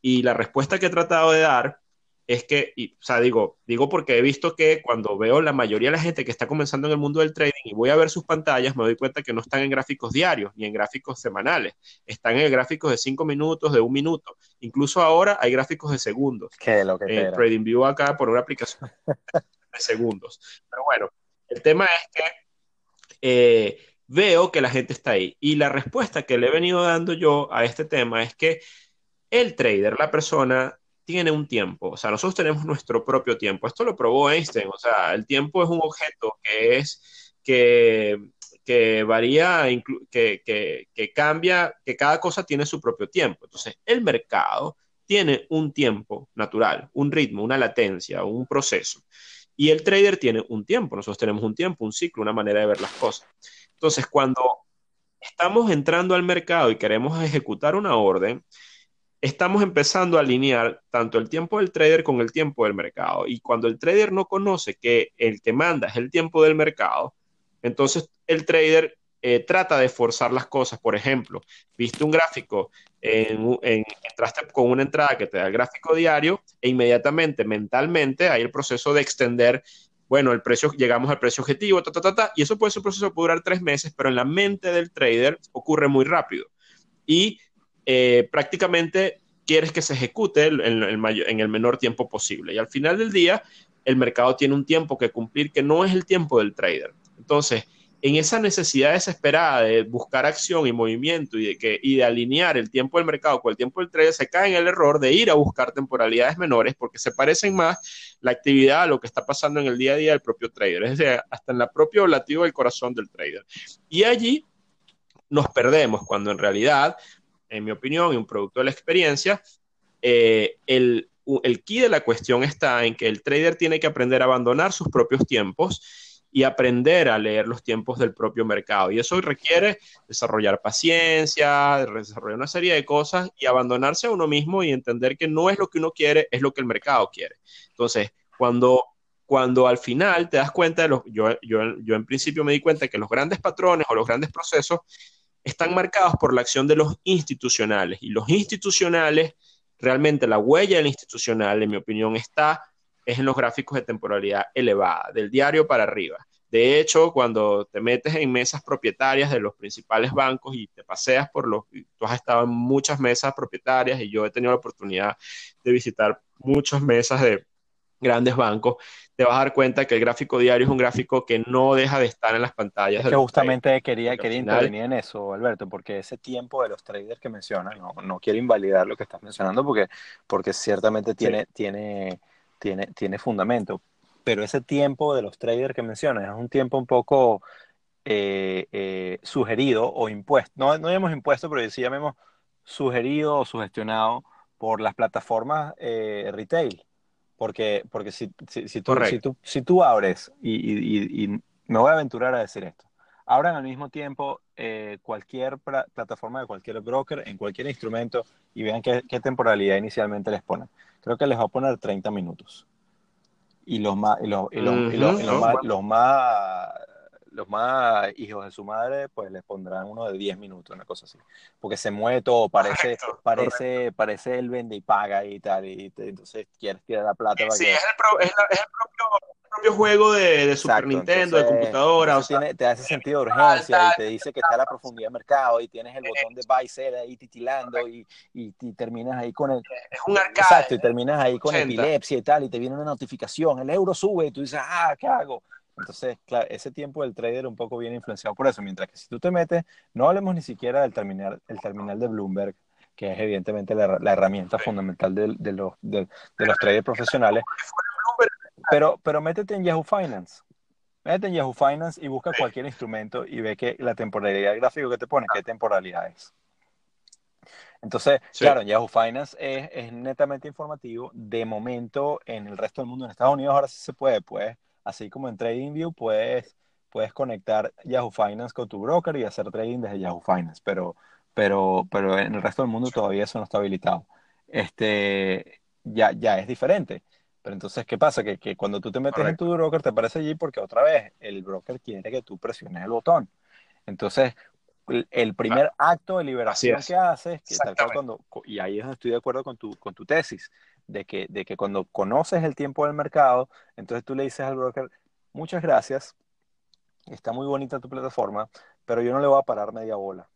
Y 0.00 0.22
la 0.22 0.34
respuesta 0.34 0.78
que 0.78 0.86
he 0.86 0.90
tratado 0.90 1.32
de 1.32 1.40
dar 1.40 1.80
es 2.26 2.44
que, 2.44 2.72
y, 2.76 2.94
o 2.94 3.02
sea, 3.02 3.20
digo, 3.20 3.58
digo 3.66 3.88
porque 3.88 4.16
he 4.16 4.22
visto 4.22 4.56
que 4.56 4.80
cuando 4.82 5.18
veo 5.18 5.42
la 5.42 5.52
mayoría 5.52 5.90
de 5.90 5.96
la 5.96 6.02
gente 6.02 6.24
que 6.24 6.30
está 6.30 6.46
comenzando 6.46 6.88
en 6.88 6.92
el 6.92 6.98
mundo 6.98 7.20
del 7.20 7.34
trading 7.34 7.52
y 7.64 7.74
voy 7.74 7.90
a 7.90 7.96
ver 7.96 8.08
sus 8.10 8.24
pantallas, 8.24 8.76
me 8.76 8.84
doy 8.84 8.96
cuenta 8.96 9.22
que 9.22 9.32
no 9.32 9.40
están 9.40 9.60
en 9.60 9.70
gráficos 9.70 10.12
diarios 10.12 10.52
ni 10.56 10.64
en 10.64 10.72
gráficos 10.72 11.20
semanales, 11.20 11.74
están 12.06 12.38
en 12.38 12.50
gráficos 12.50 12.90
de 12.90 12.98
cinco 12.98 13.24
minutos, 13.24 13.72
de 13.72 13.80
un 13.80 13.92
minuto. 13.92 14.36
Incluso 14.60 15.02
ahora 15.02 15.38
hay 15.40 15.52
gráficos 15.52 15.90
de 15.90 15.98
segundos. 15.98 16.52
¿Qué 16.58 16.84
lo 16.84 16.98
que 16.98 17.18
en 17.18 17.32
TradingView 17.32 17.84
acá 17.84 18.16
por 18.16 18.30
una 18.30 18.40
aplicación 18.40 18.90
de 19.74 19.80
segundos. 19.80 20.62
Pero 20.70 20.84
bueno, 20.84 21.10
el 21.48 21.62
tema 21.62 21.84
es 21.86 22.08
que 22.14 22.22
eh, 23.20 23.78
veo 24.06 24.50
que 24.50 24.60
la 24.60 24.70
gente 24.70 24.92
está 24.92 25.12
ahí. 25.12 25.36
Y 25.40 25.56
la 25.56 25.68
respuesta 25.68 26.22
que 26.22 26.38
le 26.38 26.48
he 26.48 26.50
venido 26.50 26.82
dando 26.82 27.12
yo 27.12 27.52
a 27.52 27.64
este 27.64 27.84
tema 27.84 28.22
es 28.22 28.34
que 28.34 28.60
el 29.30 29.54
trader, 29.56 29.98
la 29.98 30.10
persona, 30.10 30.78
tiene 31.04 31.30
un 31.30 31.46
tiempo, 31.46 31.90
o 31.90 31.96
sea, 31.96 32.10
nosotros 32.10 32.34
tenemos 32.34 32.64
nuestro 32.66 33.04
propio 33.04 33.36
tiempo. 33.38 33.66
Esto 33.66 33.84
lo 33.84 33.96
probó 33.96 34.30
Einstein, 34.30 34.68
o 34.72 34.78
sea, 34.78 35.14
el 35.14 35.26
tiempo 35.26 35.62
es 35.62 35.68
un 35.68 35.80
objeto 35.82 36.38
que 36.42 36.78
es 36.78 37.34
que, 37.42 38.18
que 38.64 39.02
varía, 39.04 39.66
que, 40.10 40.42
que, 40.44 40.88
que 40.94 41.12
cambia, 41.12 41.74
que 41.84 41.96
cada 41.96 42.20
cosa 42.20 42.44
tiene 42.44 42.66
su 42.66 42.80
propio 42.80 43.08
tiempo. 43.08 43.44
Entonces, 43.44 43.78
el 43.84 44.02
mercado 44.02 44.76
tiene 45.06 45.46
un 45.50 45.72
tiempo 45.72 46.30
natural, 46.34 46.88
un 46.94 47.12
ritmo, 47.12 47.42
una 47.42 47.58
latencia, 47.58 48.24
un 48.24 48.46
proceso. 48.46 49.02
Y 49.56 49.70
el 49.70 49.84
trader 49.84 50.16
tiene 50.16 50.44
un 50.48 50.64
tiempo, 50.64 50.96
nosotros 50.96 51.18
tenemos 51.18 51.42
un 51.44 51.54
tiempo, 51.54 51.84
un 51.84 51.92
ciclo, 51.92 52.22
una 52.22 52.32
manera 52.32 52.60
de 52.60 52.66
ver 52.66 52.80
las 52.80 52.92
cosas. 52.92 53.28
Entonces, 53.74 54.06
cuando 54.06 54.40
estamos 55.20 55.70
entrando 55.70 56.14
al 56.14 56.22
mercado 56.22 56.70
y 56.70 56.76
queremos 56.76 57.22
ejecutar 57.22 57.76
una 57.76 57.96
orden, 57.96 58.44
estamos 59.24 59.62
empezando 59.62 60.18
a 60.18 60.20
alinear 60.20 60.82
tanto 60.90 61.16
el 61.16 61.30
tiempo 61.30 61.58
del 61.58 61.72
trader 61.72 62.04
con 62.04 62.20
el 62.20 62.30
tiempo 62.30 62.64
del 62.64 62.74
mercado. 62.74 63.26
Y 63.26 63.40
cuando 63.40 63.68
el 63.68 63.78
trader 63.78 64.12
no 64.12 64.26
conoce 64.26 64.74
que 64.74 65.12
el 65.16 65.40
que 65.40 65.54
manda 65.54 65.88
es 65.88 65.96
el 65.96 66.10
tiempo 66.10 66.42
del 66.42 66.54
mercado, 66.54 67.14
entonces 67.62 68.10
el 68.26 68.44
trader 68.44 68.98
eh, 69.22 69.40
trata 69.40 69.78
de 69.78 69.88
forzar 69.88 70.30
las 70.30 70.46
cosas. 70.46 70.78
Por 70.78 70.94
ejemplo, 70.94 71.40
viste 71.78 72.04
un 72.04 72.10
gráfico, 72.10 72.70
en, 73.00 73.56
entraste 73.62 74.46
con 74.52 74.70
una 74.70 74.82
entrada 74.82 75.16
que 75.16 75.26
te 75.26 75.38
da 75.38 75.46
el 75.46 75.54
gráfico 75.54 75.94
diario 75.94 76.42
e 76.60 76.68
inmediatamente, 76.68 77.46
mentalmente, 77.46 78.28
hay 78.28 78.42
el 78.42 78.50
proceso 78.50 78.92
de 78.92 79.00
extender 79.00 79.62
bueno, 80.06 80.32
el 80.32 80.42
precio, 80.42 80.70
llegamos 80.72 81.10
al 81.10 81.18
precio 81.18 81.40
objetivo, 81.40 81.82
ta, 81.82 81.90
ta, 81.90 82.14
ta, 82.14 82.32
y 82.36 82.42
eso 82.42 82.58
puede 82.58 82.72
ser 82.72 82.80
un 82.80 82.84
proceso 82.84 83.08
que 83.08 83.14
puede 83.14 83.28
durar 83.30 83.42
tres 83.42 83.62
meses, 83.62 83.94
pero 83.96 84.10
en 84.10 84.16
la 84.16 84.26
mente 84.26 84.70
del 84.70 84.92
trader 84.92 85.40
ocurre 85.52 85.88
muy 85.88 86.04
rápido. 86.04 86.44
Y 87.06 87.40
eh, 87.86 88.28
prácticamente 88.30 89.20
quieres 89.46 89.72
que 89.72 89.82
se 89.82 89.94
ejecute 89.94 90.46
en, 90.46 90.60
en 90.60 91.40
el 91.40 91.48
menor 91.48 91.78
tiempo 91.78 92.08
posible. 92.08 92.54
Y 92.54 92.58
al 92.58 92.68
final 92.68 92.98
del 92.98 93.12
día, 93.12 93.42
el 93.84 93.96
mercado 93.96 94.36
tiene 94.36 94.54
un 94.54 94.64
tiempo 94.64 94.96
que 94.96 95.10
cumplir 95.10 95.52
que 95.52 95.62
no 95.62 95.84
es 95.84 95.92
el 95.92 96.06
tiempo 96.06 96.38
del 96.38 96.54
trader. 96.54 96.94
Entonces, 97.18 97.64
en 98.04 98.16
esa 98.16 98.38
necesidad 98.38 98.92
desesperada 98.92 99.62
de 99.62 99.82
buscar 99.82 100.26
acción 100.26 100.66
y 100.66 100.72
movimiento 100.72 101.38
y 101.38 101.46
de, 101.46 101.56
que, 101.56 101.80
y 101.82 101.96
de 101.96 102.04
alinear 102.04 102.58
el 102.58 102.68
tiempo 102.68 102.98
del 102.98 103.06
mercado 103.06 103.40
con 103.40 103.50
el 103.50 103.56
tiempo 103.56 103.80
del 103.80 103.90
trader, 103.90 104.12
se 104.12 104.28
cae 104.28 104.50
en 104.50 104.56
el 104.56 104.68
error 104.68 105.00
de 105.00 105.10
ir 105.10 105.30
a 105.30 105.34
buscar 105.34 105.72
temporalidades 105.72 106.36
menores 106.36 106.74
porque 106.74 106.98
se 106.98 107.12
parecen 107.12 107.56
más 107.56 108.18
la 108.20 108.32
actividad 108.32 108.82
a 108.82 108.86
lo 108.86 109.00
que 109.00 109.06
está 109.06 109.24
pasando 109.24 109.58
en 109.58 109.68
el 109.68 109.78
día 109.78 109.94
a 109.94 109.96
día 109.96 110.10
del 110.10 110.20
propio 110.20 110.52
trader, 110.52 110.82
es 110.84 110.98
decir, 110.98 111.18
hasta 111.30 111.52
en 111.52 111.58
la 111.58 111.72
propia 111.72 112.02
volativo 112.02 112.42
del 112.42 112.52
corazón 112.52 112.92
del 112.92 113.08
trader. 113.08 113.46
Y 113.88 114.04
allí 114.04 114.44
nos 115.30 115.48
perdemos 115.48 116.02
cuando 116.06 116.30
en 116.30 116.36
realidad 116.36 116.96
en 117.48 117.64
mi 117.64 117.70
opinión, 117.70 118.12
y 118.12 118.16
un 118.16 118.26
producto 118.26 118.60
de 118.60 118.64
la 118.64 118.70
experiencia, 118.70 119.42
eh, 120.02 120.58
el, 120.66 121.10
el 121.42 121.64
key 121.64 121.80
de 121.80 121.88
la 121.88 122.00
cuestión 122.00 122.44
está 122.44 122.84
en 122.84 122.94
que 122.94 123.08
el 123.08 123.22
trader 123.22 123.56
tiene 123.56 123.80
que 123.80 123.86
aprender 123.86 124.22
a 124.22 124.26
abandonar 124.26 124.72
sus 124.72 124.88
propios 124.88 125.26
tiempos 125.26 126.04
y 126.36 126.42
aprender 126.42 127.08
a 127.08 127.16
leer 127.16 127.46
los 127.46 127.62
tiempos 127.62 127.96
del 127.96 128.12
propio 128.12 128.44
mercado. 128.44 128.90
Y 128.90 128.98
eso 128.98 129.20
requiere 129.20 129.78
desarrollar 130.08 130.60
paciencia, 130.60 131.86
desarrollar 131.94 132.36
una 132.36 132.48
serie 132.48 132.74
de 132.74 132.84
cosas 132.84 133.30
y 133.38 133.46
abandonarse 133.46 134.08
a 134.08 134.10
uno 134.10 134.26
mismo 134.26 134.64
y 134.64 134.72
entender 134.72 135.16
que 135.16 135.28
no 135.28 135.48
es 135.48 135.60
lo 135.60 135.68
que 135.68 135.78
uno 135.78 135.92
quiere, 135.92 136.26
es 136.32 136.42
lo 136.42 136.52
que 136.52 136.60
el 136.60 136.66
mercado 136.66 137.08
quiere. 137.12 137.36
Entonces, 137.70 138.10
cuando, 138.36 138.82
cuando 139.24 139.68
al 139.68 139.78
final 139.78 140.28
te 140.28 140.38
das 140.38 140.50
cuenta 140.50 140.82
de 140.82 140.88
los, 140.88 141.02
yo, 141.06 141.38
yo, 141.40 141.60
yo 141.84 141.94
en 141.94 142.04
principio 142.04 142.42
me 142.42 142.50
di 142.50 142.58
cuenta 142.58 142.88
que 142.88 142.98
los 142.98 143.08
grandes 143.08 143.38
patrones 143.38 143.86
o 143.88 143.94
los 143.94 144.04
grandes 144.04 144.32
procesos 144.32 144.80
están 145.44 145.74
marcados 145.74 146.14
por 146.18 146.34
la 146.34 146.40
acción 146.40 146.66
de 146.66 146.76
los 146.76 146.96
institucionales. 147.04 147.98
Y 148.02 148.08
los 148.08 148.28
institucionales, 148.28 149.34
realmente 149.78 150.26
la 150.26 150.38
huella 150.38 150.78
del 150.78 150.86
institucional, 150.86 151.62
en 151.62 151.70
mi 151.70 151.76
opinión, 151.76 152.16
está 152.16 152.62
es 153.06 153.18
en 153.18 153.24
los 153.24 153.36
gráficos 153.36 153.76
de 153.76 153.82
temporalidad 153.82 154.46
elevada, 154.54 155.10
del 155.12 155.30
diario 155.30 155.66
para 155.66 155.82
arriba. 155.82 156.26
De 156.50 156.78
hecho, 156.78 157.12
cuando 157.12 157.64
te 157.66 157.80
metes 157.80 158.14
en 158.14 158.30
mesas 158.30 158.62
propietarias 158.62 159.30
de 159.30 159.40
los 159.40 159.54
principales 159.56 160.12
bancos 160.12 160.54
y 160.54 160.68
te 160.68 160.84
paseas 160.84 161.28
por 161.30 161.48
los, 161.48 161.64
tú 161.96 162.04
has 162.04 162.14
estado 162.14 162.44
en 162.44 162.50
muchas 162.50 163.00
mesas 163.00 163.34
propietarias 163.34 164.00
y 164.00 164.10
yo 164.10 164.24
he 164.24 164.30
tenido 164.30 164.52
la 164.52 164.58
oportunidad 164.58 165.16
de 165.64 165.72
visitar 165.72 166.22
muchas 166.38 166.80
mesas 166.80 167.20
de 167.22 167.44
grandes 168.00 168.36
bancos, 168.36 168.76
te 169.16 169.24
vas 169.24 169.34
a 169.34 169.38
dar 169.38 169.52
cuenta 169.52 169.84
que 169.84 169.94
el 169.94 170.00
gráfico 170.00 170.38
diario 170.38 170.64
es 170.64 170.70
un 170.70 170.76
gráfico 170.76 171.24
que 171.24 171.38
no 171.46 171.74
deja 171.74 171.98
de 172.00 172.06
estar 172.06 172.34
en 172.34 172.42
las 172.42 172.52
pantallas. 172.52 173.04
Es 173.04 173.10
que 173.10 173.16
justamente 173.16 173.80
quería, 173.80 174.16
quería 174.16 174.38
intervenir 174.38 174.82
en 174.82 174.92
eso, 174.94 175.32
Alberto, 175.32 175.68
porque 175.68 175.98
ese 175.98 176.18
tiempo 176.18 176.62
de 176.62 176.68
los 176.68 176.82
traders 176.82 177.20
que 177.20 177.28
mencionas, 177.28 177.78
no, 177.78 177.94
no 178.02 178.18
quiero 178.18 178.38
invalidar 178.38 178.86
lo 178.86 178.96
que 178.96 179.04
estás 179.04 179.22
mencionando 179.22 179.64
porque, 179.64 179.86
porque 180.26 180.52
ciertamente 180.52 181.14
tiene, 181.14 181.46
tiene, 181.52 182.18
tiene, 182.58 182.88
tiene 182.88 183.18
fundamento, 183.18 183.80
pero 184.24 184.42
ese 184.42 184.60
tiempo 184.60 185.14
de 185.14 185.22
los 185.22 185.38
traders 185.38 185.74
que 185.74 185.82
mencionas 185.82 186.24
es 186.24 186.34
un 186.34 186.48
tiempo 186.48 186.76
un 186.76 186.86
poco 186.86 187.40
eh, 188.04 188.66
eh, 188.72 189.18
sugerido 189.22 189.92
o 189.92 190.08
impuesto, 190.08 190.52
no, 190.56 190.76
no 190.78 190.88
llamemos 190.88 191.12
impuesto, 191.12 191.48
pero 191.48 191.68
sí 191.70 191.82
llamemos 191.82 192.16
sugerido 192.64 193.38
o 193.38 193.44
sugestionado 193.44 194.24
por 194.58 194.80
las 194.80 194.94
plataformas 194.94 195.74
eh, 195.76 196.30
retail 196.32 196.84
porque, 197.44 197.84
porque 197.90 198.10
si, 198.10 198.32
si, 198.48 198.68
si, 198.68 198.80
tú, 198.80 198.96
si, 199.04 199.18
tú, 199.18 199.36
si 199.42 199.60
tú 199.60 199.84
abres, 199.84 200.32
y, 200.40 201.24
y, 201.24 201.28
me 201.66 201.78
voy 201.78 201.90
a 201.90 201.92
aventurar 201.92 202.34
a 202.34 202.38
decir 202.38 202.64
esto, 202.64 202.86
abran 203.26 203.54
al 203.54 203.64
mismo 203.64 203.90
tiempo 203.90 204.40
eh, 204.56 204.96
cualquier 205.02 205.58
plataforma 205.58 206.40
de 206.40 206.46
cualquier 206.46 206.80
broker, 206.80 207.22
en 207.26 207.36
cualquier 207.36 207.66
instrumento, 207.66 208.24
y 208.54 208.62
vean 208.62 208.80
qué, 208.80 209.02
qué, 209.06 209.20
temporalidad 209.20 209.76
inicialmente 209.76 210.30
les 210.30 210.42
ponen. 210.42 210.70
Creo 211.02 211.18
que 211.18 211.26
les 211.26 211.38
va 211.38 211.42
a 211.42 211.48
poner 211.48 211.76
30 211.76 212.10
minutos. 212.10 212.66
Y 213.66 213.80
los 213.80 213.94
más, 213.94 214.16
y 214.22 214.26
los, 214.26 214.46
y 214.50 214.62
los, 214.62 214.94
los, 214.94 215.38
más, 215.38 215.54
los, 215.64 215.82
más, 215.82 216.70
los 217.34 217.48
más 217.48 218.12
hijos 218.16 218.44
de 218.44 218.50
su 218.50 218.64
madre, 218.64 219.08
pues 219.08 219.30
les 219.30 219.42
pondrán 219.42 219.86
uno 219.86 220.10
de 220.10 220.16
10 220.16 220.38
minutos, 220.38 220.74
una 220.74 220.84
cosa 220.84 221.04
así. 221.04 221.18
Porque 221.60 221.76
se 221.76 221.90
mueve 221.90 222.22
todo, 222.22 222.48
parece, 222.48 222.96
parece, 223.22 223.92
parece 223.92 224.38
el 224.38 224.48
vende 224.48 224.76
y 224.76 224.80
paga 224.80 225.24
y 225.24 225.40
tal, 225.40 225.64
y 225.64 225.92
entonces 225.96 226.46
quieres 226.58 226.82
tirar 226.84 227.04
la 227.04 227.14
plata. 227.14 227.44
Sí, 227.50 227.66
es, 227.66 227.78
el 227.82 228.26
es, 228.26 228.30
el 228.30 228.66
propio 228.70 229.34
propio 229.54 229.72
juego 229.72 230.12
de, 230.12 230.56
Super 230.56 230.86
Nintendo, 230.86 231.36
de 231.36 231.46
computadora. 231.46 232.18
O 232.18 232.22
te 232.22 232.66
hace 232.66 232.82
sentido 232.82 233.20
de 233.20 233.26
urgencia 233.30 233.92
y 233.92 233.96
te 233.96 234.04
dice 234.04 234.32
que 234.32 234.40
está 234.40 234.54
a 234.54 234.58
la 234.58 234.66
profundidad 234.66 235.06
del 235.06 235.12
mercado 235.12 235.60
y 235.60 235.68
tienes 235.68 235.94
el 235.96 236.02
botón 236.02 236.34
de 236.34 236.42
buy 236.46 236.68
sell 236.68 236.94
ahí 236.94 237.16
titilando 237.16 237.86
y, 237.86 238.06
y, 238.32 238.52
terminas 238.72 239.18
ahí 239.18 239.32
con 239.32 239.50
el. 239.50 239.62
Es 239.90 240.00
un 240.06 240.16
arcade. 240.16 240.40
Exacto, 240.40 240.74
y 240.74 240.80
terminas 240.80 241.20
ahí 241.20 241.38
con 241.38 241.54
epilepsia 241.54 242.18
y 242.18 242.22
tal, 242.22 242.44
y 242.44 242.48
te 242.48 242.58
viene 242.58 242.74
una 242.74 242.84
notificación, 242.84 243.60
el 243.60 243.70
euro 243.70 243.94
sube 243.94 244.26
y 244.26 244.30
tú 244.30 244.40
dices, 244.40 244.60
ah, 244.62 244.94
¿qué 244.98 245.06
hago? 245.06 245.42
Entonces, 245.76 246.18
claro, 246.26 246.46
ese 246.50 246.70
tiempo 246.70 247.02
del 247.02 247.14
trader 247.14 247.46
un 247.46 247.56
poco 247.56 247.78
viene 247.78 247.96
influenciado 247.96 248.34
por 248.34 248.46
eso, 248.46 248.62
mientras 248.62 248.88
que 248.88 248.96
si 248.96 249.08
tú 249.08 249.18
te 249.18 249.30
metes, 249.30 249.64
no 249.92 250.08
hablemos 250.08 250.34
ni 250.34 250.42
siquiera 250.42 250.82
del 250.82 250.92
terminal, 250.92 251.40
el 251.48 251.60
terminal 251.60 251.98
de 251.98 252.08
Bloomberg, 252.08 252.54
que 252.94 253.12
es 253.12 253.18
evidentemente 253.18 253.74
la, 253.74 254.12
herramienta 254.12 254.58
fundamental 254.58 255.14
de, 255.14 255.34
de, 255.36 255.52
los, 255.52 255.74
de, 255.80 256.08
los 256.38 256.56
traders 256.58 256.84
profesionales. 256.84 257.42
Pero, 258.70 258.98
pero 259.02 259.20
métete 259.20 259.54
en 259.54 259.64
Yahoo 259.64 259.82
Finance. 259.82 260.42
Métete 261.02 261.26
en 261.26 261.34
Yahoo 261.34 261.52
Finance 261.52 262.02
y 262.02 262.08
busca 262.08 262.30
cualquier 262.38 262.66
instrumento 262.66 263.26
y 263.26 263.40
ve 263.40 263.56
que 263.56 263.76
la 263.80 263.94
temporalidad 263.94 264.54
gráfica 264.56 264.88
que 264.88 264.98
te 264.98 265.06
pone, 265.06 265.26
qué 265.34 265.42
temporalidad 265.42 266.06
es. 266.06 266.32
Entonces, 267.82 268.20
claro, 268.38 268.62
en 268.62 268.68
Yahoo 268.68 268.88
Finance 268.88 269.36
es, 269.38 269.68
es, 269.70 269.92
netamente 269.92 270.48
informativo. 270.48 271.10
De 271.12 271.44
momento, 271.44 272.20
en 272.24 272.46
el 272.46 272.56
resto 272.56 272.80
del 272.80 272.88
mundo, 272.88 273.04
en 273.04 273.10
Estados 273.10 273.34
Unidos, 273.34 273.54
ahora 273.54 273.68
sí 273.68 273.76
se 273.78 273.92
puede, 273.92 274.22
pues, 274.22 274.56
así 274.84 275.10
como 275.10 275.28
en 275.28 275.36
TradingView, 275.36 275.92
puedes, 275.92 276.56
puedes 276.90 277.12
conectar 277.12 277.72
Yahoo 277.84 278.10
Finance 278.10 278.52
con 278.52 278.68
tu 278.68 278.80
broker 278.80 279.16
y 279.16 279.24
hacer 279.24 279.50
trading 279.50 279.80
desde 279.80 280.00
Yahoo 280.00 280.20
Finance, 280.20 280.62
pero, 280.64 280.94
pero, 281.32 281.88
pero 281.90 282.18
en 282.18 282.34
el 282.34 282.42
resto 282.42 282.62
del 282.62 282.70
mundo 282.70 282.90
todavía 282.90 283.24
eso 283.24 283.38
no 283.38 283.44
está 283.44 283.58
habilitado. 283.58 284.06
Este, 284.48 285.60
ya, 285.82 286.12
ya 286.12 286.38
es 286.38 286.46
diferente. 286.46 287.02
Pero 287.42 287.54
entonces, 287.54 287.84
¿qué 287.84 287.98
pasa? 287.98 288.24
Que, 288.24 288.38
que 288.38 288.56
cuando 288.56 288.80
tú 288.80 288.90
te 288.90 289.00
metes 289.00 289.26
en 289.26 289.36
tu 289.36 289.52
broker, 289.52 289.82
te 289.82 289.90
aparece 289.90 290.20
allí 290.20 290.34
porque 290.34 290.60
otra 290.60 290.82
vez 290.82 291.12
el 291.20 291.42
broker 291.42 291.78
quiere 291.78 292.10
que 292.10 292.22
tú 292.22 292.38
presiones 292.38 292.82
el 292.82 292.90
botón. 292.90 293.28
Entonces, 293.84 294.34
el 295.10 295.34
primer 295.34 295.72
acto 295.78 296.18
de 296.18 296.24
liberación 296.24 296.80
que 296.82 296.94
haces, 296.94 297.42
que 297.42 297.56
tal 297.56 297.74
cual 297.74 297.90
cuando, 297.92 298.20
y 298.44 298.58
ahí 298.58 298.78
es 298.78 298.84
donde 298.84 298.94
estoy 298.94 299.10
de 299.10 299.16
acuerdo 299.16 299.44
con 299.44 299.56
tu, 299.56 299.76
con 299.76 299.94
tu 299.94 300.04
tesis, 300.04 300.50
de 300.86 301.04
que, 301.04 301.26
de 301.28 301.44
que 301.44 301.56
cuando 301.56 301.84
conoces 301.84 302.42
el 302.44 302.54
tiempo 302.54 302.86
del 302.86 302.94
mercado, 302.94 303.48
entonces 303.76 304.04
tú 304.04 304.14
le 304.14 304.24
dices 304.24 304.40
al 304.40 304.56
broker, 304.56 304.90
muchas 305.32 305.62
gracias, 305.62 306.14
está 307.06 307.32
muy 307.32 307.46
bonita 307.46 307.80
tu 307.80 307.88
plataforma, 307.88 308.48
pero 308.84 309.02
yo 309.02 309.12
no 309.12 309.20
le 309.20 309.26
voy 309.26 309.38
a 309.38 309.42
parar 309.42 309.72
media 309.72 309.96
bola. 309.96 310.28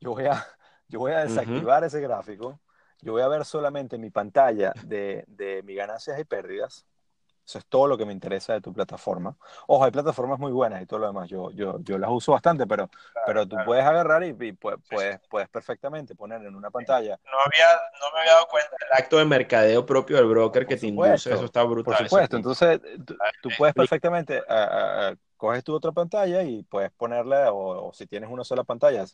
Yo 0.00 0.12
voy 0.12 0.26
a, 0.26 0.46
yo 0.88 1.00
voy 1.00 1.12
a 1.12 1.24
desactivar 1.24 1.84
ese 1.84 2.00
gráfico 2.00 2.60
yo 3.00 3.12
voy 3.12 3.22
a 3.22 3.28
ver 3.28 3.44
solamente 3.44 3.98
mi 3.98 4.10
pantalla 4.10 4.72
de, 4.84 5.24
de 5.28 5.62
mis 5.62 5.76
ganancias 5.76 6.18
y 6.18 6.24
pérdidas. 6.24 6.84
Eso 7.48 7.58
es 7.60 7.66
todo 7.66 7.86
lo 7.86 7.96
que 7.96 8.04
me 8.04 8.12
interesa 8.12 8.52
de 8.52 8.60
tu 8.60 8.74
plataforma. 8.74 9.34
Ojo, 9.68 9.82
hay 9.82 9.90
plataformas 9.90 10.38
muy 10.38 10.52
buenas 10.52 10.82
y 10.82 10.86
todo 10.86 11.00
lo 11.00 11.06
demás. 11.06 11.30
Yo, 11.30 11.50
yo, 11.52 11.78
yo 11.80 11.96
las 11.96 12.10
uso 12.10 12.32
bastante, 12.32 12.66
pero, 12.66 12.90
pero 13.24 13.48
tú 13.48 13.56
puedes 13.64 13.86
agarrar 13.86 14.22
y, 14.22 14.34
puedes, 14.52 14.78
puedes, 15.30 15.48
perfectamente 15.48 16.14
poner 16.14 16.42
en 16.42 16.54
una 16.54 16.70
pantalla. 16.70 17.18
No, 17.24 17.38
había, 17.46 17.66
no 17.98 18.12
me 18.12 18.20
había 18.20 18.32
dado 18.34 18.48
cuenta 18.48 18.76
del 18.78 19.02
acto 19.02 19.16
de 19.16 19.24
mercadeo 19.24 19.86
propio 19.86 20.18
del 20.18 20.26
broker 20.26 20.66
que 20.66 20.76
te 20.76 20.88
induce. 20.88 21.32
Eso 21.32 21.46
está 21.46 21.62
brutal. 21.62 21.96
Por 21.96 22.06
supuesto. 22.06 22.36
Entonces, 22.36 22.80
tú, 23.40 23.48
puedes 23.56 23.74
perfectamente 23.74 24.42
coges 25.38 25.64
tu 25.64 25.72
otra 25.72 25.92
pantalla 25.92 26.42
y 26.42 26.64
puedes 26.64 26.90
ponerle, 26.90 27.36
o, 27.50 27.92
si 27.94 28.06
tienes 28.06 28.28
una 28.28 28.44
sola 28.44 28.64
pantalla, 28.64 29.06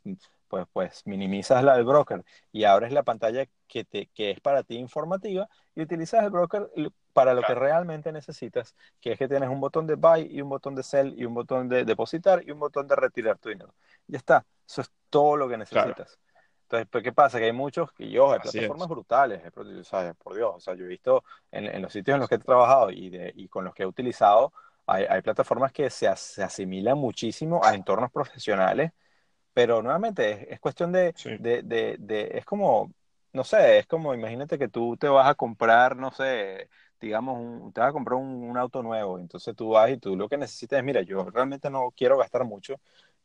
pues, 0.48 0.66
pues 0.72 1.06
minimizas 1.06 1.62
la 1.62 1.76
del 1.76 1.84
broker 1.84 2.24
y 2.50 2.64
abres 2.64 2.90
la 2.92 3.04
pantalla 3.04 3.46
que, 3.68 3.84
te, 3.84 4.08
que 4.08 4.32
es 4.32 4.40
para 4.40 4.64
ti 4.64 4.76
informativa 4.76 5.48
y 5.76 5.82
utilizas 5.82 6.24
el 6.24 6.30
broker 6.30 6.68
para 7.14 7.32
lo 7.32 7.42
que 7.42 7.54
realmente 7.54 8.12
necesitas, 8.12 8.74
que 9.00 9.12
es 9.12 9.18
que 9.18 9.28
tienes 9.28 9.48
un 9.48 9.60
botón 9.60 9.86
de 9.86 9.94
buy 9.94 10.28
y 10.30 10.42
un 10.42 10.50
botón 10.50 10.74
de 10.74 10.82
sell 10.82 11.14
y 11.16 11.24
un 11.24 11.32
botón 11.32 11.68
de 11.68 11.84
depositar 11.84 12.42
y 12.44 12.50
un 12.50 12.58
botón 12.58 12.86
de 12.86 12.96
retirar 12.96 13.38
tu 13.38 13.48
dinero. 13.48 13.72
Ya 14.06 14.18
está, 14.18 14.44
eso 14.68 14.82
es 14.82 14.92
todo 15.08 15.36
lo 15.36 15.48
que 15.48 15.56
necesitas. 15.56 16.18
Entonces, 16.64 16.88
pues, 16.90 17.04
¿qué 17.04 17.12
pasa? 17.12 17.38
Que 17.38 17.44
hay 17.44 17.52
muchos, 17.52 17.92
que 17.92 18.10
yo, 18.10 18.32
hay 18.32 18.40
plataformas 18.40 18.88
brutales, 18.88 19.42
por 19.52 20.34
Dios, 20.34 20.54
o 20.56 20.60
sea, 20.60 20.74
yo 20.74 20.84
he 20.84 20.88
visto 20.88 21.22
en, 21.52 21.66
en, 21.66 21.80
los 21.80 21.92
sitios 21.92 22.16
en 22.16 22.20
los 22.20 22.28
que 22.28 22.34
he 22.34 22.38
trabajado 22.38 22.90
y, 22.90 23.10
de, 23.10 23.32
y 23.36 23.48
con 23.48 23.64
los 23.64 23.74
que 23.74 23.84
he 23.84 23.86
utilizado, 23.86 24.52
hay, 24.86 25.04
hay 25.04 25.22
plataformas 25.22 25.72
que 25.72 25.88
se, 25.90 26.14
se, 26.16 26.42
asimilan 26.42 26.98
muchísimo 26.98 27.64
a 27.64 27.74
entornos 27.74 28.10
profesionales, 28.10 28.92
pero 29.52 29.82
nuevamente 29.82 30.52
es, 30.52 30.58
cuestión 30.58 30.90
de, 30.90 31.14
de, 31.38 31.96
de, 31.98 32.30
es 32.34 32.44
como, 32.44 32.92
no 33.34 33.44
sé, 33.44 33.78
es 33.78 33.86
como, 33.86 34.14
imagínate 34.14 34.58
que 34.58 34.68
tú 34.68 34.96
te 34.96 35.08
vas 35.08 35.28
a 35.28 35.34
comprar, 35.34 35.96
no 35.96 36.12
sé, 36.12 36.68
digamos, 37.04 37.38
un, 37.38 37.72
te 37.72 37.80
vas 37.80 37.90
a 37.90 37.92
comprar 37.92 38.18
un, 38.18 38.56
auto 38.56 38.82
nuevo, 38.82 39.18
entonces 39.18 39.54
tú 39.56 39.70
vas 39.70 39.90
y 39.90 39.98
tú 39.98 40.16
lo 40.16 40.28
que 40.28 40.36
necesitas 40.36 40.78
es, 40.78 40.84
mira, 40.84 41.02
yo 41.02 41.24
realmente 41.30 41.70
no 41.70 41.92
quiero 41.96 42.18
gastar 42.18 42.44
mucho, 42.44 42.76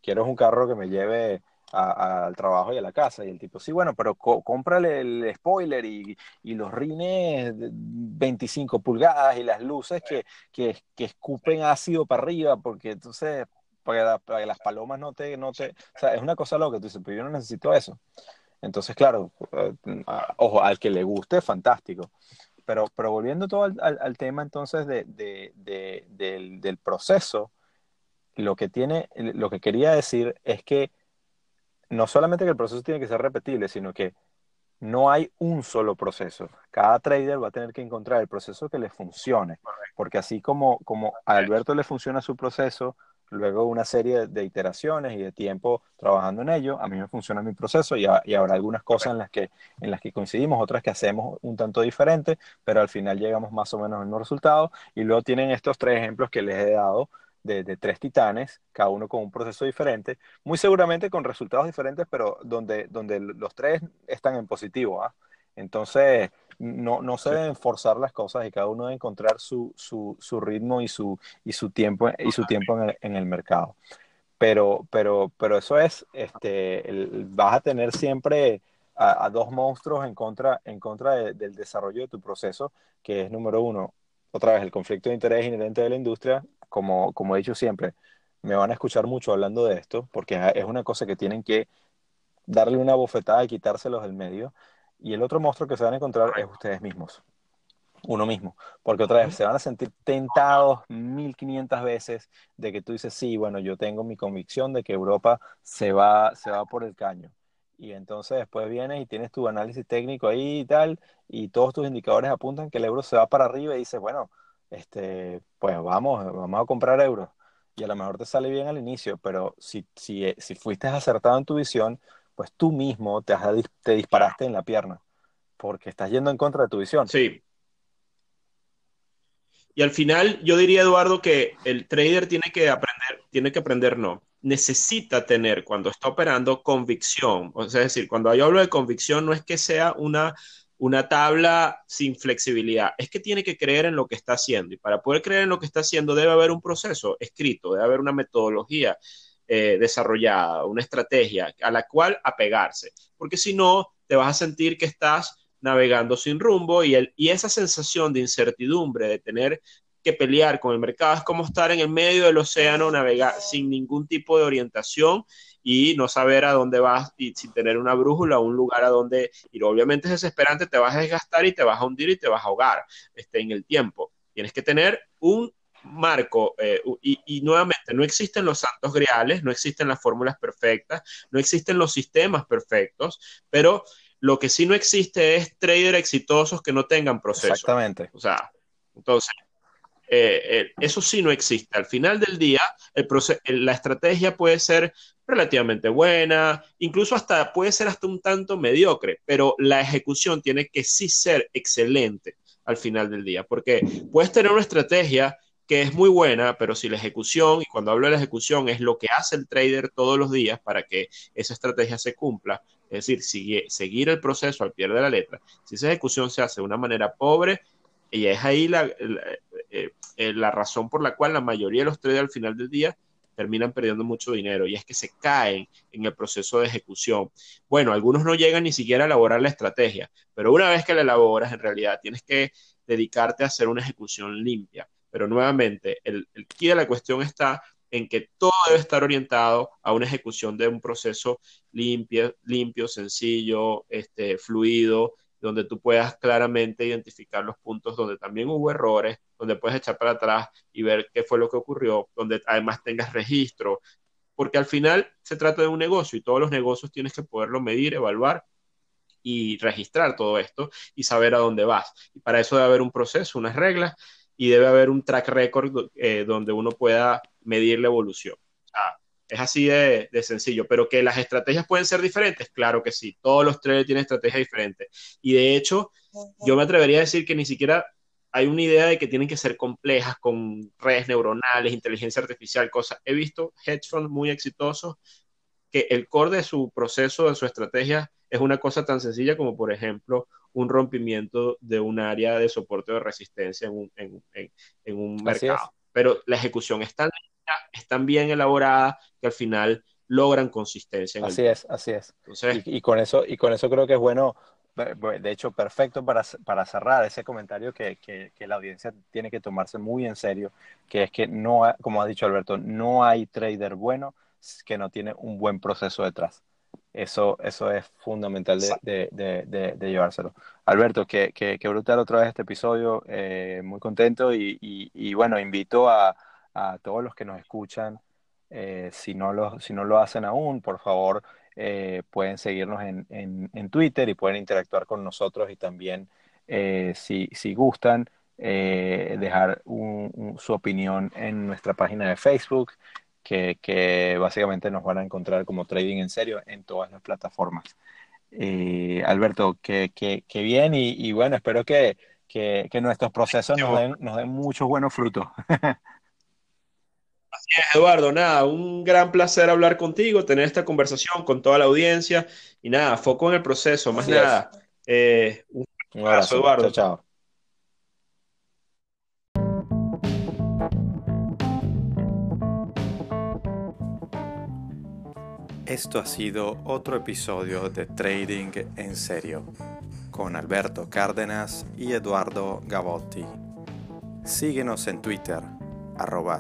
quiero 0.01 0.25
un 0.25 0.35
carro 0.35 0.67
que 0.67 0.75
me 0.75 0.89
lleve 0.89 1.41
al 1.71 2.35
trabajo 2.35 2.73
y 2.73 2.77
a 2.77 2.81
la 2.81 2.91
casa. 2.91 3.25
Y 3.25 3.29
el 3.29 3.39
tipo, 3.39 3.59
sí, 3.59 3.71
bueno, 3.71 3.93
pero 3.93 4.15
cómprale 4.15 5.01
el 5.01 5.33
spoiler 5.35 5.85
y, 5.85 6.17
y, 6.43 6.55
los 6.55 6.71
rines 6.71 7.53
25 7.55 8.79
pulgadas 8.79 9.37
y 9.37 9.43
las 9.43 9.61
luces 9.61 10.01
que, 10.07 10.25
que, 10.51 10.77
que, 10.95 11.05
escupen 11.05 11.63
ácido 11.63 12.05
para 12.05 12.23
arriba, 12.23 12.57
porque 12.57 12.91
entonces, 12.91 13.45
para 13.83 14.19
que, 14.19 14.45
las 14.45 14.59
palomas 14.59 14.99
no 14.99 15.13
te, 15.13 15.37
no 15.37 15.51
te... 15.51 15.69
O 15.95 15.99
sea, 15.99 16.15
es 16.15 16.21
una 16.21 16.35
cosa 16.35 16.57
loca, 16.57 16.77
tú 16.77 16.83
dices, 16.83 17.01
pero 17.03 17.17
yo 17.17 17.23
no 17.23 17.29
necesito 17.29 17.73
eso. 17.73 17.99
Entonces, 18.61 18.95
claro, 18.95 19.31
eh, 19.51 19.73
ojo, 20.37 20.61
al 20.61 20.79
que 20.79 20.89
le 20.89 21.03
guste, 21.03 21.41
fantástico. 21.41 22.11
Pero, 22.69 22.85
pero 22.93 23.09
volviendo 23.09 23.47
todo 23.47 23.63
al, 23.63 23.97
al, 23.99 24.15
tema 24.15 24.43
entonces 24.43 24.85
de, 24.85 25.03
de, 25.05 25.53
de, 25.55 26.05
del, 26.07 26.61
del 26.61 26.77
proceso, 26.77 27.51
lo 28.35 28.55
que 28.55 28.69
tiene, 28.69 29.09
lo 29.15 29.49
que 29.49 29.59
quería 29.59 29.93
decir 29.93 30.35
es 30.43 30.61
que 30.63 30.91
no 31.89 32.05
solamente 32.05 32.45
que 32.45 32.51
el 32.51 32.55
proceso 32.55 32.83
tiene 32.83 32.99
que 32.99 33.07
ser 33.07 33.23
repetible, 33.23 33.69
sino 33.69 33.91
que 33.91 34.13
no 34.81 35.09
hay 35.09 35.31
un 35.39 35.63
solo 35.63 35.95
proceso. 35.95 36.47
Cada 36.69 36.99
trader 36.99 37.41
va 37.41 37.47
a 37.47 37.51
tener 37.51 37.73
que 37.73 37.81
encontrar 37.81 38.21
el 38.21 38.27
proceso 38.27 38.69
que 38.69 38.77
le 38.77 38.91
funcione, 38.91 39.57
porque 39.95 40.19
así 40.19 40.39
como, 40.39 40.77
como 40.85 41.15
a 41.25 41.37
Alberto 41.37 41.73
le 41.73 41.83
funciona 41.83 42.21
su 42.21 42.35
proceso, 42.35 42.95
luego 43.29 43.63
una 43.65 43.85
serie 43.85 44.27
de 44.27 44.43
iteraciones 44.43 45.13
y 45.13 45.23
de 45.23 45.31
tiempo 45.31 45.81
trabajando 45.97 46.41
en 46.41 46.49
ello, 46.49 46.79
a 46.81 46.87
mí 46.87 46.97
me 46.97 47.07
funciona 47.07 47.41
mi 47.41 47.53
proceso 47.53 47.95
y, 47.95 48.05
y, 48.25 48.33
habrá 48.33 48.55
algunas 48.55 48.83
cosas 48.83 49.11
en 49.13 49.19
las, 49.19 49.29
que, 49.29 49.49
en 49.81 49.91
las 49.91 50.01
que 50.01 50.11
coincidimos, 50.11 50.61
otras 50.61 50.81
que 50.83 50.89
hacemos 50.89 51.37
un 51.41 51.55
tanto 51.55 51.81
diferente, 51.81 52.37
pero 52.63 52.81
al 52.81 52.89
final 52.89 53.19
llegamos 53.19 53.51
más 53.51 53.73
o 53.73 53.79
menos 53.79 53.99
al 53.99 54.05
mismo 54.05 54.19
resultado. 54.19 54.71
Y 54.95 55.03
luego 55.03 55.21
tienen 55.21 55.51
estos 55.51 55.77
tres 55.77 55.97
ejemplos 55.97 56.29
que 56.29 56.41
les 56.41 56.55
he 56.57 56.71
dado 56.71 57.09
de, 57.43 57.77
tres 57.77 57.99
titanes, 57.99 58.61
cada 58.71 58.89
uno 58.89 59.07
con 59.07 59.21
un 59.23 59.31
proceso 59.31 59.65
diferente, 59.65 60.19
muy 60.43 60.57
seguramente 60.57 61.09
con 61.09 61.23
resultados 61.23 61.65
diferentes, 61.65 62.05
pero 62.09 62.37
donde, 62.43 62.87
donde 62.89 63.19
los 63.19 63.55
tres 63.55 63.81
están 64.07 64.35
en 64.35 64.47
positivo. 64.47 65.03
¿ah? 65.03 65.13
Entonces, 65.55 66.29
no, 66.59 67.01
no 67.01 67.17
se 67.17 67.31
deben 67.31 67.55
forzar 67.55 67.97
las 67.97 68.11
cosas 68.11 68.45
y 68.45 68.51
cada 68.51 68.67
uno 68.67 68.85
debe 68.85 68.95
encontrar 68.95 69.39
su, 69.39 69.73
su, 69.75 70.15
su 70.19 70.39
ritmo 70.39 70.81
y 70.81 70.87
su, 70.87 71.17
y 71.43 71.53
su 71.53 71.69
tiempo, 71.71 72.09
y 72.17 72.31
su 72.31 72.45
tiempo 72.45 72.77
en, 72.77 72.89
el, 72.89 72.97
en 73.01 73.15
el 73.15 73.25
mercado. 73.25 73.75
Pero, 74.37 74.87
pero, 74.89 75.31
pero 75.37 75.57
eso 75.57 75.77
es, 75.77 76.05
este, 76.13 76.83
vas 77.27 77.55
a 77.55 77.61
tener 77.61 77.91
siempre 77.91 78.61
a, 78.95 79.29
dos 79.29 79.49
monstruos 79.49 80.05
en 80.05 80.13
contra, 80.13 80.61
en 80.65 80.79
contra 80.79 81.15
del 81.15 81.55
desarrollo 81.55 82.01
de 82.01 82.07
tu 82.09 82.19
proceso, 82.19 82.71
que 83.01 83.23
es 83.23 83.31
número 83.31 83.61
uno, 83.61 83.93
otra 84.31 84.53
vez, 84.53 84.61
el 84.61 84.71
conflicto 84.71 85.09
de 85.09 85.15
interés 85.15 85.45
inherente 85.45 85.81
de 85.81 85.89
la 85.89 85.95
industria 85.95 86.43
como, 86.67 87.13
como 87.13 87.35
he 87.35 87.39
dicho 87.39 87.55
siempre, 87.55 87.93
me 88.41 88.55
van 88.55 88.69
a 88.69 88.73
escuchar 88.73 89.07
mucho 89.07 89.31
hablando 89.33 89.65
de 89.65 89.75
esto, 89.75 90.07
porque 90.11 90.39
es 90.55 90.63
una 90.63 90.83
cosa 90.83 91.05
que 91.05 91.15
tienen 91.15 91.43
que 91.43 91.67
darle 92.45 92.77
una 92.77 92.95
bofetada 92.95 93.43
y 93.43 93.47
quitárselos 93.47 94.01
del 94.03 94.13
medio. 94.13 94.53
Y 94.99 95.13
el 95.13 95.23
otro 95.23 95.39
monstruo 95.39 95.67
que 95.67 95.77
se 95.77 95.83
van 95.83 95.93
a 95.93 95.97
encontrar 95.97 96.31
es 96.37 96.45
ustedes 96.45 96.81
mismos, 96.81 97.23
uno 98.03 98.25
mismo, 98.25 98.55
porque 98.83 99.03
otra 99.03 99.25
vez 99.25 99.35
se 99.35 99.45
van 99.45 99.55
a 99.55 99.59
sentir 99.59 99.91
tentados 100.03 100.81
1500 100.89 101.83
veces 101.83 102.29
de 102.57 102.71
que 102.71 102.81
tú 102.81 102.93
dices, 102.93 103.13
sí, 103.13 103.37
bueno, 103.37 103.59
yo 103.59 103.77
tengo 103.77 104.03
mi 104.03 104.15
convicción 104.17 104.73
de 104.73 104.83
que 104.83 104.93
Europa 104.93 105.39
se 105.61 105.93
va, 105.93 106.35
se 106.35 106.51
va 106.51 106.65
por 106.65 106.83
el 106.83 106.95
caño. 106.95 107.31
Y 107.77 107.93
entonces 107.93 108.39
después 108.39 108.69
vienes 108.69 109.01
y 109.01 109.05
tienes 109.05 109.31
tu 109.31 109.47
análisis 109.47 109.87
técnico 109.87 110.27
ahí 110.27 110.59
y 110.59 110.65
tal, 110.65 110.99
y 111.29 111.47
todos 111.49 111.73
tus 111.73 111.87
indicadores 111.87 112.29
apuntan 112.29 112.69
que 112.69 112.77
el 112.77 112.85
euro 112.85 113.01
se 113.01 113.15
va 113.15 113.27
para 113.27 113.45
arriba 113.45 113.75
y 113.75 113.79
dices, 113.79 113.99
bueno, 114.01 114.29
este, 114.69 115.41
pues 115.59 115.81
vamos, 115.81 116.25
vamos 116.33 116.61
a 116.61 116.65
comprar 116.65 116.99
euros. 117.01 117.29
Y 117.75 117.83
a 117.83 117.87
lo 117.87 117.95
mejor 117.95 118.17
te 118.17 118.25
sale 118.25 118.49
bien 118.49 118.67
al 118.67 118.77
inicio, 118.77 119.17
pero 119.17 119.55
si, 119.57 119.87
si, 119.95 120.25
eh, 120.25 120.35
si 120.37 120.55
fuiste 120.55 120.87
acertado 120.87 121.37
en 121.37 121.45
tu 121.45 121.55
visión, 121.55 121.99
pues 122.39 122.53
tú 122.55 122.71
mismo 122.71 123.21
te, 123.21 123.35
te 123.83 123.95
disparaste 123.95 124.45
en 124.45 124.53
la 124.53 124.63
pierna, 124.63 125.01
porque 125.57 125.89
estás 125.89 126.09
yendo 126.09 126.31
en 126.31 126.37
contra 126.37 126.63
de 126.63 126.69
tu 126.69 126.77
visión. 126.77 127.05
Sí. 127.05 127.43
Y 129.75 129.81
al 129.81 129.91
final 129.91 130.41
yo 130.41 130.55
diría, 130.55 130.83
Eduardo, 130.83 131.21
que 131.21 131.57
el 131.65 131.89
trader 131.89 132.27
tiene 132.27 132.49
que 132.53 132.69
aprender, 132.69 133.25
tiene 133.29 133.51
que 133.51 133.59
aprender, 133.59 133.97
no, 133.97 134.23
necesita 134.39 135.25
tener 135.25 135.65
cuando 135.65 135.89
está 135.89 136.07
operando 136.07 136.63
convicción. 136.63 137.51
O 137.55 137.67
sea, 137.67 137.81
es 137.81 137.93
decir, 137.93 138.07
cuando 138.07 138.33
yo 138.33 138.45
hablo 138.45 138.61
de 138.61 138.69
convicción 138.69 139.25
no 139.25 139.33
es 139.33 139.43
que 139.43 139.57
sea 139.57 139.91
una, 139.97 140.33
una 140.77 141.09
tabla 141.09 141.83
sin 141.87 142.15
flexibilidad, 142.15 142.91
es 142.97 143.09
que 143.09 143.19
tiene 143.19 143.43
que 143.43 143.57
creer 143.57 143.83
en 143.83 143.97
lo 143.97 144.07
que 144.07 144.15
está 144.15 144.31
haciendo. 144.35 144.73
Y 144.73 144.77
para 144.77 145.01
poder 145.01 145.21
creer 145.21 145.43
en 145.43 145.49
lo 145.49 145.59
que 145.59 145.65
está 145.65 145.81
haciendo 145.81 146.15
debe 146.15 146.31
haber 146.31 146.51
un 146.51 146.61
proceso 146.61 147.17
escrito, 147.19 147.73
debe 147.73 147.83
haber 147.83 147.99
una 147.99 148.13
metodología 148.13 148.97
eh, 149.51 149.77
desarrollada, 149.79 150.63
una 150.65 150.83
estrategia 150.83 151.55
a 151.59 151.71
la 151.71 151.87
cual 151.87 152.19
apegarse. 152.23 152.91
Porque 153.17 153.35
si 153.35 153.55
no, 153.55 153.87
te 154.05 154.15
vas 154.15 154.29
a 154.29 154.45
sentir 154.45 154.77
que 154.77 154.85
estás 154.85 155.47
navegando 155.59 156.15
sin 156.15 156.39
rumbo 156.39 156.83
y, 156.83 156.93
el, 156.93 157.13
y 157.15 157.29
esa 157.29 157.49
sensación 157.49 158.13
de 158.13 158.19
incertidumbre, 158.19 159.07
de 159.07 159.17
tener 159.17 159.59
que 160.03 160.13
pelear 160.13 160.59
con 160.59 160.73
el 160.73 160.79
mercado, 160.79 161.15
es 161.15 161.23
como 161.23 161.43
estar 161.43 161.71
en 161.71 161.79
el 161.79 161.89
medio 161.89 162.25
del 162.25 162.37
océano, 162.37 162.91
navegar 162.91 163.41
sin 163.41 163.71
ningún 163.71 164.07
tipo 164.07 164.37
de 164.37 164.43
orientación 164.43 165.25
y 165.63 165.95
no 165.97 166.07
saber 166.07 166.45
a 166.45 166.51
dónde 166.51 166.79
vas 166.79 167.11
y 167.17 167.33
sin 167.33 167.51
tener 167.51 167.79
una 167.79 167.95
brújula, 167.95 168.37
un 168.37 168.55
lugar 168.55 168.83
a 168.83 168.89
donde 168.89 169.31
ir. 169.51 169.63
Obviamente 169.63 170.07
es 170.07 170.11
desesperante, 170.11 170.67
te 170.67 170.77
vas 170.77 170.95
a 170.95 170.99
desgastar 170.99 171.43
y 171.47 171.53
te 171.53 171.63
vas 171.63 171.81
a 171.81 171.85
hundir 171.85 172.09
y 172.09 172.17
te 172.17 172.29
vas 172.29 172.43
a 172.43 172.49
ahogar 172.49 172.85
este, 173.15 173.41
en 173.41 173.49
el 173.49 173.65
tiempo. 173.65 174.13
Tienes 174.31 174.53
que 174.53 174.61
tener 174.61 175.01
un 175.17 175.51
marco, 175.83 176.55
eh, 176.57 176.81
y, 177.01 177.19
y, 177.25 177.41
nuevamente, 177.41 177.93
no 177.93 178.03
existen 178.03 178.45
los 178.45 178.59
santos 178.59 178.93
griales, 178.93 179.43
no 179.43 179.51
existen 179.51 179.87
las 179.87 180.01
fórmulas 180.01 180.37
perfectas, 180.39 181.01
no 181.31 181.39
existen 181.39 181.77
los 181.77 181.91
sistemas 181.91 182.45
perfectos, 182.45 183.19
pero 183.49 183.83
lo 184.19 184.39
que 184.39 184.49
sí 184.49 184.65
no 184.65 184.75
existe 184.75 185.35
es 185.35 185.57
traders 185.57 185.97
exitosos 185.97 186.61
que 186.61 186.73
no 186.73 186.85
tengan 186.85 187.21
proceso. 187.21 187.53
Exactamente. 187.53 188.09
O 188.13 188.19
sea, 188.19 188.51
entonces, 188.95 189.31
eh, 190.11 190.41
eh, 190.43 190.71
eso 190.79 191.01
sí 191.01 191.21
no 191.21 191.31
existe. 191.31 191.77
Al 191.77 191.85
final 191.85 192.19
del 192.19 192.37
día, 192.37 192.61
el 192.93 193.07
la 193.65 193.71
estrategia 193.73 194.35
puede 194.35 194.59
ser 194.59 194.93
relativamente 195.27 195.87
buena, 195.87 196.63
incluso 196.79 197.15
hasta 197.15 197.53
puede 197.53 197.71
ser 197.71 197.87
hasta 197.87 198.07
un 198.07 198.19
tanto 198.19 198.57
mediocre, 198.57 199.21
pero 199.25 199.55
la 199.59 199.79
ejecución 199.79 200.41
tiene 200.41 200.67
que 200.67 200.83
sí 200.83 201.07
ser 201.07 201.49
excelente 201.53 202.37
al 202.65 202.77
final 202.77 203.09
del 203.09 203.23
día, 203.23 203.43
porque 203.43 203.81
puedes 204.11 204.31
tener 204.31 204.51
una 204.51 204.61
estrategia 204.61 205.37
que 205.69 205.83
es 205.83 205.93
muy 205.93 206.09
buena, 206.09 206.57
pero 206.57 206.73
si 206.73 206.89
la 206.89 206.95
ejecución, 206.95 207.61
y 207.61 207.65
cuando 207.65 207.91
hablo 207.91 208.07
de 208.07 208.11
la 208.11 208.17
ejecución, 208.17 208.69
es 208.69 208.79
lo 208.79 208.97
que 208.97 209.05
hace 209.15 209.35
el 209.35 209.47
trader 209.47 209.89
todos 209.89 210.17
los 210.17 210.31
días 210.31 210.59
para 210.59 210.81
que 210.81 211.09
esa 211.35 211.53
estrategia 211.53 211.99
se 211.99 212.15
cumpla, 212.15 212.63
es 212.89 213.05
decir, 213.05 213.21
seguir 213.69 214.09
el 214.09 214.19
proceso 214.19 214.63
al 214.63 214.71
pie 214.71 214.87
de 214.87 214.95
la 214.99 215.11
letra, 215.11 215.39
si 215.63 215.75
esa 215.75 215.85
ejecución 215.85 216.31
se 216.31 216.41
hace 216.41 216.59
de 216.59 216.65
una 216.65 216.75
manera 216.75 217.13
pobre, 217.13 217.61
y 218.09 218.25
es 218.25 218.43
ahí 218.43 218.67
eh, 219.69 219.91
eh, 220.17 220.33
la, 220.33 220.49
razón 220.49 220.89
por 220.89 221.03
la 221.03 221.15
cual 221.15 221.33
la 221.33 221.41
mayoría 221.41 221.81
de 221.81 221.85
los 221.85 221.99
traders 221.99 222.23
al 222.23 222.31
final 222.31 222.57
del 222.57 222.71
día 222.71 222.97
terminan 223.35 223.71
perdiendo 223.71 224.03
mucho 224.03 224.31
dinero 224.31 224.65
y 224.65 224.73
es 224.73 224.83
que 224.83 224.95
se 224.95 225.11
caen 225.21 225.69
en 225.91 226.03
el 226.03 226.15
proceso 226.15 226.61
de 226.61 226.65
ejecución. 226.65 227.29
Bueno, 227.69 227.93
algunos 227.93 228.23
no 228.23 228.33
llegan 228.33 228.63
ni 228.63 228.71
siquiera 228.71 229.03
a 229.03 229.05
elaborar 229.05 229.39
la 229.39 229.49
estrategia, 229.49 230.09
pero 230.33 230.51
una 230.51 230.71
vez 230.71 230.83
que 230.83 230.95
la 230.95 231.01
elaboras, 231.01 231.53
en 231.53 231.59
realidad 231.59 231.99
tienes 232.01 232.23
que 232.23 232.53
dedicarte 232.87 233.43
a 233.43 233.47
hacer 233.47 233.67
una 233.67 233.83
ejecución 233.83 234.43
limpia. 234.43 234.89
Pero 235.09 235.27
nuevamente, 235.27 235.99
el, 236.03 236.27
el 236.33 236.47
de 236.59 236.75
la 236.75 236.87
cuestión 236.87 237.21
está 237.21 237.61
en 237.91 238.07
que 238.07 238.29
todo 238.37 238.51
debe 238.67 238.79
estar 238.79 239.03
orientado 239.03 239.71
a 239.81 239.93
una 239.93 240.05
ejecución 240.05 240.57
de 240.57 240.67
un 240.67 240.79
proceso 240.79 241.39
limpio, 241.71 242.35
limpio 242.43 242.87
sencillo, 242.87 243.85
este, 243.89 244.37
fluido, 244.37 245.15
donde 245.41 245.63
tú 245.63 245.79
puedas 245.79 246.17
claramente 246.17 246.85
identificar 246.85 247.43
los 247.43 247.57
puntos 247.59 247.95
donde 247.95 248.17
también 248.17 248.49
hubo 248.49 248.69
errores, 248.71 249.17
donde 249.37 249.55
puedes 249.55 249.77
echar 249.77 249.97
para 249.97 250.11
atrás 250.11 250.49
y 250.73 250.83
ver 250.83 251.09
qué 251.13 251.23
fue 251.23 251.39
lo 251.39 251.49
que 251.49 251.57
ocurrió, 251.57 252.09
donde 252.15 252.41
además 252.45 252.83
tengas 252.83 253.13
registro, 253.13 253.81
porque 254.35 254.57
al 254.57 254.65
final 254.65 255.11
se 255.21 255.37
trata 255.37 255.61
de 255.61 255.67
un 255.67 255.79
negocio 255.79 256.17
y 256.17 256.21
todos 256.21 256.39
los 256.39 256.51
negocios 256.51 256.91
tienes 256.91 257.13
que 257.13 257.23
poderlo 257.23 257.61
medir, 257.61 257.93
evaluar 257.93 258.45
y 259.21 259.57
registrar 259.57 260.15
todo 260.15 260.37
esto 260.39 260.69
y 260.95 261.03
saber 261.03 261.35
a 261.35 261.39
dónde 261.39 261.65
vas. 261.65 261.91
Y 262.13 262.19
para 262.19 262.39
eso 262.39 262.55
debe 262.55 262.67
haber 262.67 262.81
un 262.81 262.91
proceso, 262.91 263.39
unas 263.39 263.55
reglas 263.55 263.95
y 264.41 264.47
debe 264.47 264.67
haber 264.67 264.89
un 264.89 265.03
track 265.03 265.27
record 265.27 265.89
eh, 265.95 266.23
donde 266.25 266.53
uno 266.53 266.71
pueda 266.71 267.21
medir 267.41 267.77
la 267.81 267.87
evolución. 267.87 268.37
es 269.27 269.37
así 269.37 269.65
de, 269.65 270.09
sencillo, 270.23 270.65
pero 270.65 270.87
que 270.87 271.03
las 271.03 271.17
estrategias 271.17 271.67
pueden 271.67 271.85
ser 271.85 272.01
diferentes, 272.01 272.49
claro 272.49 272.81
que 272.81 272.93
sí, 272.93 273.17
todos 273.21 273.43
los 273.43 273.59
traders 273.59 273.85
tienen 273.85 274.03
estrategias 274.03 274.39
diferentes. 274.39 275.19
Y 275.21 275.33
de 275.33 275.57
hecho, 275.57 275.91
yo 276.47 276.55
me 276.55 276.63
atrevería 276.63 276.99
a 276.99 277.01
decir 277.01 277.25
que 277.25 277.35
ni 277.35 277.43
siquiera 277.43 277.85
hay 278.31 278.47
una 278.47 278.61
idea 278.61 278.85
de 278.85 278.97
que 278.97 279.07
tienen 279.07 279.27
que 279.27 279.35
ser 279.35 279.57
complejas 279.57 280.15
con 280.21 280.71
redes 280.79 281.09
neuronales, 281.09 281.73
inteligencia 281.73 282.21
artificial, 282.21 282.71
cosas. 282.71 282.99
He 283.03 283.13
visto 283.13 283.53
hedge 283.65 283.89
funds 283.89 284.09
muy 284.09 284.29
exitosos 284.29 284.95
que 285.69 285.87
el 285.89 286.07
core 286.07 286.37
de 286.37 286.43
su 286.43 286.71
proceso, 286.73 287.27
de 287.27 287.35
su 287.35 287.45
estrategia, 287.45 288.09
es 288.29 288.39
una 288.39 288.57
cosa 288.57 288.85
tan 288.85 289.01
sencilla 289.01 289.35
como, 289.35 289.57
por 289.57 289.73
ejemplo, 289.73 290.29
un 290.53 290.69
rompimiento 290.69 291.57
de 291.61 291.79
un 291.79 291.99
área 291.99 292.37
de 292.37 292.49
soporte 292.49 292.91
de 292.91 292.99
resistencia 292.99 293.67
en 293.67 293.77
un, 293.77 293.91
en, 293.95 294.23
en, 294.85 294.97
un 294.97 295.23
mercado. 295.23 295.73
Pero 295.91 296.19
la 296.25 296.35
ejecución 296.35 296.81
es 296.81 296.95
tan, 296.95 297.09
es 297.71 297.87
tan 297.87 298.05
bien 298.05 298.29
elaborada 298.29 298.99
que 299.19 299.27
al 299.27 299.33
final 299.33 299.83
logran 300.07 300.49
consistencia. 300.49 301.25
así 301.25 301.45
es, 301.45 301.65
así 301.69 301.91
es. 301.91 302.13
y, 302.65 302.81
con 302.81 302.99
eso, 302.99 303.23
y 303.25 303.37
con 303.37 303.53
eso 303.53 303.69
creo 303.69 303.85
que 303.85 303.93
es 303.93 303.99
bueno, 303.99 304.35
de 304.75 305.31
hecho, 305.31 305.51
perfecto 305.51 306.03
para, 306.03 306.23
para 306.45 306.65
cerrar 306.65 307.05
ese 307.05 307.23
comentario 307.23 307.73
que, 307.73 307.97
que, 307.97 308.31
que, 308.35 308.47
la 308.47 308.55
audiencia 308.55 308.93
tiene 309.11 309.29
que 309.29 309.39
tomarse 309.39 309.77
muy 309.77 310.05
en 310.05 310.15
serio, 310.15 310.51
que 310.87 311.03
es 311.03 311.11
que 311.11 311.27
no, 311.27 311.61
como 311.81 312.01
ha 312.01 312.07
dicho 312.07 312.25
Alberto, 312.25 312.57
no 312.57 313.03
hay 313.03 313.25
trader 313.25 313.75
bueno 313.75 314.15
que 314.65 314.77
no 314.77 314.89
tiene 314.89 315.13
un 315.17 315.37
buen 315.37 315.59
proceso 315.59 316.03
detrás. 316.03 316.43
Eso, 316.93 317.37
eso 317.43 317.71
es 317.71 317.85
fundamental 317.97 318.59
de, 318.59 319.09
de, 319.11 319.43
de, 319.45 319.73
de 319.73 319.89
llevárselo. 319.89 320.33
Alberto, 320.65 321.05
que, 321.05 321.31
que, 321.33 321.59
que, 321.59 321.67
brutal 321.67 321.99
otra 321.99 322.19
vez 322.19 322.29
este 322.29 322.41
episodio, 322.41 323.03
eh, 323.07 323.61
muy 323.63 323.79
contento 323.79 324.33
y, 324.33 324.57
y, 324.59 324.91
y, 324.93 325.13
bueno, 325.13 325.39
invito 325.39 325.89
a, 325.89 326.15
a, 326.53 326.77
todos 326.79 327.03
los 327.03 327.13
que 327.15 327.25
nos 327.25 327.39
escuchan, 327.39 327.99
eh, 328.49 328.89
si, 328.91 329.13
no 329.13 329.33
lo, 329.33 329.59
si 329.59 329.73
no 329.73 329.83
lo 329.83 329.99
hacen 329.99 330.25
aún, 330.25 330.61
por 330.61 330.79
favor, 330.79 331.23
eh, 331.55 332.03
pueden 332.09 332.37
seguirnos 332.37 332.81
en, 332.81 333.05
en, 333.09 333.49
en, 333.53 333.69
Twitter 333.69 334.09
y 334.09 334.15
pueden 334.15 334.37
interactuar 334.37 334.85
con 334.85 335.03
nosotros 335.03 335.49
y 335.51 335.55
también, 335.55 336.09
si, 336.95 337.29
si 337.31 337.53
gustan, 337.53 338.09
eh, 338.41 339.17
dejar 339.19 339.61
un, 339.65 340.11
un, 340.13 340.39
su 340.39 340.53
opinión 340.53 341.11
en 341.15 341.45
nuestra 341.45 341.73
página 341.73 342.07
de 342.07 342.15
Facebook 342.15 342.71
que, 343.29 344.17
básicamente 344.19 344.71
nos 344.71 344.83
van 344.83 344.97
a 344.97 345.03
encontrar 345.03 345.45
como 345.45 345.65
Trading 345.65 345.97
en 345.97 346.09
Serio 346.09 346.41
en 346.45 346.63
todas 346.63 346.91
las 346.91 347.01
plataformas. 347.01 347.63
Eh, 348.31 349.03
Alberto, 349.05 349.57
que, 349.61 349.91
bien 350.33 350.73
y, 350.73 351.11
bueno, 351.11 351.35
espero 351.35 351.63
que, 351.63 351.97
nuestros 352.81 353.11
procesos 353.11 353.57
nos 353.57 353.79
den, 353.79 353.95
nos 353.99 354.17
den 354.17 354.29
muchos 354.29 354.67
buenos 354.67 354.93
frutos. 354.93 355.27
Así 357.31 357.49
es, 357.57 357.75
Eduardo, 357.75 358.11
nada, 358.11 358.43
un 358.45 358.83
gran 358.83 359.11
placer 359.11 359.49
hablar 359.49 359.77
contigo, 359.77 360.25
tener 360.25 360.45
esta 360.45 360.65
conversación 360.65 361.23
con 361.23 361.43
toda 361.43 361.59
la 361.59 361.65
audiencia 361.65 362.25
y 362.61 362.69
nada, 362.71 362.97
foco 362.97 363.29
en 363.29 363.35
el 363.35 363.43
proceso, 363.43 363.93
más 363.93 364.07
nada. 364.07 364.49
Eh, 364.87 365.45
un, 365.51 365.65
abrazo, 366.07 366.37
Eduardo. 366.37 366.71
Chao, 366.71 366.97
chao. 366.97 367.08
Esto 375.69 375.99
ha 375.99 376.05
sido 376.07 376.57
otro 376.63 376.97
episodio 376.97 377.69
de 377.69 377.85
Trading 377.85 378.49
en 378.75 378.95
Serio 378.95 379.43
con 380.09 380.35
Alberto 380.35 380.89
Cárdenas 380.89 381.63
y 381.77 381.91
Eduardo 381.91 382.63
Gavotti. 382.65 383.23
Síguenos 384.25 384.87
en 384.87 384.99
Twitter, 384.99 385.43
arroba. 385.95 386.39